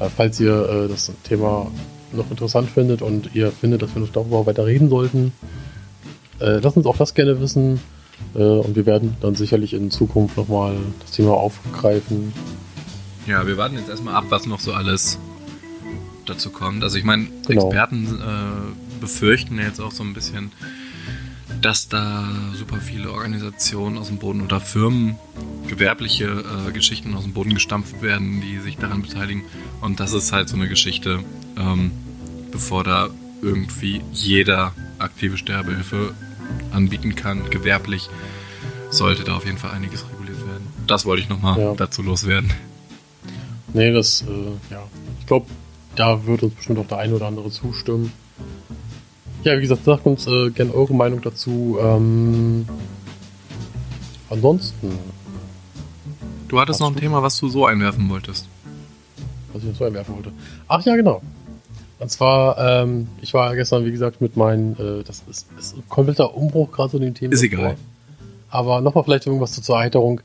äh, 0.00 0.08
falls 0.14 0.40
ihr 0.40 0.68
äh, 0.68 0.88
das 0.88 1.10
Thema 1.22 1.70
noch 2.12 2.30
interessant 2.30 2.70
findet 2.70 3.02
und 3.02 3.34
ihr 3.34 3.50
findet, 3.50 3.82
dass 3.82 3.94
wir 3.94 4.02
noch 4.02 4.12
darüber 4.12 4.46
weiter 4.46 4.66
reden 4.66 4.88
sollten, 4.88 5.32
äh, 6.40 6.58
lasst 6.58 6.76
uns 6.76 6.86
auch 6.86 6.96
das 6.96 7.14
gerne 7.14 7.40
wissen. 7.40 7.80
Äh, 8.34 8.38
und 8.42 8.76
wir 8.76 8.86
werden 8.86 9.16
dann 9.20 9.34
sicherlich 9.34 9.74
in 9.74 9.90
Zukunft 9.90 10.36
nochmal 10.36 10.76
das 11.00 11.12
Thema 11.12 11.32
aufgreifen. 11.34 12.32
Ja, 13.26 13.46
wir 13.46 13.56
warten 13.56 13.76
jetzt 13.76 13.88
erstmal 13.88 14.14
ab, 14.14 14.24
was 14.28 14.46
noch 14.46 14.60
so 14.60 14.72
alles 14.72 15.18
dazu 16.26 16.50
kommt. 16.50 16.82
Also 16.82 16.98
ich 16.98 17.04
meine, 17.04 17.26
Genau. 17.46 17.66
Experten 17.66 18.06
äh, 18.06 19.00
befürchten 19.00 19.58
jetzt 19.58 19.80
auch 19.80 19.92
so 19.92 20.02
ein 20.02 20.14
bisschen, 20.14 20.52
dass 21.62 21.88
da 21.88 22.26
super 22.54 22.76
viele 22.78 23.10
Organisationen 23.12 23.96
aus 23.98 24.08
dem 24.08 24.18
Boden 24.18 24.42
oder 24.42 24.60
Firmen, 24.60 25.16
gewerbliche 25.68 26.44
äh, 26.68 26.72
Geschichten 26.72 27.14
aus 27.14 27.22
dem 27.24 27.32
Boden 27.32 27.54
gestampft 27.54 28.02
werden, 28.02 28.40
die 28.42 28.58
sich 28.58 28.76
daran 28.76 29.02
beteiligen. 29.02 29.42
Und 29.80 30.00
das 30.00 30.12
ist 30.12 30.32
halt 30.32 30.48
so 30.48 30.56
eine 30.56 30.68
Geschichte, 30.68 31.20
ähm, 31.56 31.90
bevor 32.50 32.84
da 32.84 33.08
irgendwie 33.42 34.02
jeder 34.12 34.72
aktive 34.98 35.36
Sterbehilfe 35.36 36.14
anbieten 36.72 37.14
kann, 37.14 37.48
gewerblich, 37.50 38.08
sollte 38.90 39.24
da 39.24 39.36
auf 39.36 39.44
jeden 39.46 39.58
Fall 39.58 39.70
einiges 39.72 40.04
reguliert 40.10 40.38
werden. 40.46 40.66
Das 40.86 41.04
wollte 41.06 41.22
ich 41.22 41.28
nochmal 41.28 41.58
Ja. 41.58 41.74
dazu 41.74 42.02
loswerden. 42.02 42.50
Nee, 43.72 43.92
das, 43.92 44.22
äh, 44.22 44.72
ja. 44.72 44.82
Ich 45.20 45.26
glaube, 45.26 45.46
da 45.96 46.26
wird 46.26 46.42
uns 46.42 46.54
bestimmt 46.54 46.78
auch 46.78 46.86
der 46.86 46.98
eine 46.98 47.14
oder 47.14 47.26
andere 47.26 47.50
zustimmen. 47.50 48.12
Ja, 49.42 49.56
wie 49.56 49.60
gesagt, 49.62 49.84
sagt 49.84 50.06
uns 50.06 50.26
äh, 50.26 50.50
gerne 50.50 50.72
eure 50.74 50.94
Meinung 50.94 51.20
dazu. 51.22 51.78
Ähm, 51.80 52.66
ansonsten, 54.30 54.92
Du 56.48 56.60
hattest 56.60 56.78
noch 56.80 56.88
ein 56.88 56.94
du? 56.94 57.00
Thema, 57.00 57.22
was 57.22 57.38
du 57.40 57.48
so 57.48 57.66
einwerfen 57.66 58.08
wolltest. 58.08 58.46
was 59.52 59.64
ich 59.64 59.76
so 59.76 59.84
einwerfen 59.84 60.14
wollte. 60.14 60.32
Ach 60.68 60.84
ja, 60.84 60.94
genau. 60.94 61.20
Und 61.98 62.10
zwar, 62.10 62.58
ähm, 62.82 63.08
ich 63.22 63.32
war 63.34 63.54
gestern, 63.54 63.84
wie 63.84 63.90
gesagt, 63.92 64.20
mit 64.20 64.36
meinen, 64.36 64.72
äh, 64.78 65.04
das 65.04 65.22
ist, 65.30 65.46
ist 65.58 65.76
ein 65.76 65.84
kompletter 65.88 66.34
Umbruch 66.36 66.70
gerade 66.72 66.90
zu 66.90 66.98
den 66.98 67.14
Themen. 67.14 67.32
Ist 67.32 67.42
egal. 67.42 67.76
Aber 68.50 68.80
nochmal 68.80 69.04
vielleicht 69.04 69.26
irgendwas 69.26 69.52
zur- 69.52 69.62
zur 69.64 69.76
Erheiterung. 69.76 70.20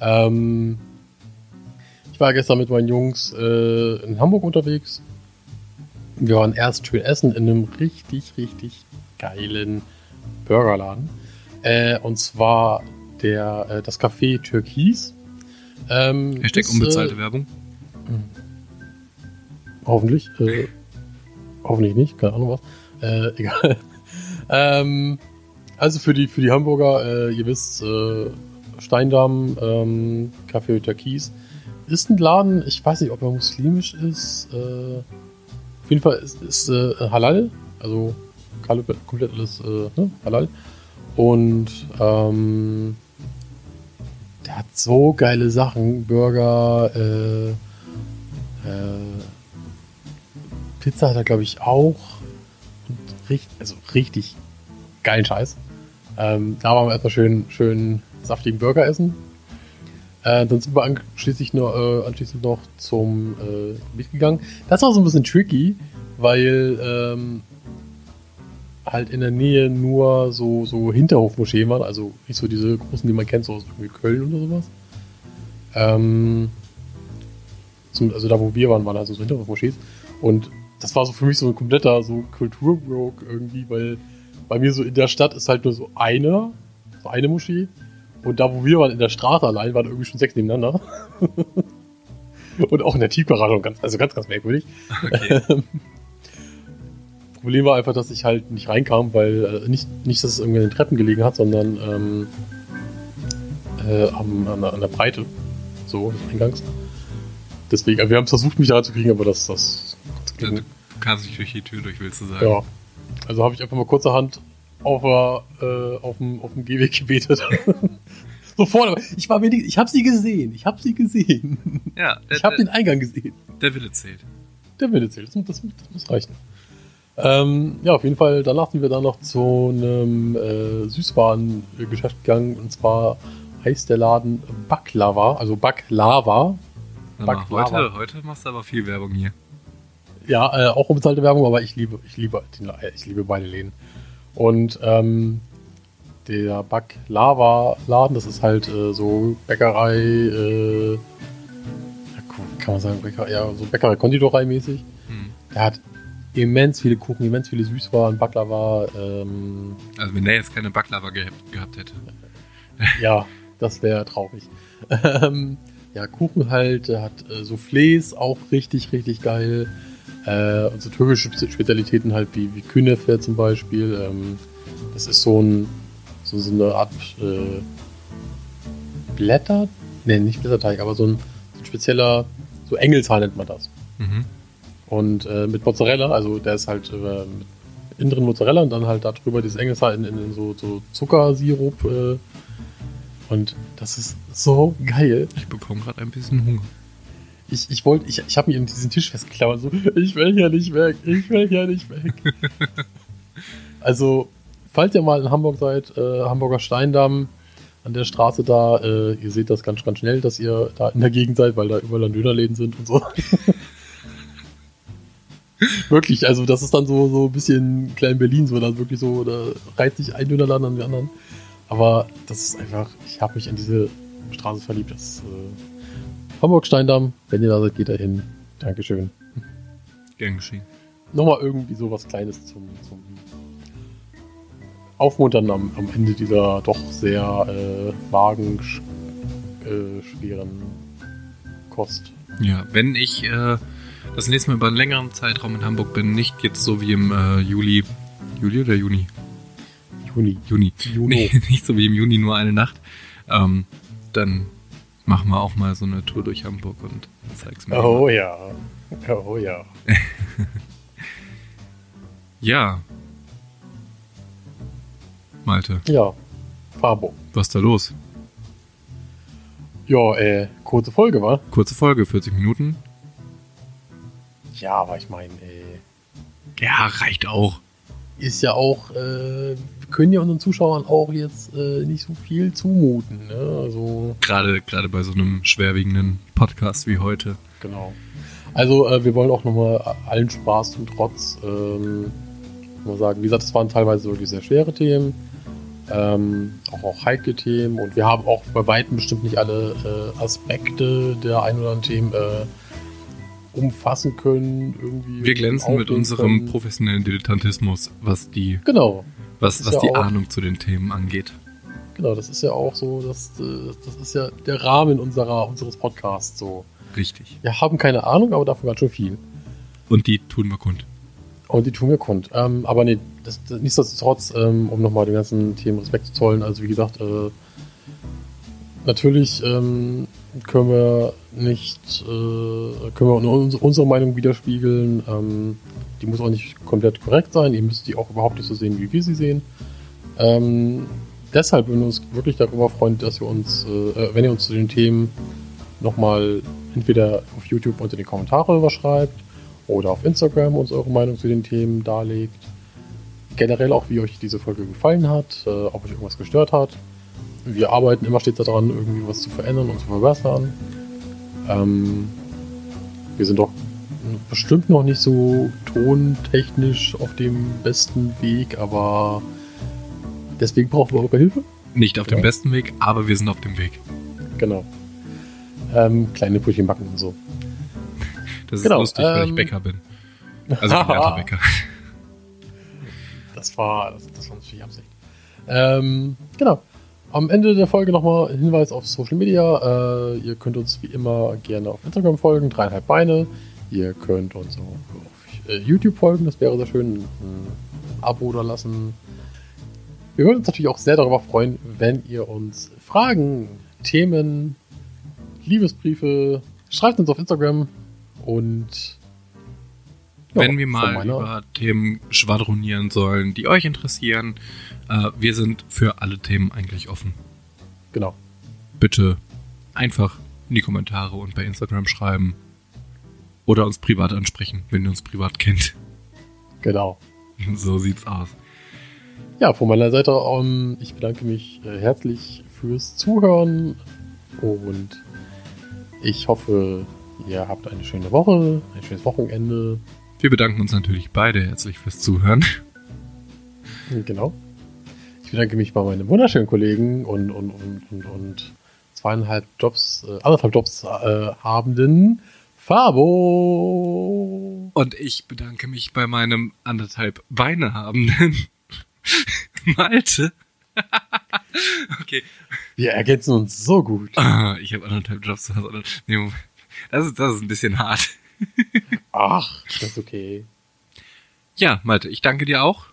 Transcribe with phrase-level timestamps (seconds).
[0.00, 0.78] Ähm,
[2.12, 5.02] ich war gestern mit meinen Jungs äh, in Hamburg unterwegs.
[6.16, 8.84] Wir waren erst schön essen in einem richtig, richtig
[9.18, 9.82] geilen
[10.46, 11.08] Burgerladen.
[11.62, 12.82] Äh, und zwar
[13.22, 15.12] der, äh, das Café Türkis.
[15.88, 17.46] Ähm, Hashtag ist, unbezahlte Äh, Werbung.
[19.86, 20.28] hoffentlich.
[21.64, 22.60] Hoffentlich nicht, keine Ahnung was.
[23.02, 23.76] Äh, egal.
[24.48, 25.18] ähm,
[25.76, 28.30] also für die, für die Hamburger, äh, ihr wisst, äh,
[28.78, 31.32] Steindamm, ähm, Café Türkis
[31.86, 34.48] ist ein Laden, ich weiß nicht, ob er muslimisch ist.
[34.52, 37.50] Äh, auf jeden Fall ist, ist äh, Halal,
[37.80, 38.14] also
[38.66, 40.10] komplett komplett alles äh, ne?
[40.24, 40.48] Halal.
[41.16, 42.96] Und ähm,
[44.46, 47.54] der hat so geile Sachen, Burger, äh, äh,
[50.80, 51.96] Pizza hat er, glaube ich, auch.
[53.28, 54.34] Richtig, also richtig
[55.02, 55.56] geilen Scheiß.
[56.18, 59.14] Ähm, da waren wir erstmal schön, schön saftigen Burger essen.
[60.22, 64.40] Äh, dann sind wir anschließend noch, äh, anschließend noch zum äh, Gebiet gegangen.
[64.68, 65.76] Das war so ein bisschen tricky,
[66.18, 67.42] weil ähm,
[68.84, 73.12] halt in der Nähe nur so, so Hinterhofmoscheen waren, also nicht so diese großen, die
[73.12, 74.64] man kennt, so aus irgendwie Köln oder sowas.
[75.74, 76.50] Ähm,
[77.92, 79.74] zum, also da, wo wir waren, waren also so Hinterhofmoschees.
[80.20, 80.50] Und
[80.80, 83.98] das war so für mich so ein kompletter so Kulturbroke irgendwie, weil
[84.48, 86.52] bei mir so in der Stadt ist halt nur so eine,
[87.02, 87.68] so eine Moschee.
[88.24, 90.80] Und da, wo wir waren, in der Straße allein, waren irgendwie schon sechs nebeneinander.
[92.70, 94.66] und auch in der Tiefgarage, ganz, also ganz, ganz merkwürdig.
[95.04, 95.40] Okay.
[97.40, 100.58] Problem war einfach, dass ich halt nicht reinkam, weil äh, nicht, nicht, dass es irgendwie
[100.58, 102.26] an den Treppen gelegen hat, sondern ähm,
[103.88, 105.24] äh, am, an, an, der Breite,
[105.86, 106.62] so des Eingangs.
[107.70, 109.89] Deswegen, wir haben versucht, mich da zu kriegen, aber das, das.
[110.40, 110.62] Du
[111.00, 112.46] kannst nicht durch die Tür durch, willst du sagen?
[112.46, 112.62] Ja.
[113.26, 114.40] Also habe ich einfach mal kurzerhand
[114.82, 117.40] auf, äh, auf, dem, auf dem Gehweg gebetet.
[118.56, 119.00] so vorne.
[119.16, 120.54] Ich war wenig, ich habe sie gesehen.
[120.54, 121.80] Ich habe sie gesehen.
[121.96, 122.18] Ja.
[122.28, 123.34] Der, ich habe den Eingang gesehen.
[123.60, 124.20] Der Wille zählt.
[124.80, 125.28] Der Wille zählt.
[125.28, 126.34] Das, das, das muss reichen.
[127.16, 128.42] Ähm, ja, auf jeden Fall.
[128.42, 132.56] Danach sind wir dann noch zu einem äh, Süßwarengeschäft gegangen.
[132.56, 133.18] Und zwar
[133.64, 136.58] heißt der Laden Baklava, also Baklava.
[137.18, 137.70] Baklava.
[137.70, 139.32] Heute, heute machst du aber viel Werbung hier.
[140.30, 142.44] Ja, äh, auch unbezahlte Werbung, aber ich liebe, ich liebe,
[142.94, 143.72] ich liebe beide Läden.
[144.36, 145.40] Und ähm,
[146.28, 150.98] der Baklava-Laden, das ist halt äh, so Bäckerei, äh,
[152.60, 154.84] kann man sagen, Bäcker, ja, so Bäckerei-Konditorei-mäßig.
[155.08, 155.30] Hm.
[155.52, 155.80] Der hat
[156.34, 158.86] immens viele Kuchen, immens viele Süßwaren, Baklava.
[158.96, 161.94] Ähm, also wenn der jetzt keine Baklava ge gehabt hätte.
[163.02, 163.26] ja,
[163.58, 164.44] das wäre traurig.
[165.02, 165.58] Ähm,
[165.92, 169.68] ja, Kuchen halt, der hat äh, Soufflés, auch richtig, richtig geil.
[170.26, 173.98] Äh, und so türkische Spezialitäten halt wie, wie Künefe zum Beispiel.
[174.02, 174.38] Ähm,
[174.94, 175.68] das ist so, ein,
[176.24, 177.60] so, so eine Art äh,
[179.16, 179.68] Blätter,
[180.04, 181.18] ne, nicht Blätterteig, aber so ein,
[181.54, 182.26] so ein spezieller,
[182.68, 183.70] so Engelshaar nennt man das.
[183.98, 184.24] Mhm.
[184.88, 187.46] Und äh, mit Mozzarella, also der ist halt äh, mit
[187.98, 191.84] inneren Mozzarella und dann halt darüber dieses Engelshaar in, in, in so, so Zuckersirup.
[191.84, 192.18] Äh,
[193.32, 195.28] und das ist so geil.
[195.36, 196.62] Ich bekomme gerade ein bisschen Hunger
[197.50, 200.48] ich, ich wollte, ich, ich habe mir in diesen Tisch festgeklammert, so, ich will hier
[200.48, 202.14] nicht weg, ich will hier nicht weg.
[203.80, 204.28] also,
[204.72, 207.28] falls ihr mal in Hamburg seid, äh, Hamburger Steindamm,
[207.82, 211.00] an der Straße da, äh, ihr seht das ganz, ganz schnell, dass ihr da in
[211.00, 213.00] der Gegend seid, weil da überall dann Dönerläden sind und so.
[215.88, 219.24] wirklich, also das ist dann so, so ein bisschen Klein Berlin, so dann wirklich so,
[219.24, 219.46] da
[219.76, 221.10] reizt sich ein Dönerladen an den anderen.
[221.68, 223.88] Aber das ist einfach, ich habe mich an diese
[224.32, 224.90] Straße verliebt.
[224.90, 225.69] Das äh,
[226.42, 228.22] Hamburg-Steindamm, wenn ihr da seid, geht da hin.
[228.58, 229.10] Dankeschön.
[230.18, 230.62] Gern geschehen.
[231.12, 233.02] Nochmal irgendwie so was Kleines zum, zum
[234.98, 238.82] Aufmuntern am, am Ende dieser doch sehr äh, magenschweren
[240.48, 242.12] äh, Kost.
[242.40, 243.56] Ja, wenn ich äh,
[244.14, 247.12] das nächste Mal über einen längeren Zeitraum in Hamburg bin, nicht jetzt so wie im
[247.12, 247.82] äh, Juli.
[248.40, 249.06] Juli oder Juni?
[250.14, 250.38] Juni.
[250.48, 250.72] Juni.
[251.06, 252.76] Nee, nicht so wie im Juni nur eine Nacht.
[253.28, 253.64] Ähm,
[254.12, 254.46] dann
[255.10, 257.84] machen wir auch mal so eine Tour durch Hamburg und zeig's mir.
[257.84, 258.14] Oh mal.
[258.14, 258.38] ja.
[259.08, 259.64] Oh ja.
[262.40, 262.80] ja.
[265.44, 265.80] Malte.
[265.86, 266.12] Ja.
[266.80, 267.12] Fabo.
[267.34, 267.92] Was ist da los?
[269.88, 271.40] Ja, äh, kurze Folge, wa?
[271.50, 272.76] Kurze Folge, 40 Minuten.
[274.54, 275.80] Ja, aber ich meine, äh.
[276.60, 277.58] Ja, reicht auch.
[278.20, 279.56] Ist ja auch, äh,
[279.90, 283.26] können ja unseren Zuschauern auch jetzt äh, nicht so viel zumuten.
[283.26, 283.62] Ne?
[283.62, 287.36] Also, gerade, gerade bei so einem schwerwiegenden Podcast wie heute.
[287.60, 287.92] Genau.
[288.54, 292.10] Also äh, wir wollen auch nochmal allen Spaß und Trotz ähm,
[292.84, 295.14] mal sagen, wie gesagt, es waren teilweise wirklich sehr schwere Themen,
[295.90, 300.22] ähm, auch, auch heikle Themen und wir haben auch bei Weitem bestimmt nicht alle äh,
[300.22, 302.46] Aspekte der ein oder anderen Themen äh,
[303.52, 304.74] umfassen können.
[304.80, 306.50] Irgendwie wir glänzen mit unserem können.
[306.50, 309.04] professionellen Dilettantismus, was die genau
[309.40, 311.32] was, was ja die auch, Ahnung zu den Themen angeht.
[311.94, 315.76] Genau, das ist ja auch so, das, äh, das ist ja der Rahmen unserer, unseres
[315.76, 316.64] Podcasts so.
[316.96, 317.38] Richtig.
[317.42, 319.18] Wir haben keine Ahnung, aber dafür ganz schön viel.
[319.88, 320.86] Und die tun wir kund.
[321.48, 322.30] Und die tun wir kund.
[322.32, 326.62] Ähm, aber nee, das, nichtsdestotrotz, ähm, um nochmal den ganzen Themen Respekt zu zollen, also
[326.62, 327.30] wie gesagt, äh,
[328.86, 330.06] natürlich ähm,
[330.46, 335.02] können wir nicht, äh, können wir unsere, unsere Meinung widerspiegeln.
[335.08, 335.58] Ähm,
[336.00, 337.54] die muss auch nicht komplett korrekt sein.
[337.54, 339.42] Ihr müsst die auch überhaupt nicht so sehen, wie wir sie sehen.
[340.18, 340.86] Ähm,
[341.32, 344.46] deshalb würden wir uns wirklich darüber freuen, dass ihr uns, äh, äh wenn ihr uns
[344.46, 345.10] zu den Themen
[345.80, 346.42] nochmal
[346.74, 349.18] entweder auf YouTube unter die Kommentare überschreibt
[349.66, 352.34] oder auf Instagram uns eure Meinung zu den Themen darlegt.
[353.36, 356.70] Generell auch, wie euch diese Folge gefallen hat, äh, ob euch irgendwas gestört hat.
[357.54, 360.52] Wir arbeiten immer stets daran, irgendwie was zu verändern und zu verbessern.
[361.48, 362.08] Ähm,
[363.16, 363.50] wir sind doch
[364.28, 369.22] bestimmt noch nicht so tontechnisch auf dem besten Weg, aber
[370.40, 371.44] deswegen brauchen wir eure Hilfe.
[371.74, 372.22] Nicht auf dem Genau.
[372.26, 373.78] besten Weg, aber wir sind auf dem Weg.
[374.38, 374.64] Genau.
[375.74, 377.14] Ähm, kleine Brötchen backen und so.
[378.48, 379.74] Das ist Genau, lustig, weil ich ähm, Bäcker bin.
[380.48, 381.38] Also gelernter Bäcker.
[383.34, 384.86] Das war, das, das war natürlich Absicht.
[385.48, 386.62] Ähm, genau.
[387.12, 390.12] Am Ende der Folge nochmal Hinweis auf Social Media.
[390.12, 393.26] Äh, ihr könnt uns wie immer gerne auf Instagram folgen, dreieinhalb Beine.
[393.70, 396.96] Ihr könnt uns auch auf äh, YouTube folgen, das wäre sehr schön.
[396.98, 397.46] Ein
[398.00, 398.94] Abo da lassen.
[400.14, 403.48] Wir würden uns natürlich auch sehr darüber freuen, wenn ihr uns Fragen,
[403.82, 404.54] Themen,
[405.44, 407.66] Liebesbriefe schreibt uns auf Instagram
[408.24, 408.99] und
[410.34, 414.36] Wenn wir mal über Themen schwadronieren sollen, die euch interessieren,
[414.88, 417.14] äh, wir sind für alle Themen eigentlich offen.
[417.92, 418.14] genau.
[418.78, 419.18] Bitte
[419.74, 420.16] einfach
[420.48, 422.34] in die Kommentare und bei Instagram schreiben.
[423.44, 425.74] Oder uns privat ansprechen, wenn ihr uns privat kennt.
[426.62, 426.98] Genau.
[427.54, 428.28] So sieht's aus.
[429.38, 433.76] Ja, von meiner Seite, ähm, ich bedanke mich äh, herzlich fürs Zuhören
[434.42, 435.02] und
[436.02, 436.84] ich hoffe,
[437.26, 439.80] ihr habt eine schöne Woche, ein schönes Wochenende.
[440.20, 442.44] Wir bedanken uns natürlich beide herzlich fürs Zuhören.
[444.04, 444.34] Genau.
[445.24, 448.52] Ich bedanke mich bei meinen wunderschönen Kollegen und, und, und, und, und
[448.92, 452.20] zweieinhalb Jobs, äh, anderthalb Jobs äh, habenden
[452.58, 453.10] Fabo.
[454.74, 458.36] Und ich bedanke mich bei meinem anderthalb Beine habenden
[459.64, 460.34] Malte.
[462.02, 462.22] okay.
[462.76, 464.10] Wir ergänzen uns so gut.
[464.18, 465.50] Ah, ich habe anderthalb Jobs.
[466.90, 468.10] das, ist, das ist ein bisschen hart.
[469.12, 470.44] Ach, das ist okay.
[471.56, 472.86] Ja, Malte, ich danke dir auch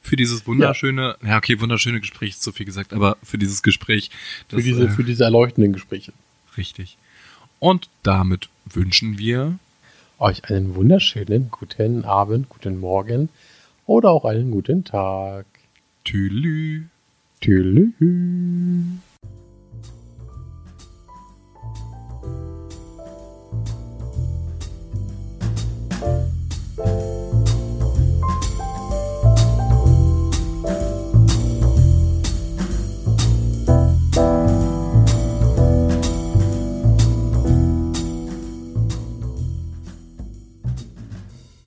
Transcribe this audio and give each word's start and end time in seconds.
für 0.00 0.16
dieses 0.16 0.46
wunderschöne, 0.46 1.16
ja, 1.22 1.36
okay, 1.36 1.60
wunderschöne 1.60 2.00
Gespräch 2.00 2.30
ist 2.30 2.42
zu 2.42 2.52
viel 2.52 2.66
gesagt, 2.66 2.92
aber 2.92 3.16
für 3.22 3.38
dieses 3.38 3.62
Gespräch. 3.62 4.10
Für 4.48 4.56
Das, 4.56 4.64
diese, 4.64 4.84
äh, 4.84 4.88
für 4.88 5.04
diese 5.04 5.24
erleuchtenden 5.24 5.72
Gespräche. 5.72 6.12
richtig. 6.56 6.96
Und 7.58 7.88
damit 8.02 8.48
wünschen 8.64 9.18
wir 9.18 9.58
Euch 10.20 10.50
einen 10.50 10.74
wunderschönen 10.74 11.48
guten 11.50 12.04
Abend, 12.04 12.48
guten 12.48 12.80
Morgen 12.80 13.28
oder 13.86 14.10
auch 14.10 14.24
einen 14.24 14.50
guten 14.50 14.84
Tag. 14.84 15.46
Tülü. 16.04 16.86
Tschüss. 17.40 17.92